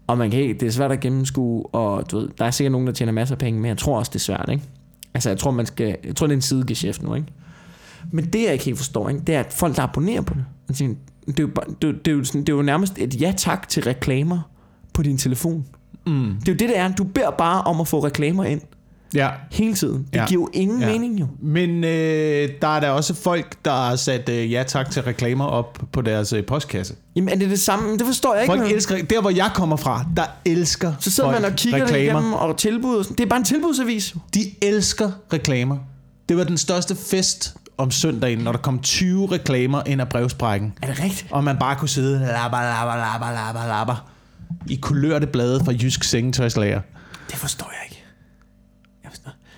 og 0.08 0.18
man 0.18 0.32
kan 0.32 0.40
ikke, 0.40 0.54
det 0.54 0.68
er 0.68 0.72
svært 0.72 0.92
at 0.92 1.00
gennemskue, 1.00 1.66
og 1.66 2.12
du 2.12 2.20
ved, 2.20 2.30
der 2.38 2.46
er 2.46 2.52
sikkert 2.52 2.72
nogen, 2.72 2.88
der 2.88 2.94
tjener 2.94 3.12
masser 3.14 3.36
af 3.36 3.40
penge, 3.40 3.60
men 3.60 3.70
jeg 3.70 3.78
tror 3.78 3.98
også, 4.00 4.10
det 4.10 4.16
er 4.16 4.20
svært, 4.20 4.50
ikke? 4.52 4.64
Altså, 5.14 5.30
jeg 5.30 5.38
tror, 5.38 5.52
man 5.52 5.66
skal, 5.66 5.96
jeg 6.06 6.16
tror, 6.16 6.28
det 6.28 6.34
er 6.34 6.38
en 6.38 6.42
sidegeschæft 6.42 7.04
nu, 7.04 7.16
ikke? 7.16 7.28
Men 8.12 8.26
det, 8.26 8.44
jeg 8.44 8.54
ikke 8.54 8.66
helt 8.66 8.78
forstår, 8.78 9.10
ikke? 9.10 9.22
det 9.28 9.36
er, 9.36 9.40
at 9.40 9.54
folk, 9.54 9.76
der 9.76 9.82
abonnerer 9.84 10.22
på 10.22 10.34
det, 10.34 10.46
altså, 10.70 10.84
det 11.28 11.40
er 11.40 11.44
jo, 11.44 11.48
det, 11.82 11.84
er 11.84 11.88
jo- 11.88 11.98
det, 12.06 12.08
er 12.12 12.16
jo 12.16 12.24
sådan, 12.24 12.42
det 12.42 12.50
er 12.50 12.56
jo 12.58 12.62
nærmest 12.62 12.94
et 12.98 13.22
ja 13.22 13.34
tak 13.38 13.70
til 13.70 13.84
reklamer 13.84 14.40
på 14.94 15.04
din 15.04 15.18
telefon. 15.18 15.66
Mm. 16.08 16.14
Det 16.40 16.48
er 16.50 16.54
jo 16.54 16.58
det, 16.58 16.60
det 16.70 16.78
er. 16.78 16.92
Du 16.92 17.04
beder 17.04 17.32
bare 17.32 17.62
om 17.62 17.82
at 17.82 17.88
få 17.88 18.00
reklamer 18.06 18.44
ind 18.44 18.62
Ja. 19.14 19.30
hele 19.52 19.74
tiden. 19.76 19.98
Det 20.14 20.20
Ja. 20.20 20.26
giver 20.26 20.42
jo 20.42 20.50
ingen 20.54 20.80
Ja. 20.82 20.86
mening, 20.88 21.20
jo. 21.20 21.28
Men 21.42 21.84
øh, 21.84 22.50
der 22.62 22.68
er 22.68 22.80
der 22.80 22.90
også 22.90 23.14
folk, 23.14 23.56
der 23.66 23.72
har 23.72 23.96
sat 23.96 24.30
øh, 24.30 24.52
ja 24.52 24.64
tak 24.68 24.92
til 24.92 25.02
reklamer 25.04 25.46
op 25.46 25.80
på 25.92 26.02
deres 26.02 26.34
øh, 26.34 26.46
postkasse. 26.46 26.94
Jamen, 27.16 27.30
er 27.30 27.36
det 27.36 27.50
det 27.50 27.60
samme? 27.60 27.98
Det 27.98 28.06
forstår 28.06 28.34
jeg 28.34 28.44
ikke. 28.44 28.56
Folk 28.58 28.72
elsker, 28.72 28.98
der 29.10 29.22
hvor 29.22 29.30
jeg 29.30 29.52
kommer 29.54 29.76
fra, 29.76 30.06
der 30.18 30.24
elsker 30.46 30.94
Så 31.00 31.12
sidder 31.12 31.30
folk 31.32 31.42
man 31.42 31.52
og 31.52 31.58
kigger 31.58 31.84
reklamer. 31.84 32.04
igennem 32.20 32.34
og 32.34 32.58
tilbud. 32.58 32.96
og 32.98 33.04
sådan. 33.04 33.18
Det 33.18 33.24
er 33.24 33.28
bare 33.30 33.40
en 33.40 33.46
tilbudsavis. 33.46 34.16
De 34.34 34.40
elsker 34.62 35.12
reklamer. 35.34 35.78
Det 36.30 36.38
var 36.38 36.44
den 36.44 36.58
største 36.58 36.96
fest 36.96 37.56
om 37.78 37.92
søndagen, 37.92 38.40
når 38.40 38.52
der 38.52 38.60
kom 38.60 38.80
20 38.80 39.28
reklamer 39.32 39.82
ind 39.86 40.02
af 40.02 40.10
brevsprækken. 40.10 40.74
Er 40.82 40.88
det 40.88 41.00
rigtigt? 41.04 41.28
Og 41.32 41.44
man 41.44 41.58
bare 41.58 41.76
kunne 41.76 41.90
sidde 41.90 42.20
labber, 42.20 42.62
labber, 42.62 42.96
labber, 42.96 43.32
labber, 43.46 43.68
labber, 43.78 44.10
i 44.68 44.76
kulørte 44.76 45.28
blade 45.28 45.62
fra 45.66 45.72
Jysk 45.72 46.04
Sengetøjslager. 46.04 46.82
Det 47.30 47.38
forstår 47.38 47.72
jeg 47.72 47.92
ikke. 47.92 47.99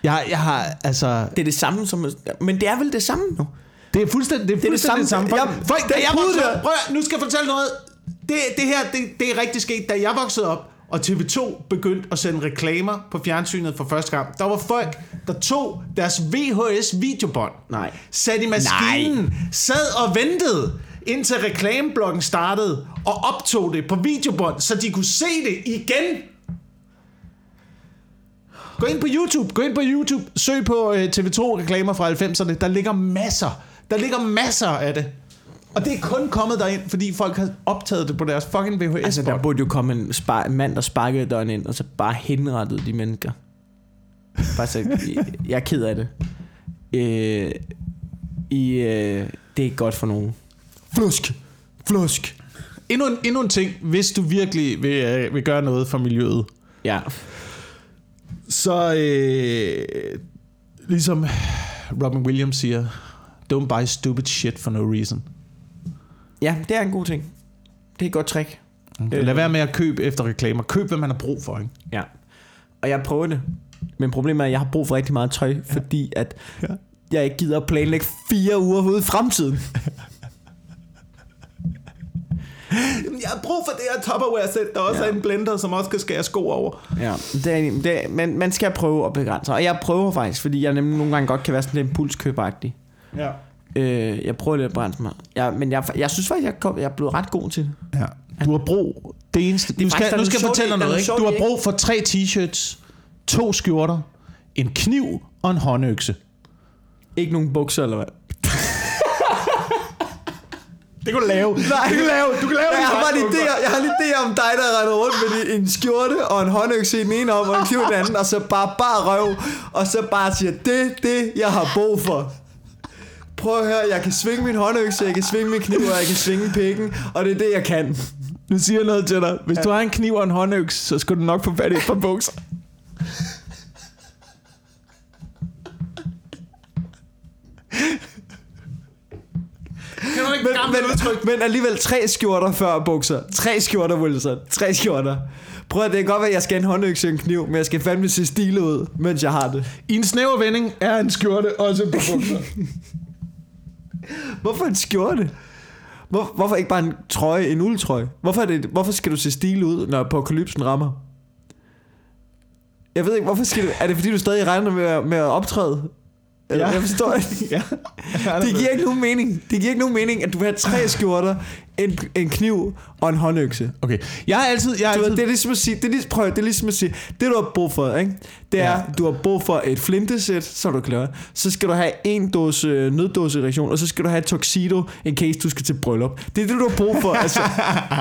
Jeg. 0.04 0.12
Jeg, 0.22 0.26
jeg 0.30 0.40
har, 0.40 0.66
altså... 0.84 1.26
Det 1.36 1.40
er 1.40 1.44
det 1.44 1.54
samme 1.54 1.88
som... 1.88 2.06
Men 2.42 2.56
det 2.62 2.68
er 2.70 2.78
vel 2.78 2.94
det 2.94 3.04
samme 3.04 3.24
nu? 3.40 3.48
Det 3.94 4.02
er 4.02 4.08
fuldstændig 4.08 4.48
det, 4.48 4.54
er 4.56 4.60
det 4.60 4.70
fuldstændig 4.70 5.02
det 5.02 5.10
samme. 5.10 5.30
samme. 5.30 5.40
Folk, 5.48 5.58
Jeg- 5.60 5.68
folk, 5.68 5.90
da 5.90 5.94
det 5.96 6.02
jeg 6.04 6.10
brud 6.14 6.24
voksede 6.24 6.54
op, 6.56 6.62
prøv 6.62 6.72
at, 6.88 6.94
nu 6.94 7.02
skal 7.02 7.16
jeg 7.16 7.24
fortælle 7.24 7.48
noget. 7.48 7.68
Det, 8.30 8.38
det 8.58 8.66
her, 8.66 8.78
det, 8.92 9.02
det 9.20 9.32
er 9.38 9.42
rigtig 9.42 9.62
sket, 9.62 9.90
da 9.90 9.94
jeg 10.02 10.12
voksede 10.22 10.48
op, 10.48 10.68
og 10.90 11.00
TV2 11.00 11.62
begyndte 11.70 12.08
at 12.12 12.20
sende 12.20 12.42
reklamer 12.46 13.00
på 13.12 13.22
fjernsynet 13.26 13.74
for 13.78 13.86
første 13.90 14.12
gang. 14.18 14.38
Der 14.38 14.44
var 14.46 14.58
folk, 14.58 14.98
der 15.28 15.34
tog 15.40 15.84
deres 15.98 16.22
VHS-videobånd, 16.34 17.52
Nej. 17.70 17.92
satte 18.12 18.44
i 18.46 18.48
maskinen, 18.50 19.18
Nej. 19.18 19.34
sad 19.52 19.96
og 20.08 20.16
ventede, 20.16 20.74
indtil 21.08 21.36
reklameblokken 21.36 22.22
startede, 22.22 22.88
og 23.06 23.14
optog 23.14 23.74
det 23.74 23.84
på 23.90 23.96
videobånd, 23.96 24.60
så 24.60 24.76
de 24.76 24.92
kunne 24.92 25.06
se 25.06 25.26
det 25.46 25.58
igen. 25.66 26.18
Gå 28.82 28.88
ind 28.88 29.02
på 29.02 29.08
YouTube, 29.10 29.54
gå 29.54 29.62
ind 29.62 29.76
på 29.76 29.82
YouTube, 29.84 30.24
søg 30.36 30.66
på 30.66 30.94
øh, 30.94 31.04
TV2-reklamer 31.04 31.94
fra 31.94 32.12
90'erne. 32.12 32.54
Der 32.54 32.68
ligger 32.68 32.92
masser, 32.92 33.62
der 33.92 33.98
ligger 33.98 34.20
masser 34.20 34.68
af 34.68 34.94
det. 34.94 35.06
Og 35.76 35.86
det 35.86 35.94
er 35.94 36.02
kun 36.02 36.30
kommet 36.30 36.60
derind, 36.60 36.82
fordi 36.90 37.14
folk 37.14 37.38
har 37.38 37.50
optaget 37.66 38.08
det 38.08 38.18
på 38.18 38.24
deres 38.24 38.46
fucking 38.46 38.82
VHS. 38.82 39.06
Altså, 39.06 39.22
der 39.22 39.38
burde 39.38 39.60
jo 39.60 39.66
komme 39.66 39.94
en, 39.94 40.12
spar- 40.12 40.46
en 40.46 40.54
mand, 40.54 40.76
der 40.76 40.82
sparkede 40.82 41.26
døren 41.26 41.50
ind, 41.50 41.66
og 41.66 41.76
så 41.76 41.84
bare 41.98 42.14
henrettede 42.14 42.86
de 42.86 42.94
mennesker. 42.94 43.32
Bare 44.58 44.68
så, 44.68 44.98
jeg 45.50 45.56
er 45.56 45.60
ked 45.60 45.84
af 45.84 45.96
det. 45.96 46.08
Øh, 46.94 47.52
i, 48.50 48.72
øh, 48.72 49.28
det 49.58 49.64
er 49.64 49.64
ikke 49.64 49.76
godt 49.76 49.96
for 49.96 50.08
nogen. 50.08 50.36
Flusk! 50.96 51.34
Flusk! 51.88 52.38
endnu, 52.90 53.08
en, 53.08 53.18
endnu 53.24 53.42
en 53.42 53.50
ting, 53.50 53.72
hvis 53.82 54.12
du 54.12 54.22
virkelig 54.22 54.84
vil, 54.84 55.04
øh, 55.04 55.34
vil 55.34 55.44
gøre 55.44 55.62
noget 55.62 55.88
for 55.88 55.98
miljøet, 55.98 56.46
Ja. 56.86 57.00
Så 58.52 58.94
øh, 58.96 60.20
ligesom 60.88 61.26
Robin 62.04 62.20
Williams 62.26 62.58
siger, 62.58 62.86
don't 63.54 63.66
buy 63.68 63.86
stupid 63.86 64.26
shit 64.26 64.60
for 64.60 64.72
no 64.72 64.80
reason. 64.94 65.24
Ja, 66.42 66.56
det 66.70 66.78
er 66.78 66.82
en 66.82 66.92
god 66.92 67.06
ting. 67.06 67.24
Det 68.00 68.06
er 68.06 68.10
et 68.10 68.14
godt 68.14 68.28
trick. 68.28 68.60
Øh. 69.02 69.12
Lad 69.26 69.34
være 69.34 69.50
med 69.50 69.60
at 69.60 69.74
købe 69.74 70.04
efter 70.04 70.24
reklamer. 70.24 70.64
Køb, 70.64 70.88
hvad 70.88 70.98
man 70.98 71.10
har 71.10 71.18
brug 71.18 71.44
for. 71.44 71.58
Ikke? 71.60 71.72
Ja. 71.94 72.02
Og 72.82 72.90
jeg 72.90 73.02
prøver 73.04 73.28
det. 73.28 73.42
Men 73.98 74.12
problemet 74.12 74.42
er, 74.42 74.46
at 74.46 74.52
jeg 74.52 74.60
har 74.60 74.68
brug 74.72 74.88
for 74.88 74.96
rigtig 74.96 75.14
meget 75.14 75.32
tøj, 75.32 75.50
ja. 75.52 75.60
fordi 75.76 76.12
at 76.16 76.36
Ja. 76.62 76.68
jeg 77.12 77.24
ikke 77.24 77.38
gider 77.38 77.60
at 77.60 77.66
planlægge 77.68 78.06
fire 78.30 78.60
uger 78.60 78.82
ude 78.82 79.00
i 79.00 79.02
fremtiden. 79.02 79.58
Jeg 83.22 83.30
har 83.30 83.40
brug 83.44 83.66
for 83.68 83.72
det 83.78 83.82
her 83.96 84.02
Tupperware-sæt, 84.02 84.74
der 84.74 84.80
også 84.80 85.04
Ja. 85.04 85.10
er 85.10 85.14
en 85.14 85.22
blender, 85.22 85.58
som 85.58 85.74
også 85.74 85.90
kan 85.90 86.00
skære 86.00 86.24
sko 86.24 86.48
over. 86.50 86.90
Ja, 87.00 87.14
det 87.34 87.48
er, 87.48 87.72
det 87.82 88.04
er, 88.04 88.08
men 88.10 88.38
man 88.40 88.52
skal 88.52 88.72
prøve 88.72 89.06
at 89.06 89.14
begrænse. 89.14 89.54
Og 89.54 89.64
jeg 89.64 89.78
prøver 89.82 90.12
faktisk, 90.12 90.42
fordi 90.42 90.64
jeg 90.64 90.74
nemlig 90.74 90.98
nogle 90.98 91.14
gange 91.14 91.28
godt 91.28 91.44
kan 91.44 91.54
være 91.54 91.62
sådan 91.64 91.78
lidt 91.78 91.88
impulskøbagtig. 91.88 92.76
Ja. 93.18 93.30
Øh, 93.76 94.26
jeg 94.26 94.38
prøver 94.38 94.58
lidt 94.58 94.66
at 94.66 94.72
begrænse 94.74 95.02
mig. 95.02 95.12
Jeg, 95.36 95.54
men 95.54 95.72
jeg, 95.72 95.84
jeg 95.96 96.12
synes 96.12 96.28
faktisk, 96.28 96.46
jeg, 96.46 96.60
kom, 96.60 96.78
jeg 96.78 96.84
er 96.86 96.90
blevet 96.90 97.14
ret 97.14 97.32
god 97.32 97.50
til 97.50 97.64
det. 97.64 98.00
ja. 98.00 98.06
Du 98.46 98.52
har 98.52 98.58
brug... 98.66 99.16
Det 99.34 99.50
eneste... 99.50 99.74
Det 99.74 99.82
nu 99.82 99.90
skal, 99.90 100.18
nu 100.18 100.26
skal 100.26 100.40
jeg 100.42 100.48
fortælle 100.48 100.70
dig 100.72 100.80
noget. 100.80 101.00
Ikke? 101.00 101.12
Du 101.18 101.26
har 101.26 101.34
brug 101.38 101.60
for 101.64 101.72
tre 101.72 102.02
t-shirts, 102.10 102.78
to 103.28 103.54
skjorter, 103.54 104.00
en 104.56 104.72
kniv 104.76 105.22
og 105.42 105.52
en 105.52 105.58
håndøkse. 105.58 106.16
Ikke 107.16 107.34
nogen 107.34 107.54
bukser 107.54 107.84
eller 107.84 107.96
hvad? 107.96 108.06
Det 111.06 111.14
kan 111.14 111.22
du 111.22 111.28
lave. 111.28 111.54
Nej. 111.58 111.64
Det 111.90 111.90
kan 111.90 111.98
du 111.98 112.06
lave. 112.06 112.28
Du 112.42 112.48
kan 112.48 112.58
lave 112.58 112.72
Jeg 112.72 112.88
har 112.88 113.02
bare 113.02 113.20
en 113.20 113.26
idé, 113.28 113.42
jeg 113.64 113.70
har 113.70 113.78
en 113.78 113.86
idé 113.86 114.26
om 114.26 114.30
dig, 114.36 114.52
der 114.60 114.82
render 114.82 114.94
rundt 114.94 115.16
med 115.32 115.56
en 115.56 115.70
skjorte 115.70 116.28
og 116.28 116.42
en 116.42 116.50
håndøkse 116.50 117.02
i 117.02 117.04
den 117.04 117.12
ene 117.12 117.34
om, 117.34 117.50
og 117.50 117.60
en 117.60 117.66
kniv 117.66 117.80
i 117.80 117.84
den 117.86 117.94
anden, 117.94 118.16
og 118.16 118.26
så 118.26 118.40
bare 118.40 118.70
bare 118.78 118.98
røv, 118.98 119.36
og 119.72 119.88
så 119.88 120.08
bare 120.12 120.36
siger, 120.36 120.52
det 120.66 120.82
er 120.82 120.90
det, 121.04 121.32
jeg 121.36 121.52
har 121.52 121.72
brug 121.74 122.02
for. 122.02 122.34
Prøv 123.38 123.60
at 123.60 123.66
høre, 123.66 123.82
jeg 123.92 124.02
kan 124.02 124.12
svinge 124.12 124.44
min 124.44 124.56
håndøkse, 124.56 125.06
jeg 125.06 125.14
kan 125.14 125.24
svinge 125.24 125.50
min 125.50 125.62
kniv, 125.62 125.80
og 125.80 125.98
jeg 126.00 126.06
kan 126.08 126.16
svinge 126.16 126.52
pikken, 126.54 126.96
og 127.14 127.26
det 127.26 127.32
er 127.32 127.38
det, 127.38 127.52
jeg 127.54 127.64
kan. 127.64 127.98
Nu 128.50 128.60
siger 128.60 128.80
jeg 128.80 128.86
noget 128.86 129.08
til 129.08 129.22
dig. 129.22 129.38
Hvis 129.46 129.58
ja. 129.58 129.62
du 129.62 129.70
har 129.70 129.80
en 129.80 129.90
kniv 129.90 130.14
og 130.14 130.24
en 130.24 130.32
håndøks, 130.32 130.76
så 130.76 131.00
skal 131.00 131.16
du 131.16 131.22
nok 131.22 131.44
få 131.44 131.54
fat 131.58 131.72
i 131.72 131.76
et 131.76 131.84
par 131.88 131.94
bukser. 131.94 132.32
Men, 140.44 140.72
men, 140.72 140.92
udtryk? 140.92 141.26
men 141.26 141.42
alligevel 141.42 141.78
tre 141.78 142.08
skjorter 142.08 142.52
før 142.52 142.80
bukser. 142.80 143.22
Tre 143.34 143.62
skjorter, 143.62 143.96
Wilson. 143.96 144.38
Tre 144.50 144.74
skjorter. 144.74 145.18
Prøv 145.70 145.84
at 145.84 145.92
det 145.92 145.98
kan 145.98 146.06
godt 146.06 146.22
være, 146.22 146.30
at 146.30 146.34
jeg 146.34 146.42
skal 146.42 146.56
have 146.56 146.64
en 146.64 146.72
håndøkse 146.72 147.08
og 147.08 147.12
en 147.12 147.18
kniv, 147.18 147.48
men 147.48 147.56
jeg 147.56 147.66
skal 147.66 147.80
fandme 147.80 148.10
se 148.10 148.26
stil 148.26 148.60
ud, 148.60 148.86
mens 149.00 149.24
jeg 149.24 149.32
har 149.32 149.52
det. 149.52 149.66
I 149.88 149.96
en 149.96 150.04
snæver 150.04 150.40
vending 150.40 150.74
er 150.82 151.00
en 151.00 151.10
skjorte 151.10 151.60
også 151.60 151.84
par 151.84 152.14
bukser. 152.14 152.38
Hvorfor 154.42 154.66
en 154.66 154.76
skjorte? 154.76 155.30
Hvor, 156.10 156.32
hvorfor 156.36 156.56
ikke 156.56 156.70
bare 156.70 156.80
en 156.80 156.94
trøje, 157.10 157.48
en 157.48 157.62
uldtrøje? 157.62 158.10
Hvorfor, 158.22 158.42
er 158.42 158.46
det, 158.46 158.66
hvorfor 158.66 158.92
skal 158.92 159.12
du 159.12 159.18
se 159.18 159.32
stil 159.32 159.64
ud, 159.64 159.88
når 159.88 160.00
apokalypsen 160.00 160.66
rammer? 160.66 160.92
Jeg 162.96 163.06
ved 163.06 163.14
ikke, 163.14 163.26
hvorfor 163.26 163.44
skal 163.44 163.64
du... 163.64 163.70
Er 163.80 163.88
det 163.88 163.96
fordi, 163.96 164.12
du 164.12 164.18
stadig 164.18 164.48
regner 164.48 164.72
med, 164.72 165.04
med 165.04 165.18
at 165.18 165.24
optræde? 165.24 165.90
Eller, 166.52 166.68
Ja. 166.68 166.72
Jeg 166.74 166.82
forstår 166.88 167.14
ikke. 167.14 167.48
ja. 167.52 167.62
Det 168.42 168.56
giver 168.58 168.70
ikke 168.70 168.84
nogen 168.86 169.02
mening. 169.02 169.42
Det 169.52 169.60
giver 169.60 169.70
ikke 169.72 169.80
nogen 169.80 169.94
mening, 169.96 170.24
at 170.24 170.34
du 170.34 170.38
vil 170.38 170.46
have 170.46 170.56
tre 170.58 170.88
skjorter, 170.88 171.36
en, 171.78 172.00
en 172.16 172.30
kniv 172.30 172.74
og 173.02 173.10
en 173.10 173.16
håndøkse. 173.16 173.72
Okay. 173.82 173.98
Jeg 174.28 174.38
har 174.38 174.46
altid... 174.46 174.76
Jeg 174.80 174.90
har 174.90 174.96
Du 174.96 175.00
ved, 175.00 175.06
altid 175.06 175.18
det 175.18 175.24
er 175.24 175.28
ligesom 175.28 175.52
at 175.52 175.58
sige, 175.58 175.76
det 175.76 175.86
er 175.86 175.90
ligesom, 175.90 176.10
prøv, 176.10 176.30
det 176.30 176.38
er 176.38 176.42
ligesom 176.42 176.68
at 176.68 176.74
sige, 176.74 176.96
det 177.20 177.28
du 177.30 177.34
har 177.36 177.52
brug 177.56 177.74
for, 177.74 177.96
ikke? 177.96 178.12
det 178.52 178.60
er, 178.62 178.72
Ja. 178.72 178.78
du 178.98 179.06
har 179.06 179.12
brug 179.24 179.44
for 179.44 179.62
et 179.66 179.80
flintesæt, 179.80 180.44
så 180.44 180.68
er 180.68 180.72
du 180.72 180.80
klar. 180.80 181.08
Så 181.34 181.52
skal 181.52 181.70
du 181.70 181.74
have 181.74 181.92
en 182.04 182.30
dåse 182.32 182.68
øh, 182.68 182.94
nøddåse 182.94 183.42
reaktion, 183.42 183.70
og 183.72 183.80
så 183.80 183.88
skal 183.88 184.06
du 184.06 184.10
have 184.10 184.20
et 184.20 184.26
tuxedo, 184.26 184.84
in 185.06 185.18
case 185.18 185.40
du 185.40 185.50
skal 185.50 185.64
til 185.66 185.74
bryllup. 185.74 186.22
Det 186.36 186.44
er 186.44 186.48
det, 186.48 186.56
du 186.60 186.70
har 186.70 186.76
brug 186.78 186.98
for. 187.02 187.14
altså. 187.14 187.40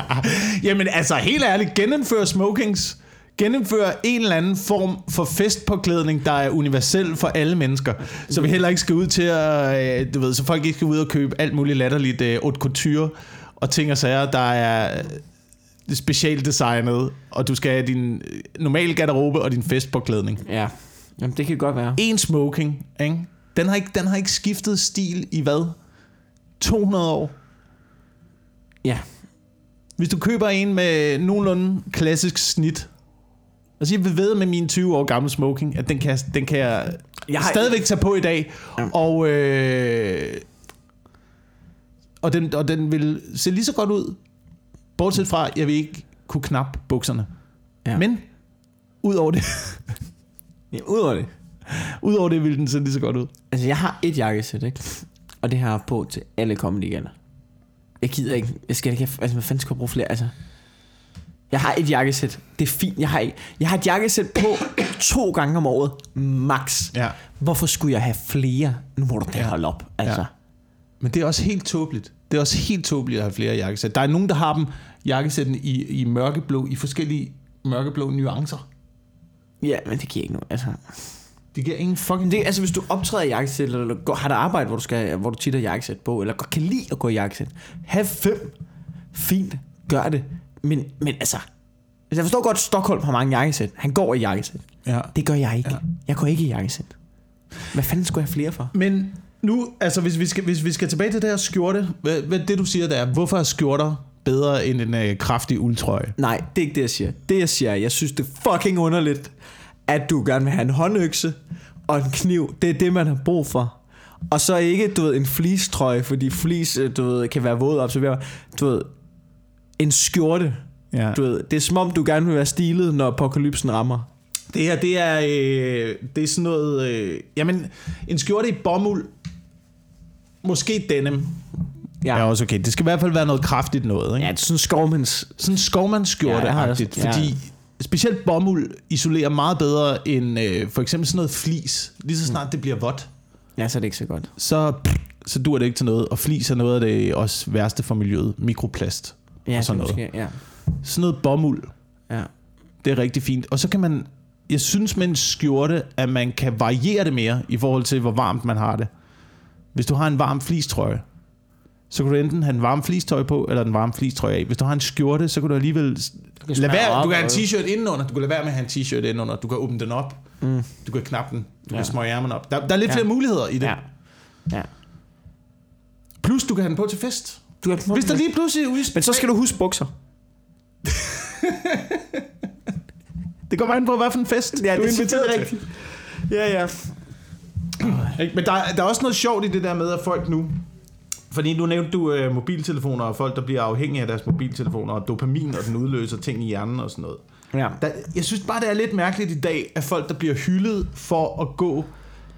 Jamen 0.68 0.88
altså, 0.92 1.14
helt 1.14 1.44
ærligt, 1.44 1.74
genindfør 1.74 2.24
smokings. 2.24 2.96
Genindfør 3.41 3.91
en 4.05 4.20
eller 4.22 4.36
anden 4.36 4.57
form 4.57 4.99
for 5.09 5.24
festpåklædning, 5.24 6.24
der 6.24 6.32
er 6.32 6.51
universel 6.51 7.16
for 7.16 7.28
alle 7.28 7.57
mennesker. 7.57 7.95
Så 8.30 8.41
vi 8.41 8.49
heller 8.49 8.68
ikke 8.68 8.80
skal 8.80 8.95
ud 8.95 9.07
til 9.07 9.22
at, 9.22 10.01
øh, 10.01 10.14
du 10.14 10.20
ved, 10.20 10.34
så 10.34 10.45
folk 10.45 10.64
ikke 10.64 10.76
skal 10.76 10.86
ud 10.86 10.99
og 10.99 11.09
købe 11.09 11.41
alt 11.41 11.55
muligt 11.55 11.78
latterligt 11.78 12.20
øh, 12.20 12.38
haute 12.43 12.59
couture 12.59 13.11
og 13.57 13.70
ting 13.70 13.91
og 13.91 13.99
sager, 13.99 14.30
der 14.30 14.38
er 14.53 15.03
øh, 15.91 15.97
specialdesignet, 15.97 17.11
og 17.30 17.49
du 17.49 17.55
skal 17.55 17.70
have 17.70 17.86
din 17.86 18.14
øh, 18.14 18.41
normale 18.61 18.95
garderobe 18.95 19.43
og 19.43 19.53
din 19.53 19.62
festpåklædning. 19.62 20.47
ja, 20.49 20.68
Jamen, 21.20 21.36
det 21.36 21.47
kan 21.47 21.59
godt 21.59 21.76
være. 21.76 21.95
En 21.99 22.18
smoking, 22.18 22.86
ikke? 23.01 23.18
Den 23.57 23.68
har 23.68 23.74
ikke, 23.74 23.91
den 23.95 24.07
har 24.07 24.16
ikke 24.16 24.32
skiftet 24.32 24.80
stil 24.80 25.28
i 25.32 25.41
hvad? 25.41 25.66
200 26.61 27.11
år? 27.11 27.30
Ja. 28.84 28.99
Hvis 29.97 30.09
du 30.09 30.18
køber 30.18 30.49
en 30.49 30.74
med 30.74 31.18
nogenlunde 31.18 31.82
klassisk 31.93 32.38
snit, 32.38 32.88
altså 33.80 33.94
jeg 33.94 34.04
vil 34.04 34.16
ved 34.16 34.34
med 34.34 34.46
min 34.46 34.68
20 34.68 34.96
år 34.96 35.04
gamle 35.04 35.30
smoking, 35.30 35.78
at 35.78 35.88
den 35.88 35.98
kan, 35.98 36.18
den 36.34 36.46
kan 36.46 36.58
jeg, 36.58 36.96
Jeg 37.28 37.40
har- 37.40 37.50
stadigvæk 37.52 37.84
tage 37.84 38.00
på 38.00 38.14
i 38.14 38.20
dag, 38.20 38.52
Ja. 38.78 38.88
og, 38.94 39.28
øh, 39.28 40.36
og, 42.22 42.32
den, 42.32 42.54
og 42.54 42.68
den 42.68 42.92
vil 42.92 43.22
se 43.34 43.50
lige 43.50 43.64
så 43.64 43.72
godt 43.72 43.90
ud, 43.90 44.14
bortset 44.96 45.28
fra, 45.28 45.46
at 45.46 45.52
jeg 45.58 45.66
vil 45.66 45.74
ikke 45.74 46.04
kunne 46.26 46.42
knap 46.42 46.78
bukserne. 46.88 47.26
Ja. 47.86 47.98
Men, 47.98 48.18
ud 49.02 49.14
over 49.14 49.30
det, 49.30 49.42
ja 50.72 50.78
Udover 50.86 51.14
det. 51.14 51.26
ud 52.02 52.14
over 52.14 52.28
det 52.28 52.44
vil 52.44 52.58
den 52.58 52.68
se 52.68 52.78
lige 52.80 52.92
så 52.92 53.00
godt 53.00 53.16
ud. 53.16 53.26
Altså, 53.52 53.66
jeg 53.66 53.76
har 53.76 53.98
et 54.02 54.18
jakkesæt, 54.18 54.62
ikke? 54.62 54.80
Og 55.42 55.50
det 55.50 55.58
har 55.58 55.70
jeg 55.70 55.80
på 55.86 56.06
til 56.10 56.22
alle 56.36 56.56
comedy 56.56 56.84
igen. 56.84 57.06
Jeg 58.02 58.10
gider 58.10 58.34
ikke. 58.34 58.48
Jeg 58.68 58.76
skal 58.76 58.92
ikke 58.92 59.08
altså, 59.20 59.34
hvad 59.34 59.42
fanden 59.42 59.60
skal 59.60 59.74
jeg 59.74 59.78
bruge 59.78 59.88
flere? 59.88 60.10
Altså, 60.10 60.28
jeg 61.53 61.61
har 61.61 61.74
et 61.78 61.90
jakkesæt. 61.90 62.38
Det 62.59 62.64
er 62.64 62.70
fint. 62.70 62.98
Jeg 62.98 63.09
har, 63.09 63.18
ikke, 63.18 63.34
jeg 63.61 63.68
har 63.68 63.78
et 63.78 63.86
jakkesæt 63.86 64.26
på 64.30 64.46
to 65.01 65.30
gange 65.30 65.57
om 65.57 65.66
året. 65.66 65.90
Max. 66.14 66.94
Ja. 66.94 67.09
Hvorfor 67.38 67.66
skulle 67.66 67.92
jeg 67.92 68.03
have 68.03 68.16
flere? 68.26 68.74
Nu 68.96 69.05
må 69.07 69.18
du 69.18 69.26
da 69.32 69.42
holde 69.42 69.68
op. 69.68 69.84
Altså. 69.98 70.20
Ja. 70.20 70.26
Men 71.01 71.11
det 71.12 71.22
er 71.22 71.26
også 71.26 71.42
helt 71.42 71.66
tåbeligt. 71.66 72.12
Det 72.30 72.36
er 72.36 72.40
også 72.40 72.59
helt 72.59 72.84
tåbeligt 72.84 73.18
at 73.18 73.24
have 73.24 73.32
flere 73.34 73.55
jakkesæt. 73.57 73.94
Der 73.94 74.01
er 74.01 74.07
nogen, 74.07 74.28
der 74.28 74.34
har 74.34 74.55
dem 74.55 74.66
jakkesætten 75.05 75.55
i, 75.55 75.84
i 75.84 76.05
mørkeblå, 76.05 76.66
i 76.70 76.76
forskellige 76.76 77.32
mørkeblå 77.64 78.11
nuancer. 78.11 78.68
Ja, 79.62 79.78
men 79.86 79.98
det 79.98 80.09
giver 80.09 80.22
ikke 80.22 80.32
noget. 80.32 80.46
Altså, 80.51 80.66
Det 81.57 81.64
giver 81.64 81.76
ingen 81.76 81.96
fucking... 81.96 82.30
det, 82.30 82.42
altså 82.46 82.61
hvis 82.61 82.70
du 82.70 82.82
optræder 82.88 83.24
i 83.24 83.28
jakkesæt, 83.28 83.68
eller 83.68 83.94
går, 84.05 84.14
har 84.14 84.28
der 84.28 84.34
arbejde, 84.34 84.66
hvor 84.66 84.76
du, 84.76 84.82
skal, 84.82 85.16
hvor 85.16 85.30
du 85.30 85.38
tit 85.38 85.55
har 85.55 85.61
jakkesæt 85.61 85.98
på, 86.01 86.20
eller 86.20 86.34
godt 86.34 86.51
kan 86.51 86.62
lide 86.62 86.86
at 86.92 86.98
gå 86.98 87.09
i 87.09 87.12
jakkesæt, 87.12 87.48
have 87.86 88.05
fem. 88.05 88.53
Fint, 89.12 89.57
gør 89.88 90.09
det. 90.09 90.24
Men, 90.62 90.84
men 91.00 91.14
altså, 91.14 91.36
altså, 91.36 91.46
jeg 92.11 92.24
forstår 92.24 92.42
godt, 92.42 92.54
at 92.54 92.61
Stockholm 92.61 93.02
har 93.02 93.12
mange 93.12 93.38
jakkesæt. 93.38 93.70
Han 93.74 93.90
går 93.90 94.14
i 94.14 94.18
jakkesæt. 94.18 94.61
Ja. 94.86 95.00
Det 95.16 95.26
gør 95.26 95.34
jeg 95.34 95.56
ikke. 95.56 95.70
Ja. 95.70 95.76
Jeg 96.08 96.16
går 96.16 96.26
ikke 96.26 96.42
i 96.42 96.48
jakkesæt. 96.48 96.96
Hvad 97.74 97.82
fanden 97.82 98.04
skulle 98.04 98.22
jeg 98.22 98.26
have 98.26 98.32
flere 98.32 98.52
for? 98.52 98.70
Men 98.74 99.12
nu, 99.42 99.68
altså 99.80 100.00
hvis 100.00 100.18
vi 100.18 100.26
skal, 100.26 100.44
hvis 100.44 100.64
vi 100.64 100.72
skal 100.72 100.88
tilbage 100.88 101.12
til 101.12 101.22
det 101.22 101.30
her 101.30 101.36
skjorte, 101.36 101.88
hvad, 102.02 102.22
hvad 102.22 102.38
det 102.38 102.58
du 102.58 102.64
siger 102.64 102.88
der 102.88 102.96
er, 102.96 103.06
hvorfor 103.06 103.38
er 103.38 103.42
skjorter 103.42 104.06
bedre 104.24 104.66
end 104.66 104.80
en 104.80 104.94
øh, 104.94 105.16
kraftig 105.18 105.61
uldtrøje? 105.61 106.12
Nej, 106.16 106.42
det 106.56 106.62
er 106.62 106.66
ikke 106.66 106.74
det, 106.74 106.80
jeg 106.80 106.90
siger. 106.90 107.12
Det, 107.28 107.38
jeg 107.38 107.48
siger, 107.48 107.70
er, 107.70 107.74
jeg 107.74 107.92
synes, 107.92 108.12
det 108.12 108.26
er 108.26 108.52
fucking 108.52 108.78
underligt, 108.78 109.32
at 109.86 110.11
du 110.11 110.22
gerne 110.26 110.44
vil 110.44 110.52
have 110.52 110.62
en 110.62 110.70
håndøkse 110.70 111.34
og 111.86 111.98
en 111.98 112.11
kniv. 112.12 112.54
Det 112.62 112.70
er 112.70 112.74
det, 112.74 112.92
man 112.92 113.06
har 113.06 113.18
brug 113.24 113.46
for. 113.46 113.76
Og 114.30 114.40
så 114.40 114.56
ikke, 114.56 114.88
du 114.88 115.02
ved, 115.02 115.16
en 115.16 115.26
fleecetrøje, 115.26 116.02
fordi 116.02 116.30
fleece, 116.30 116.80
øh, 116.80 116.96
du 116.96 117.04
ved, 117.04 117.28
kan 117.28 117.44
være 117.44 117.58
våd 117.58 117.78
og 117.78 117.84
observere. 117.84 118.20
Du 118.61 118.66
ved, 118.66 118.82
en 119.82 119.90
skjorte. 119.92 120.54
Ja. 120.92 121.12
Du 121.16 121.22
ved, 121.22 121.42
det 121.50 121.56
er 121.56 121.60
som 121.60 121.76
om, 121.76 121.90
du 121.90 122.02
gerne 122.06 122.26
vil 122.26 122.34
være 122.34 122.46
stilet, 122.46 122.94
når 122.94 123.06
apokalypsen 123.06 123.72
rammer. 123.72 123.98
Det 124.54 124.62
her, 124.62 124.80
det 124.80 124.98
er, 124.98 125.18
øh, 125.20 125.94
det 126.16 126.24
er 126.24 126.28
sådan 126.28 126.42
noget... 126.44 126.88
Øh, 126.88 127.20
jamen, 127.36 127.66
en 128.08 128.18
skjorte 128.18 128.48
i 128.48 128.52
bomuld. 128.64 129.04
Måske 130.44 130.86
denim. 130.88 131.26
Ja. 132.04 132.16
Ja. 132.16 132.24
også 132.24 132.44
okay. 132.44 132.58
Det 132.58 132.72
skal 132.72 132.82
i 132.82 132.84
hvert 132.84 133.00
fald 133.00 133.12
være 133.12 133.26
noget 133.26 133.42
kraftigt 133.42 133.84
noget, 133.84 134.16
ikke? 134.16 134.26
Ja, 134.26 134.32
det 134.32 134.38
er 134.40 134.44
sådan 134.44 134.58
skovmands... 134.58 135.24
Sådan 135.36 135.58
skovmandsskjorte 135.58 136.46
Ja, 136.46 136.66
også- 136.70 136.86
ja. 136.96 137.10
fordi 137.12 137.34
specielt 137.80 138.24
bomuld 138.24 138.70
isolerer 138.90 139.28
meget 139.28 139.58
bedre 139.58 140.08
end 140.08 140.40
øh, 140.40 140.68
for 140.68 140.82
eksempel 140.82 141.06
sådan 141.06 141.16
noget 141.16 141.30
flis. 141.30 141.92
Lige 142.04 142.18
så 142.18 142.26
snart 142.26 142.52
det 142.52 142.60
bliver 142.60 142.76
vådt, 142.76 143.08
Ja, 143.58 143.68
så 143.68 143.78
er 143.78 143.80
det 143.80 143.84
ikke 143.86 143.96
så 143.96 144.04
godt. 144.04 144.30
så, 144.36 144.72
så 145.26 145.38
dur 145.38 145.58
det 145.58 145.64
ikke 145.66 145.76
til 145.76 145.86
noget. 145.86 146.08
Og 146.08 146.18
flis 146.18 146.50
er 146.50 146.54
noget 146.54 146.74
af 146.74 146.80
det 146.80 147.14
også 147.14 147.50
værste 147.50 147.82
for 147.82 147.94
miljøet. 147.94 148.34
Mikroplast. 148.38 149.14
Ja, 149.53 149.59
Og 149.59 149.64
sådan 149.64 149.80
det 149.80 149.90
er 149.90 149.94
noget. 149.96 150.11
Måske, 150.12 150.18
ja. 150.18 150.26
Sådan 150.82 151.01
noget 151.01 151.16
bomuld, 151.22 151.62
ja. 152.11 152.22
det 152.84 152.90
er 152.90 152.98
rigtig 152.98 153.22
fint. 153.22 153.46
Og 153.51 153.59
så 153.59 153.68
kan 153.68 153.80
man, 153.80 154.07
jeg 154.51 154.61
synes 154.61 154.96
med 154.96 155.09
en 155.09 155.16
skjorte, 155.16 155.82
at 155.96 156.09
man 156.09 156.32
kan 156.36 156.61
variere 156.61 157.05
det 157.05 157.12
mere 157.12 157.42
i 157.48 157.57
forhold 157.57 157.82
til, 157.82 158.01
hvor 158.01 158.11
varmt 158.12 158.44
man 158.44 158.57
har 158.57 158.76
det. 158.76 158.88
Hvis 159.72 159.86
du 159.86 159.94
har 159.94 160.07
en 160.07 160.18
varm 160.18 160.40
flistrøje, 160.40 161.01
så 161.88 162.03
kan 162.03 162.12
du 162.12 162.18
enten 162.18 162.42
have 162.42 162.55
en 162.55 162.62
varm 162.62 162.82
flistøj 162.82 163.22
på, 163.22 163.46
eller 163.48 163.64
en 163.64 163.72
varm 163.72 163.92
flistrøje 163.92 164.34
af. 164.34 164.44
Hvis 164.44 164.57
du 164.57 164.64
har 164.64 164.72
en 164.72 164.80
skjorte, 164.80 165.28
så 165.28 165.40
kan 165.40 165.48
du 165.51 165.55
alligevel... 165.55 165.96
Du 165.96 166.46
kan 166.46 166.57
lade 166.57 166.72
være, 166.72 166.90
op 166.90 167.05
du 167.05 167.09
kan 167.09 167.16
have 167.18 167.24
en 167.24 167.30
t-shirt 167.30 167.66
indenunder. 167.66 168.07
Du 168.07 168.12
kan 168.14 168.20
lade 168.20 168.30
være 168.30 168.40
med 168.44 168.48
at 168.48 168.55
have 168.55 168.64
en 168.64 168.70
t-shirt 168.70 168.96
indenunder. 168.96 169.36
Du 169.36 169.48
kan 169.48 169.59
åbne 169.59 169.78
den 169.78 169.92
op. 169.92 170.16
Mm. 170.40 170.62
Du 170.86 170.92
kan 170.92 171.03
knappe 171.03 171.36
den. 171.36 171.44
Du 171.70 171.74
Ja. 171.74 171.76
kan 171.76 171.84
smøge 171.84 172.11
ærmerne 172.11 172.34
op. 172.34 172.51
Der, 172.51 172.66
der 172.66 172.74
er 172.74 172.78
lidt 172.78 172.90
Ja. 172.90 172.94
flere 172.94 173.07
muligheder 173.07 173.46
i 173.48 173.55
det. 173.59 173.62
Ja. 173.66 173.74
Ja. 174.53 174.62
Plus, 176.22 176.44
du 176.44 176.55
kan 176.55 176.62
have 176.62 176.68
den 176.68 176.76
på 176.76 176.86
til 176.90 176.98
fest. 176.98 177.39
Du 177.64 177.76
kan, 177.76 177.92
Hvis 177.92 178.04
der 178.04 178.16
lige 178.16 178.32
pludselig 178.32 178.68
ud... 178.68 178.94
Men 178.94 179.02
så 179.02 179.12
skal 179.12 179.28
du 179.28 179.36
huske 179.36 179.58
bukser. 179.58 179.86
Det 183.50 183.58
kommer 183.58 183.74
an 183.74 183.86
på, 183.86 183.96
hvad 183.96 184.11
for 184.11 184.18
en 184.18 184.26
fest 184.26 184.54
du 184.58 184.68
er 184.68 184.74
inviteret 184.74 185.08
til. 185.08 185.40
rigtigt. 185.40 185.66
Ja, 186.30 186.61
ja. 186.61 186.66
Ikke? 188.22 188.34
Men 188.34 188.44
der, 188.44 188.52
der 188.76 188.82
er 188.82 188.86
også 188.86 189.02
noget 189.02 189.16
sjovt 189.16 189.44
i 189.44 189.48
det 189.48 189.62
der 189.62 189.74
med, 189.74 189.90
at 189.90 190.00
folk 190.04 190.28
nu... 190.28 190.46
Fordi 191.32 191.56
nu 191.56 191.66
nævnte 191.66 191.90
du 191.90 192.12
øh, 192.12 192.34
mobiltelefoner 192.34 193.04
og 193.04 193.16
folk, 193.16 193.36
der 193.36 193.42
bliver 193.42 193.62
afhængige 193.62 194.00
af 194.02 194.08
deres 194.08 194.26
mobiltelefoner, 194.26 194.94
og 194.94 195.08
dopamin, 195.08 195.54
og 195.54 195.66
den 195.66 195.76
udløser 195.76 196.16
ting 196.16 196.44
i 196.44 196.46
hjernen 196.46 196.80
og 196.80 196.90
sådan 196.90 197.02
noget. 197.02 197.16
Ja. 197.54 197.68
Der, 197.82 197.90
jeg 198.14 198.24
synes 198.24 198.42
bare, 198.42 198.61
det 198.61 198.70
er 198.70 198.74
lidt 198.74 198.92
mærkeligt 198.92 199.30
i 199.30 199.40
dag, 199.40 199.72
at 199.74 199.84
folk, 199.84 200.08
der 200.08 200.14
bliver 200.14 200.34
hyldet 200.34 200.88
for 200.94 201.42
at 201.42 201.56
gå 201.56 201.84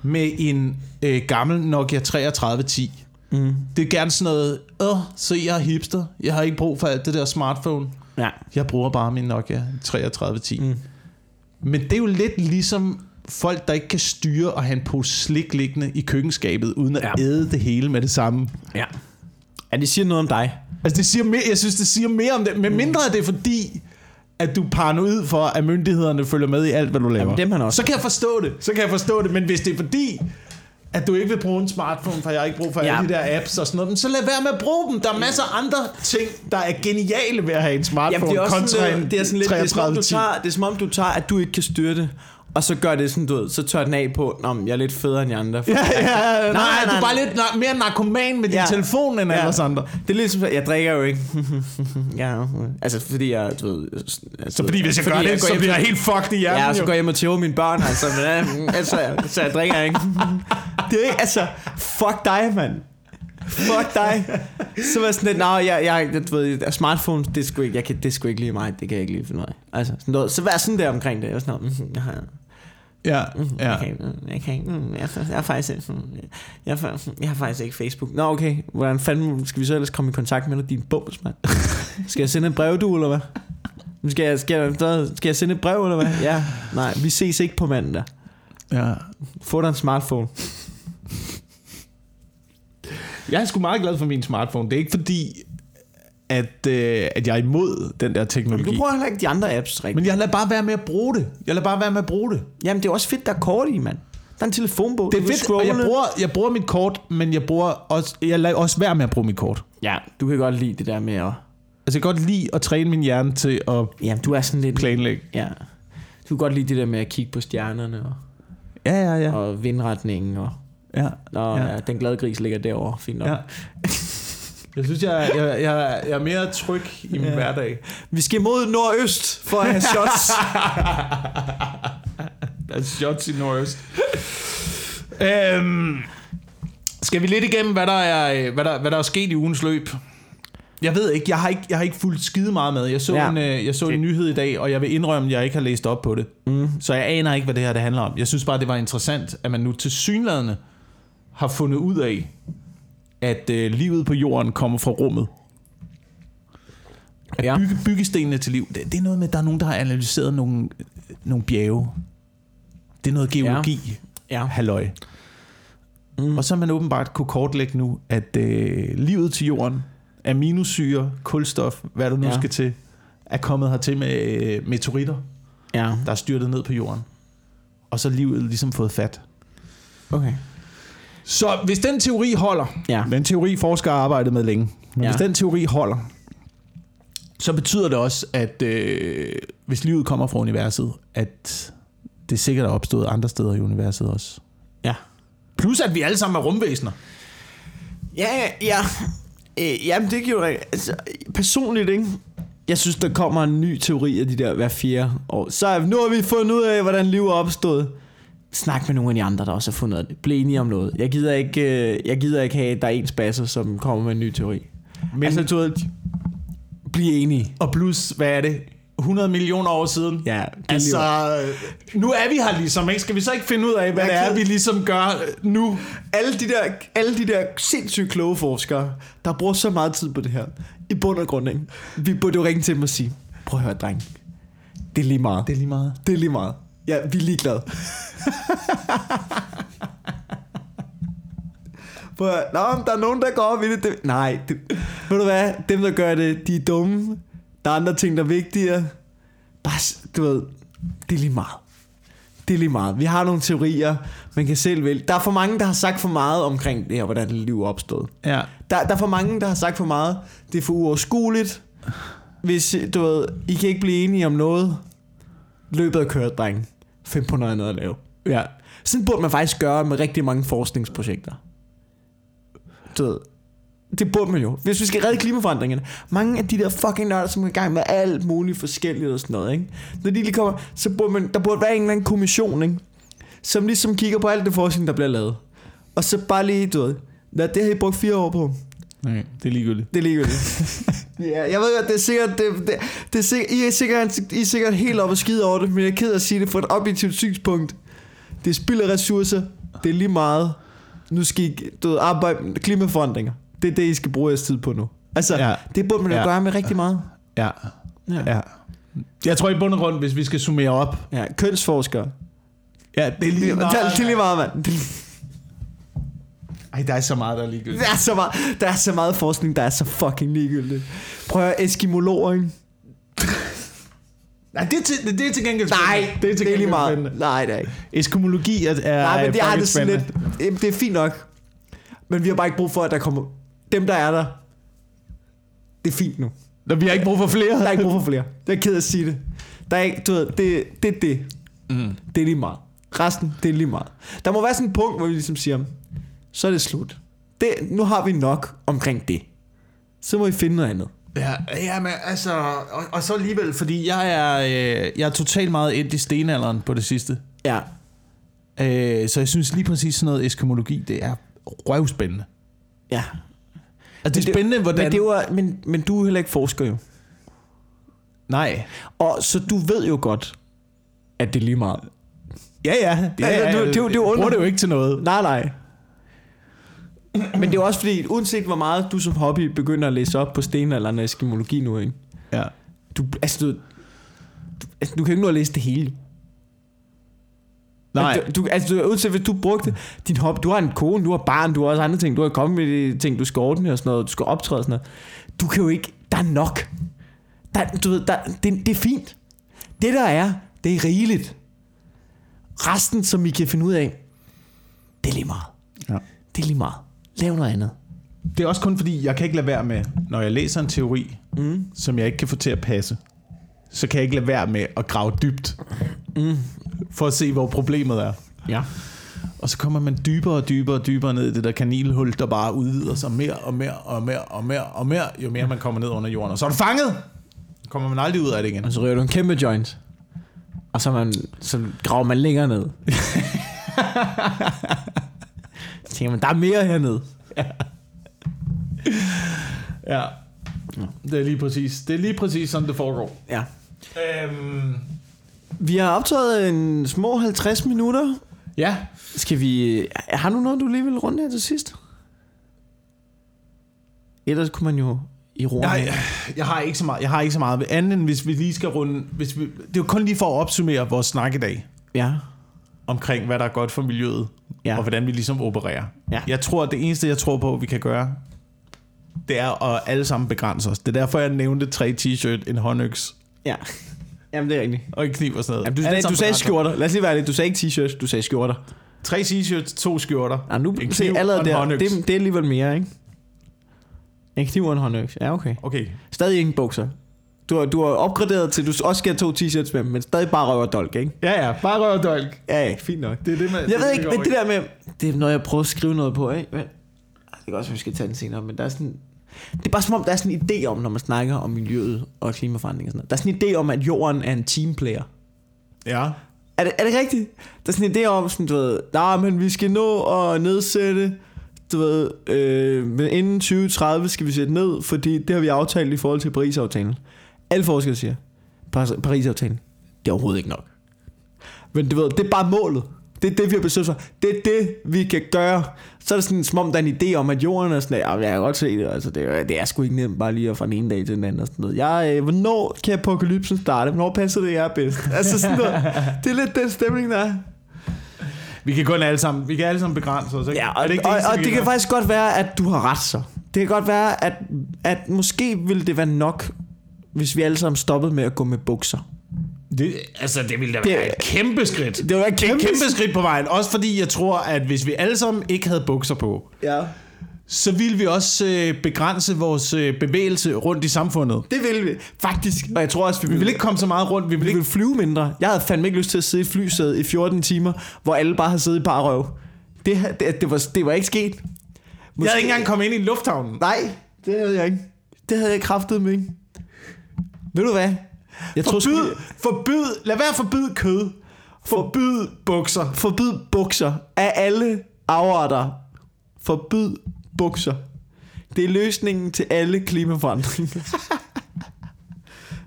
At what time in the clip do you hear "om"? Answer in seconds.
20.21-20.29, 22.33-22.45, 39.81-39.95, 40.63-40.77, 148.03-148.13, 210.61-210.67, 264.27-264.33, 499.95-500.05, 500.67-500.79, 501.35-501.51, 503.59-503.71, 508.07-508.29, 526.59-526.73, 527.15-527.31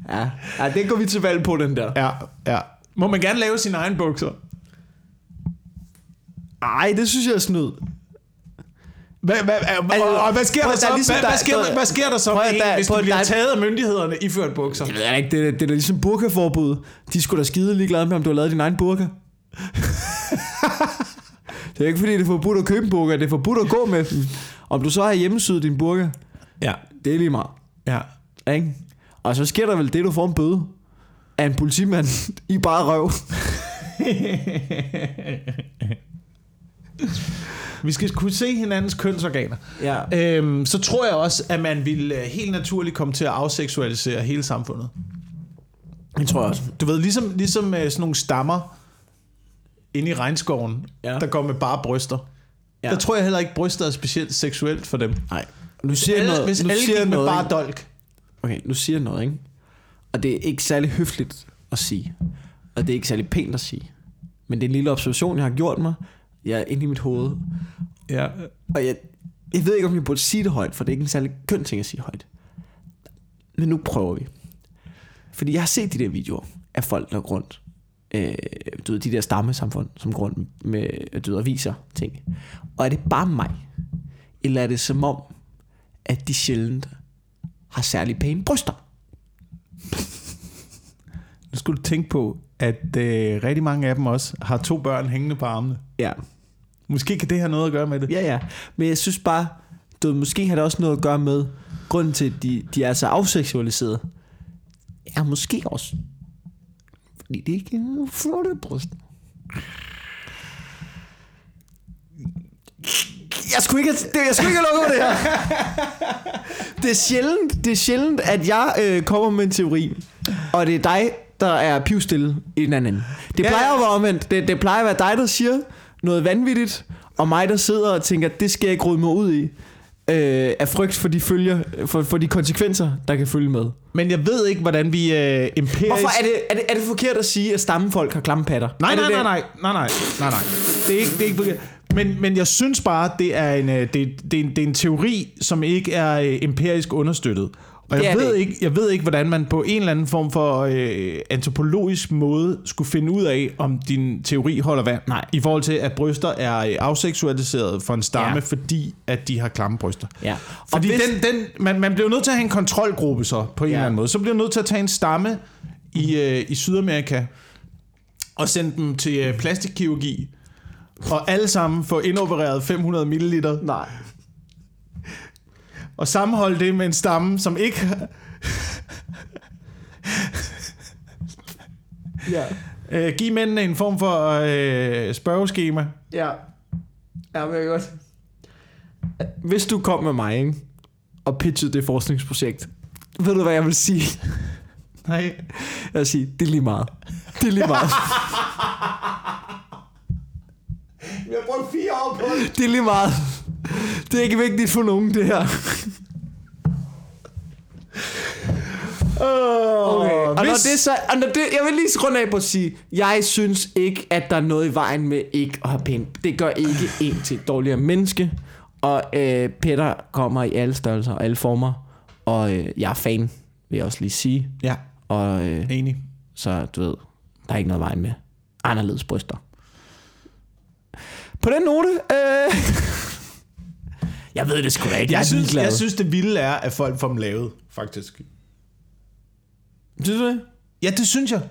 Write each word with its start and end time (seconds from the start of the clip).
ja. 0.09 0.29
ja, 0.59 0.73
det 0.73 0.89
går 0.89 0.95
vi 0.95 1.05
til 1.05 1.21
valg 1.21 1.43
på, 1.43 1.57
den 1.57 1.77
der. 1.77 1.91
Ja, 1.95 2.09
ja. 2.47 2.59
Må 2.95 3.07
man 3.07 3.19
gerne 3.19 3.39
lave 3.39 3.57
sine 3.57 3.77
egne 3.77 3.95
bukser? 3.95 4.31
Ej, 6.61 6.93
det 6.97 7.09
synes 7.09 7.27
jeg 7.27 7.33
er 7.33 7.39
snyd. 7.39 7.71
Hvad, 9.25 9.35
hvad, 9.43 9.53
altså, 9.61 10.03
og, 10.05 10.21
og 10.21 10.33
hvad 10.33 10.43
sker 10.45 10.61
der 10.61 10.75
så? 10.75 10.85
ligesom- 10.95 11.15
hvad, 11.19 11.37
sker, 11.37 11.57
der- 11.57 11.73
hvad 11.73 11.85
sker 11.85 12.09
der 12.09 12.17
så, 12.17 12.33
med 12.33 12.41
en, 12.53 12.61
hvis 12.75 12.87
du 12.87 12.93
bliver 13.01 13.15
der- 13.17 13.23
taget 13.23 13.47
af 13.47 13.61
myndighederne 13.61 14.15
iført 14.21 14.53
bukser? 14.53 14.85
Det 14.85 15.07
er 15.07 15.15
ikke, 15.15 15.31
det, 15.31 15.47
er- 15.47 15.51
det 15.51 15.61
er 15.61 15.65
ligesom 15.67 15.99
burkaforbud. 16.01 16.75
De 17.13 17.21
skulle 17.21 17.39
da 17.39 17.43
skide 17.43 17.75
ligeglade 17.75 18.05
med, 18.05 18.15
om 18.15 18.23
du 18.23 18.29
har 18.29 18.35
lavet 18.35 18.51
din 18.51 18.59
egen 18.59 18.77
burka. 18.77 19.03
det 21.77 21.83
er 21.83 21.87
ikke 21.87 21.99
fordi, 21.99 22.11
det 22.13 22.21
er 22.21 22.25
forbudt 22.25 22.57
at 22.59 22.65
købe 22.65 22.83
en 22.83 22.89
burka. 22.89 23.13
Det 23.13 23.23
er 23.23 23.29
forbudt 23.29 23.59
at 23.63 23.69
gå 23.69 23.85
med 23.85 24.03
dem. 24.03 24.25
Om 24.69 24.81
du 24.83 24.89
så 24.89 25.03
har 25.03 25.13
hjemmesyet 25.13 25.63
din 25.63 25.77
burka, 25.77 26.07
Ja. 26.61 26.73
det 27.05 27.13
er 27.13 27.17
lige 27.17 27.29
meget. 27.29 27.49
ja. 27.87 27.99
Ikke? 28.53 28.73
Og 29.23 29.35
så 29.35 29.45
sker 29.45 29.65
der 29.65 29.75
vel 29.75 29.93
det, 29.93 30.03
du 30.05 30.11
får 30.11 30.25
en 30.27 30.33
bøde 30.33 30.61
af 31.37 31.45
en 31.45 31.53
politimand 31.53 32.07
i 32.49 32.57
bare 32.57 32.83
røv. 32.83 33.11
Vi 37.85 37.91
skal 37.91 38.09
kunne 38.09 38.31
se 38.31 38.55
hinandens 38.55 38.93
kønsorganer. 38.93 39.55
Ja. 39.81 40.37
Øhm, 40.37 40.65
så 40.65 40.79
tror 40.79 41.05
jeg 41.05 41.15
også, 41.15 41.43
at 41.49 41.59
man 41.59 41.85
vil 41.85 42.11
øh, 42.11 42.17
helt 42.21 42.51
naturligt 42.51 42.95
komme 42.95 43.13
til 43.13 43.25
at 43.25 43.31
afseksualisere 43.31 44.21
hele 44.21 44.43
samfundet. 44.43 44.89
Det 46.17 46.27
tror 46.27 46.41
jeg 46.41 46.49
også. 46.49 46.61
Du 46.81 46.85
ved, 46.85 46.99
ligesom, 46.99 47.33
ligesom 47.35 47.73
øh, 47.73 47.91
sådan 47.91 47.99
nogle 48.01 48.15
stammer 48.15 48.77
inde 49.93 50.09
i 50.09 50.13
regnskoven, 50.13 50.85
Ja. 51.03 51.19
der 51.19 51.27
går 51.27 51.41
med 51.43 51.53
bare 51.53 51.79
bryster. 51.83 52.17
Ja. 52.83 52.89
Der 52.89 52.95
tror 52.97 53.15
jeg 53.15 53.23
heller 53.23 53.39
ikke, 53.39 53.55
bryster 53.55 53.85
er 53.85 53.91
specielt 53.91 54.33
seksuelt 54.33 54.87
for 54.87 54.97
dem. 54.97 55.13
Nej. 55.31 55.45
Nu 55.83 55.95
siger 55.95 56.17
Alle, 56.17 56.29
noget. 56.31 56.45
hvis 56.45 56.63
nu 56.63 56.69
alle 56.69 56.83
siger 56.85 56.97
gik 56.99 57.07
med 57.09 57.17
noget, 57.17 57.29
bare 57.29 57.43
ikke? 57.43 57.55
dolk. 57.55 57.87
Okay, 58.43 58.59
nu 58.65 58.73
siger 58.73 58.97
jeg 58.97 59.03
noget, 59.03 59.21
ikke? 59.23 59.33
Og 60.13 60.23
det 60.23 60.33
er 60.35 60.39
ikke 60.39 60.63
særlig 60.63 60.89
høfligt 60.89 61.47
at 61.71 61.79
sige. 61.79 62.13
Og 62.75 62.81
det 62.81 62.89
er 62.89 62.93
ikke 62.93 63.07
særlig 63.07 63.29
pænt 63.29 63.53
at 63.55 63.61
sige. 63.61 63.91
Men 64.47 64.61
det 64.61 64.65
er 64.65 64.69
en 64.69 64.73
lille 64.73 64.91
observation, 64.91 65.37
jeg 65.37 65.45
har 65.45 65.51
gjort 65.51 65.77
mig. 65.77 65.93
Jeg 66.45 66.59
er 66.59 66.65
inde 66.65 66.83
i 66.83 66.85
mit 66.85 66.99
hoved. 66.99 67.37
Ja. 68.09 68.27
Og 68.75 68.85
jeg, 68.85 68.95
jeg 69.53 69.65
ved 69.65 69.75
ikke, 69.75 69.87
om 69.87 69.95
jeg 69.95 70.03
burde 70.03 70.19
sige 70.19 70.43
det 70.43 70.51
højt, 70.51 70.75
for 70.75 70.83
det 70.83 70.91
er 70.91 70.93
ikke 70.93 71.01
en 71.01 71.07
særlig 71.07 71.31
køn 71.47 71.63
ting 71.63 71.79
at 71.79 71.85
sige 71.85 72.01
højt. 72.01 72.27
Men 73.57 73.69
nu 73.69 73.77
prøver 73.85 74.15
vi. 74.15 74.27
Fordi 75.33 75.53
jeg 75.53 75.61
har 75.61 75.67
set 75.67 75.93
de 75.93 75.97
der 75.97 76.09
videoer 76.09 76.45
af 76.73 76.83
folk, 76.83 77.11
der 77.11 77.21
går 77.21 77.29
rundt. 77.29 77.61
Øh, 78.11 78.35
du 78.87 78.91
ved, 78.91 78.99
de 78.99 79.11
der 79.11 79.21
stammesamfund, 79.21 79.89
som 79.97 80.13
går 80.13 80.21
rundt 80.21 80.65
med 80.65 81.19
du 81.19 81.31
ved, 81.31 81.37
og 81.37 81.45
viser 81.45 81.73
ting. 81.95 82.19
Og 82.77 82.85
er 82.85 82.89
det 82.89 82.99
bare 83.09 83.25
mig? 83.25 83.51
Eller 84.43 84.61
er 84.61 84.67
det 84.67 84.79
som 84.79 85.03
om, 85.03 85.21
at 86.05 86.27
de 86.27 86.33
sjældent 86.33 86.89
har 87.67 87.81
særlig 87.81 88.19
pæne 88.19 88.43
bryster? 88.43 88.85
Nu 91.51 91.57
skulle 91.57 91.77
du 91.77 91.81
tænke 91.81 92.09
på, 92.09 92.37
at 92.59 92.97
øh, 92.97 93.43
rigtig 93.43 93.63
mange 93.63 93.87
af 93.87 93.95
dem 93.95 94.05
også 94.05 94.35
har 94.41 94.57
to 94.57 94.77
børn 94.77 95.09
hængende 95.09 95.35
på 95.35 95.45
armene. 95.45 95.79
Ja. 95.99 96.11
Måske 96.87 97.17
kan 97.17 97.29
det 97.29 97.39
have 97.39 97.49
noget 97.49 97.65
at 97.65 97.71
gøre 97.71 97.87
med 97.87 97.99
det. 97.99 98.09
Ja, 98.11 98.21
ja. 98.21 98.39
Men 98.75 98.87
jeg 98.87 98.97
synes 98.97 99.19
bare, 99.19 99.47
du 100.03 100.07
ved, 100.07 100.15
måske 100.15 100.47
har 100.47 100.55
det 100.55 100.63
også 100.63 100.77
noget 100.81 100.97
at 100.97 101.01
gøre 101.03 101.19
med, 101.19 101.45
grunden 101.89 102.13
til, 102.13 102.25
at 102.25 102.43
de, 102.43 102.63
de 102.75 102.83
er 102.83 102.93
så 102.93 103.07
afseksualiseret, 103.07 103.99
er 105.15 105.23
måske 105.23 105.61
også, 105.65 105.95
fordi 107.25 107.41
det 107.41 107.53
ikke 107.53 107.75
er 107.75 107.79
en 107.79 108.09
flotte 108.11 108.49
bryst. 108.61 108.89
Jeg 113.55 113.61
skulle 113.63 113.81
ikke 113.81 113.93
det, 113.93 114.19
jeg 114.27 114.35
skulle 114.35 114.49
ikke 114.49 114.61
have 114.61 114.67
lukket 114.75 114.97
det 114.97 115.03
her. 115.03 115.15
Det 116.81 116.91
er 116.91 116.95
sjældent, 116.95 117.65
det 117.65 117.71
er 117.71 117.75
sjældent 117.75 118.21
at 118.21 118.47
jeg 118.47 118.75
øh, 118.83 119.01
kommer 119.03 119.29
med 119.29 119.43
en 119.43 119.51
teori, 119.51 120.03
og 120.53 120.67
det 120.67 120.75
er 120.75 120.79
dig, 120.79 121.11
der 121.39 121.47
er 121.53 121.79
pivstille 121.79 122.35
i 122.55 122.65
den 122.65 122.73
anden. 122.73 123.03
Det 123.37 123.43
Ja, 123.43 123.49
plejer 123.49 123.67
ja. 123.67 123.73
at 123.73 123.79
være 123.79 123.89
omvendt. 123.89 124.31
Det, 124.31 124.47
det 124.47 124.59
plejer 124.59 124.79
at 124.79 124.85
være 124.85 125.09
dig, 125.09 125.17
der 125.17 125.25
siger 125.25 125.57
noget 126.05 126.23
vanvittigt, 126.23 126.85
og 127.17 127.27
mig, 127.27 127.49
der 127.49 127.55
sidder 127.55 127.89
og 127.91 128.03
tænker, 128.03 128.27
det 128.27 128.51
skal 128.51 128.67
jeg 128.67 128.71
ikke 128.71 128.85
rode 128.85 128.97
mig 128.97 129.09
ud 129.09 129.33
i, 129.33 129.41
øh, 130.09 130.53
af 130.59 130.67
frygt 130.67 130.93
for 130.93 131.07
de, 131.07 131.19
følger, 131.21 131.59
for, 131.85 132.01
for 132.01 132.17
de 132.17 132.27
konsekvenser, 132.27 132.91
der 133.07 133.15
kan 133.15 133.27
følge 133.27 133.49
med. 133.49 133.65
Men 133.93 134.11
jeg 134.11 134.27
ved 134.27 134.47
ikke, 134.47 134.61
hvordan 134.61 134.93
vi 134.93 135.13
øh, 135.13 135.49
empirisk... 135.57 135.87
Hvorfor 135.87 136.07
er 136.07 136.23
det, 136.23 136.33
er, 136.49 136.53
det, 136.53 136.63
er 136.69 136.73
det 136.73 136.83
forkert 136.83 137.17
at 137.17 137.25
sige, 137.25 137.53
at 137.53 137.59
stammefolk 137.59 138.13
har 138.13 138.21
klamme 138.21 138.45
patter? 138.45 138.69
Nej, 138.81 138.95
nej, 138.95 139.09
nej, 139.11 139.23
nej, 139.23 139.43
nej, 139.61 139.73
nej, 139.73 139.89
nej, 140.19 140.29
nej. 140.29 140.39
Det 140.87 140.95
er 140.95 140.99
ikke, 140.99 141.11
det 141.11 141.21
er 141.21 141.25
ikke 141.25 141.37
forkert. 141.37 141.57
men, 141.95 142.17
men 142.21 142.37
jeg 142.37 142.47
synes 142.47 142.81
bare, 142.81 143.09
det 143.19 143.35
er 143.35 143.53
en, 143.53 143.69
øh, 143.69 143.87
det, 143.93 144.31
det, 144.31 144.39
er 144.39 144.43
en, 144.43 144.49
det 144.49 144.57
er 144.57 144.67
en 144.67 144.73
teori, 144.73 145.33
som 145.41 145.63
ikke 145.63 145.93
er 145.93 146.19
øh, 146.19 146.37
empirisk 146.41 146.93
understøttet. 146.93 147.49
Og 147.89 148.03
jeg 148.03 148.15
ved, 148.17 148.33
det 148.33 148.39
ikke, 148.39 148.57
jeg 148.61 148.75
ved 148.75 148.89
ikke, 148.91 149.01
hvordan 149.01 149.29
man 149.29 149.45
på 149.45 149.63
en 149.63 149.79
eller 149.79 149.91
anden 149.91 150.07
form 150.07 150.31
for 150.31 150.59
øh, 150.71 151.15
antropologisk 151.29 152.11
måde 152.11 152.59
skulle 152.65 152.89
finde 152.89 153.11
ud 153.11 153.23
af, 153.23 153.49
om 153.57 153.79
din 153.87 154.23
teori 154.23 154.59
holder 154.59 154.83
vand. 154.83 155.01
Nej. 155.07 155.25
I 155.31 155.39
forhold 155.39 155.61
til, 155.63 155.73
at 155.73 155.93
bryster 155.93 156.29
er 156.29 156.57
øh, 156.57 156.75
afseksualiseret 156.79 157.83
for 157.83 157.93
en 157.93 158.03
stamme, 158.03 158.33
Ja. 158.33 158.39
fordi 158.39 158.95
at 159.07 159.27
de 159.27 159.39
har 159.39 159.47
klamme 159.47 159.77
bryster. 159.77 160.07
Ja. 160.23 160.33
Og 160.33 160.67
Fordi 160.69 160.87
hvis- 160.87 161.01
den, 161.21 161.33
den, 161.33 161.45
man, 161.59 161.79
man 161.79 161.93
bliver 161.93 162.09
nødt 162.09 162.23
til 162.23 162.31
at 162.31 162.35
have 162.37 162.43
en 162.43 162.49
kontrolgruppe 162.49 163.25
så, 163.25 163.45
på 163.55 163.63
en 163.63 163.69
Ja. 163.69 163.75
eller 163.75 163.85
anden 163.85 163.95
måde. 163.95 164.07
Så 164.07 164.19
bliver 164.19 164.33
man 164.33 164.41
nødt 164.41 164.51
til 164.51 164.59
at 164.59 164.65
tage 164.65 164.79
en 164.81 164.87
stamme 164.87 165.37
i, 165.93 166.15
øh, 166.15 166.45
i 166.47 166.55
Sydamerika 166.55 167.25
og 168.35 168.49
sende 168.49 168.73
dem 168.77 168.95
til 168.95 169.13
øh, 169.17 169.37
plastikkirurgi. 169.37 170.29
Og 171.11 171.31
alle 171.31 171.47
sammen 171.47 171.83
få 171.83 171.99
indopereret 171.99 172.63
500 172.63 173.05
ml. 173.05 173.45
Nej. 173.63 173.87
Og 175.97 176.07
sammenholde 176.07 176.59
det 176.59 176.75
med 176.75 176.85
en 176.85 176.93
stamme, 176.93 177.39
som 177.39 177.57
ikke... 177.57 178.07
Ja. 182.31 182.45
Øh, 182.91 183.13
give 183.17 183.33
mændene 183.33 183.61
en 183.61 183.75
form 183.75 183.99
for 183.99 184.29
øh, 184.29 185.13
spørgeskema. 185.13 185.87
Ja. 186.13 186.29
Ja, 187.35 187.45
men 187.45 187.55
jeg 187.55 187.65
godt. 187.65 187.91
Hvis 189.43 189.65
du 189.65 189.79
kom 189.79 190.03
med 190.03 190.13
mig, 190.13 190.37
ikke? 190.37 190.53
og 191.25 191.37
pitchede 191.37 191.73
det 191.73 191.85
forskningsprojekt, 191.85 192.69
ved 193.19 193.33
du, 193.35 193.43
hvad 193.43 193.53
jeg 193.53 193.65
vil 193.65 193.75
sige? 193.75 194.19
Nej. 195.07 195.35
Jeg 195.93 195.99
vil 195.99 196.05
sige, 196.05 196.29
det 196.39 196.45
er 196.45 196.49
lige 196.49 196.61
meget. 196.61 196.89
Det 197.41 197.47
er 197.47 197.51
lige 197.51 197.67
meget. 197.67 197.89
Vi 201.25 201.29
har 201.31 201.45
brugt 201.45 201.71
fire 201.71 201.91
år 201.93 202.13
på 202.19 202.25
det. 202.39 202.57
Det 202.57 202.65
er 202.65 202.69
lige 202.69 202.81
meget. 202.83 203.11
Det 204.11 204.19
er 204.19 204.23
ikke 204.23 204.37
vigtigt 204.37 204.69
for 204.69 204.83
nogen, 204.83 205.13
det 205.13 205.25
her. 205.25 205.47
Okay. 209.19 210.11
Og 210.27 210.35
når 210.35 210.43
det 210.43 210.79
så, 210.79 210.91
og 211.09 211.17
når 211.17 211.27
det, 211.27 211.37
jeg 211.51 211.59
vil 211.65 211.73
lige 211.73 211.87
runde 212.07 212.21
af 212.21 212.29
på 212.31 212.37
at 212.37 212.43
sige, 212.43 212.77
jeg 212.91 213.19
synes 213.21 213.69
ikke, 213.75 214.07
at 214.09 214.29
der 214.29 214.35
er 214.35 214.41
noget 214.41 214.67
i 214.71 214.73
vejen 214.73 215.07
med 215.07 215.21
ikke 215.33 215.59
at 215.63 215.69
have 215.69 215.81
penge. 215.85 216.07
Det 216.23 216.37
gør 216.37 216.49
ikke 216.49 216.89
en 217.01 217.21
til 217.23 217.37
et 217.37 217.47
dårligere 217.47 217.77
menneske. 217.77 218.31
Og 218.81 219.03
øh, 219.13 219.49
Peter 219.49 219.93
kommer 220.11 220.43
i 220.43 220.53
alle 220.53 220.73
størrelser 220.73 221.11
og 221.13 221.23
alle 221.23 221.35
former. 221.35 221.73
Og 222.25 222.53
øh, 222.55 222.67
jeg 222.77 222.89
er 222.89 222.93
fan, 222.93 223.31
vil 223.69 223.77
jeg 223.77 223.85
også 223.85 223.97
lige 224.01 224.09
sige. 224.11 224.47
Ja, 224.63 224.75
Og 225.07 225.45
øh, 225.47 225.65
enig. 225.71 225.95
så 226.35 226.65
du 226.75 226.81
ved, 226.81 226.93
der 227.47 227.53
er 227.53 227.57
ikke 227.57 227.67
noget 227.67 227.81
vej 227.81 227.95
med 227.95 228.11
anderledes 228.63 229.03
bryster. 229.03 229.35
På 231.45 231.51
den 231.51 231.61
note, 231.61 231.89
øh, 232.11 232.55
jeg 234.35 234.47
ved 234.47 234.63
det 234.63 234.73
sgu 234.73 234.89
da 234.89 234.95
ikke. 234.95 235.13
Jeg, 235.13 235.17
Jeg 235.19 235.25
synes, 235.25 235.41
ligeglad. 235.43 235.63
jeg 235.63 235.73
synes, 235.73 235.93
det 235.93 236.11
vilde 236.11 236.39
er, 236.39 236.53
at 236.53 236.73
folk 236.73 236.99
får 236.99 237.07
dem 237.07 237.17
lavet, 237.17 237.51
faktisk. 237.71 238.21
synes 240.03 240.19
du 240.19 240.27
det? 240.27 240.41
Ja, 240.81 240.89
det 240.97 241.07
synes 241.07 241.31
jeg. 241.31 241.41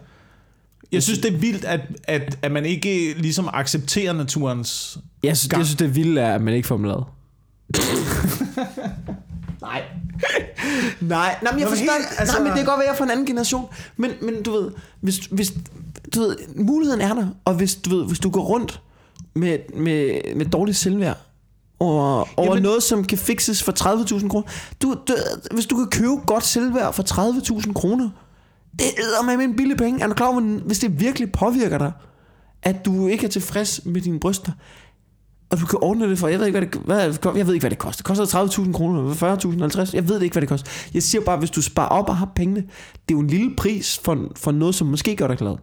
Jeg 0.92 1.02
synes, 1.02 1.18
det 1.18 1.34
er 1.34 1.38
vildt, 1.38 1.64
at, 1.64 1.80
at, 2.04 2.38
at 2.42 2.52
man 2.52 2.64
ikke 2.66 3.14
ligesom 3.18 3.48
accepterer 3.52 4.12
naturens... 4.12 4.98
Jeg 5.22 5.36
synes, 5.36 5.50
Gang. 5.50 5.58
jeg 5.60 5.66
synes 5.66 5.78
det 5.78 5.94
vilde 5.94 6.20
er, 6.20 6.34
at 6.34 6.42
man 6.42 6.54
ikke 6.54 6.68
får 6.68 6.76
dem 6.76 6.84
lavet. 6.84 7.04
Nej. 9.60 9.82
Nej, 11.00 11.36
nej, 11.42 11.52
men 11.52 11.60
jeg 11.60 11.68
Nå, 11.68 11.70
forstår, 11.70 11.76
helt- 11.78 11.90
altså... 11.92 12.16
altså- 12.18 12.34
nej, 12.38 12.42
men 12.42 12.50
det 12.50 12.56
kan 12.56 12.66
godt 12.66 12.78
være, 12.78 12.86
jeg 12.86 12.92
er 12.92 12.96
fra 12.96 13.04
en 13.04 13.10
anden 13.10 13.26
generation. 13.26 13.66
Men, 13.96 14.10
men 14.22 14.42
du 14.42 14.52
ved, 14.52 14.70
hvis, 15.00 15.16
hvis, 15.18 15.52
du 16.14 16.20
ved, 16.20 16.36
muligheden 16.56 17.00
er 17.00 17.14
der, 17.14 17.26
og 17.44 17.54
hvis 17.54 17.74
du, 17.74 17.96
ved, 17.96 18.06
hvis 18.06 18.18
du 18.18 18.30
går 18.30 18.42
rundt 18.44 18.80
med, 19.34 19.58
med, 19.74 20.20
med 20.36 20.46
dårligt 20.46 20.76
selvværd, 20.76 21.16
over, 21.80 22.24
over 22.36 22.48
Jamen- 22.48 22.62
noget, 22.62 22.82
som 22.82 23.04
kan 23.04 23.18
fixes 23.18 23.62
for 23.62 23.72
30.000 24.18 24.28
kroner. 24.28 24.46
Du, 24.82 24.94
du, 25.08 25.14
hvis 25.54 25.66
du 25.66 25.76
kan 25.76 25.86
købe 25.86 26.16
godt 26.26 26.44
selvværd 26.44 26.92
for 26.94 27.02
30.000 27.02 27.72
kroner, 27.72 28.10
det 28.78 28.86
er 29.20 29.36
med 29.36 29.44
en 29.44 29.56
billig 29.56 29.76
penge. 29.76 30.02
Er 30.02 30.06
du 30.06 30.14
klar 30.14 30.26
over, 30.26 30.40
hvis 30.40 30.78
det 30.78 31.00
virkelig 31.00 31.32
påvirker 31.32 31.78
dig, 31.78 31.92
at 32.62 32.84
du 32.84 33.06
ikke 33.06 33.24
er 33.24 33.30
tilfreds 33.30 33.80
med 33.84 34.00
dine 34.00 34.20
bryster, 34.20 34.52
og 35.50 35.60
du 35.60 35.66
kan 35.66 35.78
ordne 35.82 36.10
det 36.10 36.18
for, 36.18 36.28
jeg 36.28 36.38
ved 36.38 36.46
ikke, 36.46 36.58
hvad 36.58 36.68
det, 36.68 36.80
hvad, 37.22 37.34
jeg 37.36 37.46
ved 37.46 37.54
ikke, 37.54 37.62
hvad 37.62 37.70
det 37.70 37.78
koster. 37.78 38.02
Det 38.02 38.06
koster 38.06 38.44
30.000 38.64 38.72
kroner, 38.72 39.14
40.000, 39.44 39.60
50, 39.60 39.94
jeg 39.94 40.08
ved 40.08 40.16
det 40.16 40.22
ikke, 40.22 40.34
hvad 40.34 40.40
det 40.40 40.48
koster. 40.48 40.70
Jeg 40.94 41.02
siger 41.02 41.24
bare, 41.24 41.36
hvis 41.36 41.50
du 41.50 41.62
sparer 41.62 41.88
op 41.88 42.08
og 42.08 42.16
har 42.16 42.32
pengene, 42.36 42.60
det 42.60 43.14
er 43.14 43.14
jo 43.14 43.20
en 43.20 43.26
lille 43.26 43.56
pris 43.56 43.98
for, 43.98 44.28
for 44.36 44.52
noget, 44.52 44.74
som 44.74 44.86
måske 44.86 45.16
gør 45.16 45.26
dig 45.26 45.38
glad. 45.38 45.56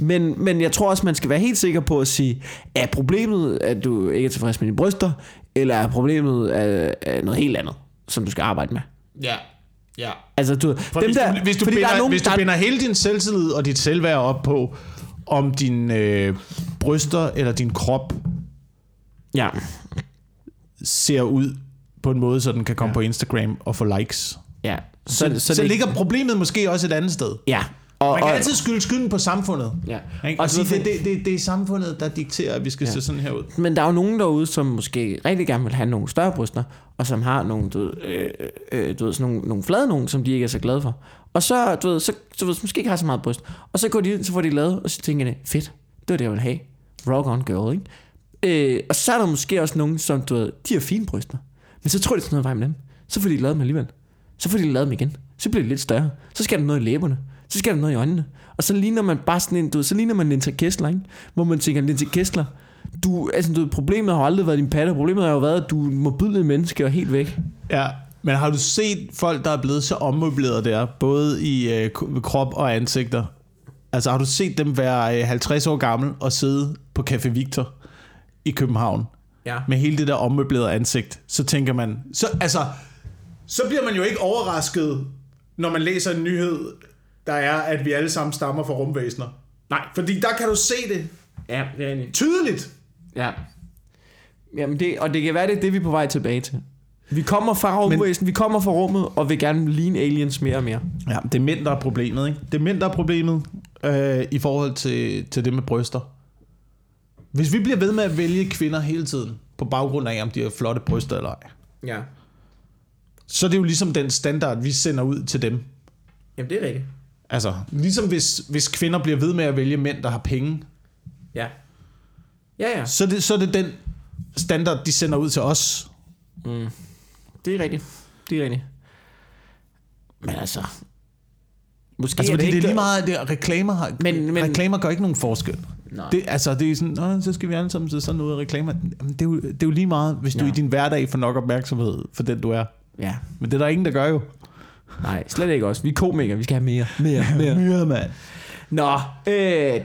Men, 0.00 0.34
men 0.44 0.60
jeg 0.60 0.72
tror 0.72 0.90
også, 0.90 1.06
man 1.06 1.14
skal 1.14 1.30
være 1.30 1.38
helt 1.38 1.58
sikker 1.58 1.80
på 1.80 2.00
at 2.00 2.08
sige, 2.08 2.42
er 2.74 2.86
problemet, 2.86 3.58
at 3.62 3.84
du 3.84 4.08
ikke 4.10 4.26
er 4.26 4.30
tilfreds 4.30 4.60
med 4.60 4.66
dine 4.66 4.76
bryster, 4.76 5.10
eller 5.54 5.74
er 5.74 5.88
problemet 5.88 6.48
af, 6.48 6.94
af 7.02 7.24
noget 7.24 7.40
helt 7.40 7.56
andet, 7.56 7.74
som 8.08 8.24
du 8.24 8.30
skal 8.30 8.42
arbejde 8.42 8.74
med? 8.74 8.80
Ja, 9.22 9.34
ja. 9.98 10.10
Altså, 10.36 10.54
du, 10.54 10.76
For 10.76 11.00
hvis, 11.04 11.16
du, 11.16 11.22
hvis, 11.42 11.56
du, 11.56 11.64
binder, 11.64 11.80
der 11.80 11.88
er 11.88 11.98
nogen, 11.98 12.12
hvis 12.12 12.22
du 12.22 12.30
der, 12.30 12.36
binder 12.36 12.54
hele 12.54 12.80
din 12.80 12.94
selvtillid 12.94 13.50
og 13.50 13.64
dit 13.64 13.78
selvværd 13.78 14.18
op 14.18 14.42
på, 14.42 14.74
om 15.26 15.54
dine 15.54 15.96
øh, 15.96 16.34
bryster 16.80 17.30
eller 17.36 17.52
din 17.52 17.70
krop 17.70 18.12
Ja, 19.34 19.48
ser 20.82 21.22
ud 21.22 21.56
på 22.02 22.10
en 22.10 22.20
måde, 22.20 22.40
så 22.40 22.52
den 22.52 22.64
kan 22.64 22.76
komme 22.76 22.90
ja. 22.90 22.94
på 22.94 23.00
Instagram 23.00 23.56
og 23.60 23.76
få 23.76 23.84
likes. 23.84 24.38
ja. 24.64 24.76
Så, 25.06 25.16
så, 25.34 25.40
så, 25.40 25.54
så 25.54 25.62
det- 25.62 25.70
ligger 25.70 25.86
problemet 25.94 26.36
måske 26.38 26.70
også 26.70 26.86
et 26.86 26.92
andet 26.92 27.12
sted. 27.12 27.36
Ja. 27.46 27.64
Og, 28.00 28.10
Man 28.12 28.18
kan 28.22 28.28
og, 28.30 28.36
altid 28.36 28.54
skylde 28.54 28.80
skylden 28.80 29.08
på 29.08 29.18
samfundet. 29.18 29.72
ja. 29.86 29.98
Ikke? 30.28 30.40
Og 30.40 30.42
Og 30.44 30.50
så 30.50 30.64
sige, 30.64 30.78
det, 30.78 30.84
det, 30.84 31.04
det, 31.04 31.24
det 31.24 31.34
er 31.34 31.38
samfundet, 31.38 32.00
der 32.00 32.08
dikterer, 32.08 32.54
at 32.54 32.64
vi 32.64 32.70
skal 32.70 32.84
Ja. 32.84 32.90
se 32.92 33.00
sådan 33.00 33.20
her 33.20 33.30
ud. 33.32 33.42
Men 33.58 33.76
der 33.76 33.82
er 33.82 33.86
jo 33.86 33.92
nogen 33.92 34.18
derude, 34.20 34.46
som 34.46 34.66
måske 34.66 35.20
rigtig 35.24 35.46
gerne 35.46 35.64
vil 35.64 35.72
have 35.74 35.88
nogle 35.90 36.08
større 36.08 36.32
bryster, 36.32 36.62
og 36.98 37.06
som 37.06 37.22
har 37.22 37.42
nogle, 37.42 37.70
du 37.70 37.78
ved, 37.78 37.90
øh, 38.04 38.30
øh, 38.72 38.98
du 38.98 39.04
ved, 39.04 39.12
sådan 39.12 39.32
nogle, 39.32 39.48
nogle 39.48 39.62
flade 39.62 39.86
nogen, 39.88 40.08
som 40.08 40.24
de 40.24 40.32
ikke 40.32 40.44
er 40.44 40.48
så 40.48 40.58
glade 40.58 40.82
for. 40.82 40.96
Og 41.34 41.42
så, 41.42 41.74
du 41.74 41.88
ved, 41.88 42.00
så, 42.00 42.12
så 42.36 42.44
ved, 42.46 42.54
måske 42.62 42.78
ikke 42.78 42.90
har 42.90 42.96
så 42.96 43.06
meget 43.06 43.22
bryst. 43.22 43.40
Og 43.72 43.78
så 43.78 43.88
går 43.88 44.00
de 44.00 44.10
ind, 44.10 44.24
så 44.24 44.32
får 44.32 44.40
de 44.40 44.50
lavet, 44.50 44.80
og 44.82 44.90
så 44.90 45.00
tænker 45.02 45.24
de, 45.26 45.34
fedt, 45.46 45.64
det 46.00 46.08
var 46.08 46.16
det, 46.16 46.24
jeg 46.24 46.30
ville 46.30 46.42
have. 46.42 46.58
Rock 47.06 47.26
on 47.26 47.42
girl, 47.44 47.72
ikke? 48.42 48.74
Øh, 48.76 48.80
og 48.88 48.94
så 48.96 49.12
er 49.12 49.18
der 49.18 49.26
måske 49.26 49.62
også 49.62 49.78
nogen, 49.78 49.98
som, 49.98 50.22
du 50.22 50.34
ved, 50.34 50.52
de 50.68 50.74
har 50.74 50.80
fine 50.80 51.06
bryster. 51.06 51.38
Men 51.82 51.90
så 51.90 52.00
tror 52.00 52.16
de 52.16 52.22
sådan 52.22 52.34
noget 52.34 52.44
vej 52.44 52.54
med 52.54 52.62
dem. 52.66 52.74
Så 53.08 53.20
får 53.20 53.28
de 53.28 53.36
lavet 53.36 53.54
dem 53.54 53.60
alligevel. 53.60 53.86
Så 54.38 54.48
får 54.48 54.58
de 54.58 54.72
lavet 54.72 54.86
dem 54.86 54.92
igen. 54.92 55.16
Så 55.38 55.50
bliver 55.50 55.62
de 55.62 55.68
lidt 55.68 55.80
større. 55.80 56.10
Så 56.34 56.44
skal 56.44 56.58
der 56.58 56.64
noget 56.64 56.80
i 56.80 56.84
læberne. 56.84 57.18
Så 57.50 57.58
skal 57.58 57.74
der 57.74 57.80
noget 57.80 57.92
i 57.92 57.96
øjnene. 57.96 58.24
Og 58.56 58.64
så 58.64 58.74
ligner 58.74 59.02
man 59.02 59.18
bare 59.26 59.40
sådan 59.40 59.58
en, 59.58 59.70
du 59.70 59.78
ved, 59.78 59.82
så 59.84 59.94
ligner 59.94 60.14
man 60.14 60.28
Linda 60.28 60.50
Kessler, 60.50 60.88
ikke? 60.88 61.00
Hvor 61.34 61.44
man 61.44 61.58
tænker, 61.58 61.80
Linda 61.82 62.04
Kessler, 62.04 62.44
du, 63.04 63.30
altså, 63.34 63.52
du, 63.52 63.60
ved, 63.60 63.68
problemet 63.70 64.14
har 64.14 64.20
jo 64.20 64.26
aldrig 64.26 64.46
været 64.46 64.58
din 64.58 64.70
patte. 64.70 64.94
Problemet 64.94 65.24
har 65.24 65.30
jo 65.30 65.38
været, 65.38 65.60
at 65.64 65.70
du 65.70 65.86
er 65.86 65.90
modbydelig 65.90 66.46
menneske 66.46 66.84
og 66.84 66.90
helt 66.90 67.12
væk. 67.12 67.38
Ja, 67.70 67.86
men 68.22 68.34
har 68.36 68.50
du 68.50 68.58
set 68.58 69.10
folk, 69.14 69.44
der 69.44 69.50
er 69.50 69.62
blevet 69.62 69.84
så 69.84 69.94
ommøbleret 69.94 70.64
der, 70.64 70.86
både 71.00 71.42
i 71.42 71.72
øh, 71.74 71.90
krop 72.22 72.54
og 72.54 72.76
ansigter? 72.76 73.24
Altså 73.92 74.10
har 74.10 74.18
du 74.18 74.26
set 74.26 74.58
dem 74.58 74.76
være 74.76 75.20
øh, 75.20 75.26
50 75.28 75.66
år 75.66 75.76
gammel 75.76 76.10
og 76.20 76.32
sidde 76.32 76.76
på 76.94 77.04
Café 77.10 77.28
Victor 77.28 77.72
i 78.44 78.50
København 78.50 79.04
Ja. 79.46 79.56
med 79.68 79.76
hele 79.78 79.96
det 79.98 80.08
der 80.08 80.14
ommøblerede 80.14 80.72
ansigt? 80.72 81.20
Så 81.26 81.44
tænker 81.44 81.72
man, 81.72 81.98
så, 82.12 82.26
altså, 82.40 82.58
så 83.46 83.62
bliver 83.68 83.84
man 83.84 83.94
jo 83.94 84.02
ikke 84.02 84.20
overrasket, 84.20 85.06
når 85.56 85.70
man 85.70 85.82
læser 85.82 86.14
en 86.14 86.24
nyhed, 86.24 86.58
der 87.30 87.36
er, 87.36 87.56
at 87.56 87.84
vi 87.84 87.92
alle 87.92 88.10
sammen 88.10 88.32
stammer 88.32 88.62
fra 88.64 88.72
rumvæsener. 88.72 89.26
Nej, 89.70 89.80
fordi 89.94 90.20
der 90.20 90.28
kan 90.38 90.48
du 90.48 90.54
se 90.54 90.74
det 90.94 91.08
Ja, 91.48 91.64
det 91.78 91.86
er 91.86 91.92
enig. 91.92 92.12
tydeligt. 92.12 92.70
Ja. 93.16 93.30
Jamen 94.56 94.80
det, 94.80 94.98
og 94.98 95.14
det 95.14 95.22
kan 95.22 95.34
være, 95.34 95.46
det 95.46 95.56
er 95.56 95.60
det, 95.60 95.72
vi 95.72 95.76
er 95.78 95.82
på 95.82 95.90
vej 95.90 96.06
tilbage 96.06 96.40
til. 96.40 96.60
Vi 97.10 97.22
kommer 97.22 97.54
fra 97.54 97.80
rumvæsen, 97.84 98.26
vi 98.26 98.32
kommer 98.32 98.60
fra 98.60 98.70
rummet, 98.70 99.08
og 99.16 99.28
vil 99.28 99.38
gerne 99.38 99.70
ligne 99.70 99.98
aliens 99.98 100.40
mere 100.42 100.56
og 100.56 100.64
mere. 100.64 100.80
Ja, 101.08 101.18
det 101.32 101.34
er 101.34 101.40
er 101.70 101.80
problemet, 101.80 102.28
ikke? 102.28 102.40
Det 102.52 102.54
er 102.54 102.62
er 102.86 102.92
problemet 102.92 103.46
øh, 103.84 104.24
i 104.30 104.38
forhold 104.38 104.74
til, 104.74 105.26
til 105.30 105.44
det 105.44 105.52
med 105.52 105.62
bryster. 105.62 106.00
Hvis 107.32 107.52
vi 107.52 107.58
bliver 107.58 107.76
ved 107.78 107.92
med 107.92 108.04
at 108.04 108.16
vælge 108.18 108.50
kvinder 108.50 108.80
hele 108.80 109.04
tiden, 109.04 109.38
på 109.58 109.64
baggrund 109.64 110.08
af, 110.08 110.22
om 110.22 110.30
de 110.30 110.42
har 110.42 110.50
flotte 110.58 110.80
bryster 110.86 111.16
eller 111.16 111.30
ej, 111.30 111.50
Ja. 111.86 111.98
så 113.26 113.46
er 113.46 113.50
det 113.50 113.56
jo 113.58 113.62
ligesom 113.62 113.92
den 113.92 114.10
standard, 114.10 114.62
vi 114.62 114.72
sender 114.72 115.04
ud 115.04 115.22
til 115.24 115.42
dem. 115.42 115.62
Jamen 116.38 116.50
det 116.50 116.62
er 116.62 116.66
rigtigt. 116.66 116.84
Altså, 117.30 117.54
ligesom 117.70 118.08
hvis, 118.08 118.38
hvis 118.48 118.68
kvinder 118.68 118.98
bliver 119.02 119.18
ved 119.18 119.32
med 119.34 119.44
at 119.44 119.56
vælge 119.56 119.76
mænd, 119.76 120.02
der 120.02 120.10
har 120.10 120.18
penge, 120.18 120.62
Ja. 121.34 121.46
Ja, 122.58 122.78
ja. 122.78 122.84
så 122.86 123.04
er 123.04 123.08
det, 123.08 123.22
så 123.22 123.34
er 123.34 123.38
det 123.38 123.54
den 123.54 123.66
standard, 124.36 124.84
de 124.84 124.92
sender 124.92 125.18
ud 125.18 125.30
til 125.30 125.42
os. 125.42 125.90
Mm. 126.44 126.66
Det 127.44 127.54
er 127.54 127.58
rigtigt. 127.62 127.84
Det 128.30 128.38
er 128.38 128.42
rigtigt. 128.44 128.62
Men 130.20 130.30
altså... 130.30 130.62
Måske 131.98 132.18
Altså, 132.20 132.32
er 132.32 132.36
fordi 132.36 132.46
det 132.50 132.56
er 132.58 132.62
lige 132.62 132.74
meget, 132.74 133.06
det, 133.06 133.30
reklamer, 133.30 133.72
har, 133.72 133.88
Men- 133.90 133.96
men, 134.16 134.24
men- 134.24 134.34
men, 134.34 134.44
reklamer 134.44 134.78
gør 134.78 134.88
ikke 134.88 135.02
nogen 135.02 135.16
forskel. 135.16 135.58
Nej. 135.90 136.10
Det, 136.10 136.24
altså, 136.26 136.54
det 136.54 136.70
er 136.70 136.76
sådan, 136.76 136.94
Nå, 136.94 137.20
så 137.20 137.32
skal 137.32 137.48
vi 137.48 137.54
alle 137.54 137.70
sammen 137.70 137.90
se 137.90 138.00
sådan 138.00 138.16
noget 138.18 138.38
reklamer. 138.38 138.72
Jamen, 139.00 139.12
det, 139.12 139.20
er 139.20 139.24
jo, 139.24 139.40
det 139.40 139.62
er 139.62 139.66
jo 139.66 139.70
lige 139.70 139.86
meget, 139.86 140.16
hvis 140.16 140.34
du 140.34 140.44
Ja. 140.44 140.50
i 140.50 140.54
din 140.54 140.66
hverdag 140.66 141.08
får 141.08 141.18
nok 141.18 141.36
opmærksomhed 141.36 141.98
for 142.12 142.22
den, 142.22 142.40
du 142.40 142.50
er. 142.50 142.64
Ja. 142.98 143.16
Men 143.40 143.50
det 143.50 143.54
er 143.56 143.58
der 143.58 143.66
ingen, 143.68 143.84
der 143.84 143.90
gør 143.90 144.06
jo. 144.06 144.20
Nej, 145.02 145.24
slet 145.28 145.50
ikke 145.50 145.66
også. 145.66 145.82
Vi 145.82 145.88
er 145.88 145.92
komikere. 145.92 146.36
Vi 146.38 146.44
skal 146.44 146.54
have 146.54 146.64
mere. 146.64 146.86
Mere, 146.98 147.24
mere. 147.38 147.54
Myre, 147.54 147.86
mand. 147.86 148.10
Nå, 148.70 148.92
øh, 149.26 149.32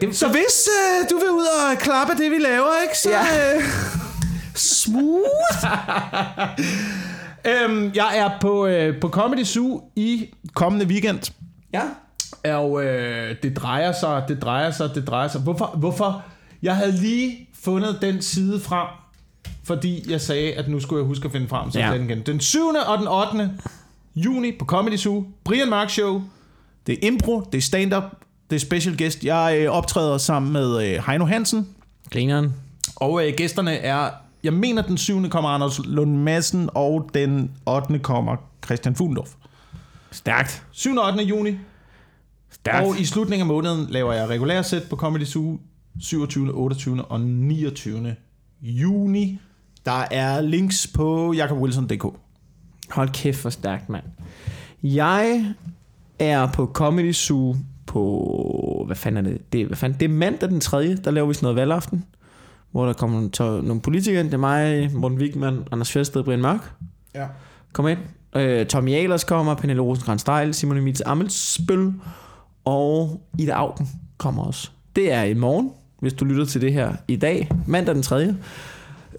det, 0.01 0.15
Så 0.15 0.27
hvis 0.27 0.69
øh, 0.69 1.09
du 1.09 1.15
vil 1.15 1.29
ud 1.31 1.45
og 1.71 1.77
klappe 1.79 2.13
det, 2.13 2.31
vi 2.31 2.37
laver, 2.37 2.81
ikke? 2.83 2.97
Så, 2.97 3.09
Ja. 3.09 3.55
øh, 3.55 3.61
smooth. 4.55 5.65
øhm, 7.51 7.91
jeg 7.95 8.17
er 8.17 8.29
på, 8.41 8.65
øh, 8.67 8.99
på 9.01 9.09
Comedy 9.09 9.43
Zoo 9.43 9.81
i 9.95 10.29
kommende 10.53 10.85
weekend. 10.85 11.31
Ja. 11.73 11.81
Og 12.55 12.83
øh, 12.83 13.35
det 13.43 13.57
drejer 13.57 13.91
sig, 13.91 14.23
det 14.27 14.41
drejer 14.41 14.71
sig, 14.71 14.89
det 14.95 15.07
drejer 15.07 15.27
sig. 15.27 15.41
Hvorfor? 15.41 15.65
Hvorfor? 15.77 16.23
Jeg 16.63 16.75
havde 16.75 16.91
lige 16.91 17.49
fundet 17.63 17.97
den 18.01 18.21
side 18.21 18.59
frem, 18.61 18.87
fordi 19.63 20.11
jeg 20.11 20.21
sagde, 20.21 20.53
at 20.53 20.67
nu 20.67 20.79
skulle 20.79 20.99
jeg 21.01 21.07
huske 21.07 21.25
at 21.25 21.31
finde 21.31 21.47
frem 21.47 21.69
Ja. 21.75 21.87
ja. 21.91 21.97
den 21.97 22.09
igen. 22.09 22.21
Den 22.25 22.39
7. 22.39 22.59
og 22.87 22.97
den 22.97 23.07
8. 23.07 23.49
juni 24.15 24.51
på 24.59 24.65
Comedy 24.65 24.97
Zoo. 24.97 25.25
Brian 25.43 25.69
Mark 25.69 25.89
Show. 25.89 26.21
Det 26.87 26.93
er 26.93 27.07
impro, 27.07 27.41
det 27.51 27.57
er 27.57 27.61
stand-up, 27.61 28.03
det 28.49 28.55
er 28.55 28.59
special 28.59 28.97
guest. 28.97 29.23
Jeg 29.23 29.57
øh, 29.59 29.71
optræder 29.71 30.17
sammen 30.17 30.53
med 30.53 30.87
øh, 30.87 31.03
Heino 31.07 31.25
Hansen. 31.25 31.67
Grineren. 32.11 32.53
Og 32.95 33.27
øh, 33.27 33.33
gæsterne 33.37 33.73
er, 33.73 34.09
jeg 34.43 34.53
mener 34.53 34.81
den 34.81 34.97
7. 34.97 35.29
kommer 35.29 35.49
Anders 35.49 35.79
Lund 35.85 36.17
Madsen, 36.17 36.69
og 36.73 37.09
den 37.13 37.51
8. 37.65 37.99
kommer 37.99 38.35
Christian 38.65 38.95
Fuglendorf. 38.95 39.29
Stærkt. 40.11 40.63
7. 40.71 40.95
og 40.95 41.05
8. 41.05 41.23
juni. 41.23 41.57
Stærkt. 42.51 42.87
Og 42.87 42.99
i 42.99 43.05
slutningen 43.05 43.41
af 43.41 43.47
måneden 43.47 43.87
laver 43.89 44.13
jeg 44.13 44.29
regulær 44.29 44.61
sæt 44.61 44.83
på 44.89 44.95
Comedy 44.95 45.23
Zoo 45.23 45.59
27., 46.01 46.53
28. 46.53 47.05
og 47.05 47.21
29. 47.21 48.15
juni. 48.61 49.39
Der 49.85 50.05
er 50.11 50.41
links 50.41 50.87
på 50.87 51.33
jakobwilson.dk. 51.33 52.24
Hold 52.89 53.09
kæft 53.09 53.37
for 53.37 53.49
stærkt, 53.49 53.89
mand. 53.89 54.03
Jeg 54.83 55.53
er 56.19 56.51
på 56.51 56.65
Comedy 56.73 57.13
Zoo 57.13 57.55
på... 57.85 58.83
Hvad 58.85 58.95
fanden 58.95 59.25
er 59.25 59.29
det? 59.29 59.53
Det, 59.53 59.65
hvad 59.65 59.77
fanden? 59.77 59.99
det 59.99 60.05
er 60.05 60.09
mandag 60.09 60.49
den 60.49 60.59
3. 60.59 60.95
Der 60.95 61.11
laver 61.11 61.27
vi 61.27 61.33
sådan 61.33 61.45
noget 61.45 61.55
valgaften. 61.55 62.05
Hvor 62.71 62.85
der 62.85 62.93
kommer 62.93 63.29
nogle, 63.39 63.67
nogle 63.67 63.81
politikere 63.81 64.19
ind. 64.19 64.27
Det 64.27 64.33
er 64.33 64.37
mig, 64.37 64.91
Morten 64.93 65.17
Wigman, 65.17 65.67
Anders 65.71 65.91
Fjelsted 65.91 66.21
og 66.21 66.25
Brian 66.25 66.41
Mørk. 66.41 66.71
Ja. 67.15 67.27
Kom 67.73 67.87
ind. 67.87 67.99
Øh, 68.35 68.65
Tommy 68.65 68.93
Ahlers 68.93 69.23
kommer, 69.23 69.55
Pernille 69.55 69.81
rosenkrantz 69.81 70.21
Steil, 70.21 70.53
Simon 70.53 70.77
Emils 70.77 71.01
Amelsbøl 71.05 71.93
og 72.65 73.21
Ida 73.39 73.51
Augen 73.51 73.89
kommer 74.17 74.43
også. 74.43 74.69
Det 74.95 75.11
er 75.11 75.23
i 75.23 75.33
morgen, 75.33 75.71
hvis 75.99 76.13
du 76.13 76.25
lytter 76.25 76.45
til 76.45 76.61
det 76.61 76.73
her 76.73 76.93
i 77.07 77.15
dag, 77.15 77.49
mandag 77.67 77.95
den 77.95 78.03
3. 78.03 78.35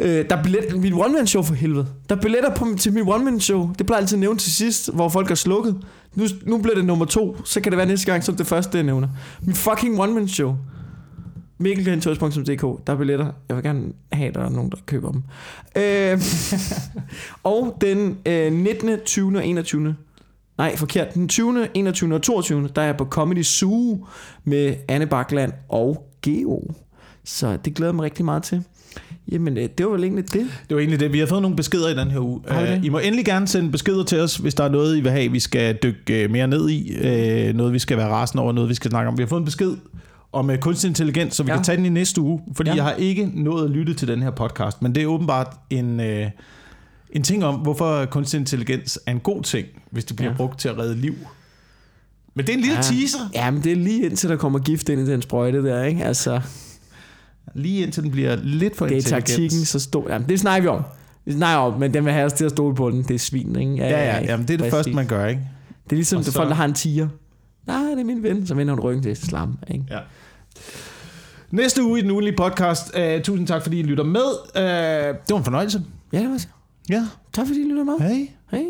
Øh, 0.01 0.25
der 0.31 0.37
er 0.37 0.43
billet, 0.43 0.81
mit 0.81 0.93
one-man-show 0.95 1.43
for 1.43 1.55
helvede. 1.55 1.87
Der 2.09 2.17
er 2.17 2.21
billetter 2.21 2.55
på, 2.55 2.67
til 2.79 2.93
mit 2.93 3.03
one-man-show. 3.07 3.71
Det 3.79 3.87
plejer 3.87 3.99
jeg 3.99 4.03
altid 4.03 4.17
at 4.17 4.21
nævne 4.21 4.39
til 4.39 4.53
sidst, 4.53 4.93
hvor 4.95 5.09
folk 5.09 5.31
er 5.31 5.35
slukket. 5.35 5.77
Nu, 6.15 6.25
nu 6.47 6.59
bliver 6.59 6.75
det 6.75 6.85
nummer 6.85 7.05
to, 7.05 7.37
så 7.45 7.61
kan 7.61 7.73
det 7.73 7.77
være 7.77 7.87
næste 7.87 8.13
gang, 8.13 8.25
så 8.25 8.33
det 8.33 8.47
første, 8.47 8.73
det 8.73 8.79
jeg 8.79 8.85
nævner. 8.85 9.09
Mit 9.43 9.57
fucking 9.57 10.01
one-man-show. 10.01 10.57
mikkelkentoys.dk 11.59 12.87
Der 12.87 12.93
er 12.93 12.97
billetter. 12.97 13.33
Jeg 13.49 13.57
vil 13.57 13.65
gerne 13.65 13.93
have, 14.13 14.29
at 14.29 14.35
der 14.35 14.45
er 14.45 14.49
nogen, 14.49 14.71
der 14.71 14.77
køber 14.87 15.13
dem. 15.13 15.23
Øh, 15.77 16.21
og 17.53 17.77
den 17.81 18.19
øh, 18.27 18.53
19., 18.53 18.99
20. 19.05 19.37
og 19.37 19.47
21. 19.47 19.97
Nej, 20.59 20.77
forkert. 20.77 21.15
Den 21.15 21.29
20., 21.29 21.69
21. 21.75 22.15
og 22.15 22.23
22. 22.23 22.69
Der 22.77 22.83
er 22.83 22.87
jeg 22.87 22.97
på 22.97 23.05
Comedy 23.05 23.43
Zoo 23.43 24.07
med 24.45 24.75
Anne 24.89 25.07
Bakland 25.07 25.53
og 25.69 26.11
Geo. 26.23 26.63
Så 27.25 27.57
det 27.65 27.75
glæder 27.75 27.91
jeg 27.93 27.97
mig 27.97 28.05
rigtig 28.05 28.25
meget 28.25 28.43
til. 28.43 28.65
Jamen, 29.33 29.59
øh, 29.59 29.69
det 29.79 29.87
var 29.87 29.93
vel 29.93 30.03
egentlig 30.05 30.33
det. 30.33 30.47
Det 30.69 30.75
var 30.75 30.79
egentlig 30.79 31.01
det. 31.01 31.13
Vi 31.13 31.19
har 31.19 31.27
fået 31.27 31.43
nogle 31.43 31.57
beskeder 31.57 31.89
i 31.89 31.95
den 31.95 32.11
her 32.11 32.21
uge. 32.21 32.41
Det? 32.49 32.69
Øh, 32.79 32.85
I 32.85 32.89
må 32.89 32.99
endelig 32.99 33.25
gerne 33.25 33.49
sende 33.49 33.71
beskeder 33.71 34.05
til 34.05 34.21
os, 34.21 34.37
hvis 34.37 34.55
der 34.55 34.65
er 34.65 34.69
noget, 34.69 34.97
I 34.97 35.01
vil 35.01 35.11
have, 35.11 35.33
vi 35.33 35.41
skal 35.41 35.79
dykke 35.83 36.23
øh, 36.25 36.31
mere 36.31 36.49
ned 36.49 36.69
i. 36.71 37.53
Noget, 37.55 37.73
vi 37.73 37.79
skal 37.79 37.97
være 37.97 38.09
rasende 38.09 38.43
over, 38.43 38.53
noget, 38.53 38.71
vi 38.71 38.75
skal 38.75 38.91
snakke 38.91 39.09
om. 39.09 39.19
Vi 39.19 39.23
har 39.23 39.29
fået 39.29 39.41
en 39.41 39.45
besked 39.45 39.77
om 40.33 40.51
kunstig 40.61 40.89
intelligens, 40.89 41.35
så 41.37 41.43
vi 41.43 41.51
Ja. 41.51 41.55
kan 41.57 41.65
tage 41.65 41.77
den 41.77 41.87
i 41.87 41.89
næste 41.89 42.21
uge. 42.21 42.41
Fordi 42.57 42.71
Ja. 42.71 42.77
jeg 42.77 42.85
har 42.85 42.93
ikke 42.93 43.31
nået 43.35 43.65
at 43.65 43.71
lytte 43.71 43.95
til 43.95 44.09
den 44.09 44.23
her 44.23 44.31
podcast, 44.31 44.83
men 44.83 44.95
det 44.95 45.03
er 45.03 45.07
åbenbart 45.07 45.57
en, 45.71 46.01
en 47.11 47.23
ting 47.25 47.45
om, 47.45 47.55
hvorfor 47.55 48.05
kunstig 48.05 48.39
intelligens 48.41 48.99
er 49.07 49.11
en 49.13 49.21
god 49.21 49.43
ting, 49.43 49.67
hvis 49.91 50.05
det 50.05 50.17
bliver 50.17 50.31
Ja. 50.31 50.37
brugt 50.37 50.61
til 50.61 50.69
at 50.69 50.79
redde 50.79 50.97
liv. 50.97 51.15
Men 52.35 52.47
det 52.47 52.53
er 52.53 52.57
en 52.57 52.61
lille 52.61 52.77
Ja. 52.77 52.83
teaser, 52.83 53.19
Ja, 53.35 53.51
men 53.51 53.65
det 53.65 53.73
er 53.73 53.77
lige 53.77 54.05
indtil 54.07 54.29
der 54.29 54.37
kommer 54.37 54.59
gift 54.59 54.89
ind 54.89 55.01
i 55.01 55.11
den 55.13 55.23
sprøjte 55.23 55.63
der, 55.65 55.83
ikke? 55.85 56.05
Altså, 56.05 56.41
lige 57.55 57.83
indtil 57.83 58.03
den 58.03 58.11
bliver 58.11 58.37
lidt 58.43 58.77
for 58.77 58.87
det 58.87 58.97
er 58.97 59.03
taktikken, 59.03 59.65
så 59.65 59.79
stor. 59.81 60.11
Jamen, 60.11 60.29
det 60.29 60.41
snakker 60.41 60.63
vi 60.63 60.69
om. 60.77 60.83
Det 61.25 61.35
snakker 61.35 61.67
vi 61.69 61.73
om, 61.75 61.81
men 61.81 61.95
den 61.95 62.05
vil 62.05 62.13
have 62.13 62.25
os 62.27 62.33
til 62.33 62.45
at 62.45 62.51
stole 62.51 62.75
på 62.75 62.91
den. 62.91 63.03
Det 63.03 63.15
er 63.15 63.19
svin, 63.19 63.57
ikke? 63.57 63.75
Ja, 63.77 63.89
ja, 63.89 64.25
jamen, 64.25 64.49
det 64.49 64.55
er 64.55 64.59
det 64.59 64.71
første, 64.73 64.93
man 64.93 65.07
gør, 65.07 65.27
ikke? 65.27 65.41
Det 65.85 65.93
er 65.93 65.97
ligesom 65.97 66.19
det 66.19 66.27
så- 66.27 66.33
folk, 66.33 66.49
der 66.49 66.55
har 66.55 66.65
en 66.65 66.75
tiger. 66.75 67.09
Nej, 67.67 67.77
det 67.91 68.01
er 68.01 68.05
min 68.05 68.23
ven. 68.23 68.47
Så 68.47 68.55
vender 68.55 68.75
hun 68.75 68.81
ryggen 68.81 69.03
til 69.03 69.17
slam, 69.17 69.59
ikke? 69.71 69.85
Ja. 69.91 69.99
Næste 71.51 71.83
uge 71.83 71.99
i 71.99 72.03
den 72.03 72.11
ugenlige 72.11 72.37
podcast. 72.37 72.93
Uh, 72.99 73.23
tusind 73.23 73.47
tak, 73.47 73.63
fordi 73.63 73.79
I 73.81 73.83
lytter 73.83 74.05
med. 74.05 74.21
Uh, 74.57 74.63
det 75.27 75.31
var 75.31 75.37
en 75.39 75.45
fornøjelse. 75.45 75.83
Ja, 76.13 76.19
det 76.19 76.29
var 76.31 76.39
så. 76.39 76.49
Ja, 76.89 77.07
Tak 77.33 77.47
fordi 77.47 77.61
I 77.61 77.65
lytter 77.65 77.85
med. 77.85 77.99
hej. 77.99 78.29
Hej. 78.51 78.65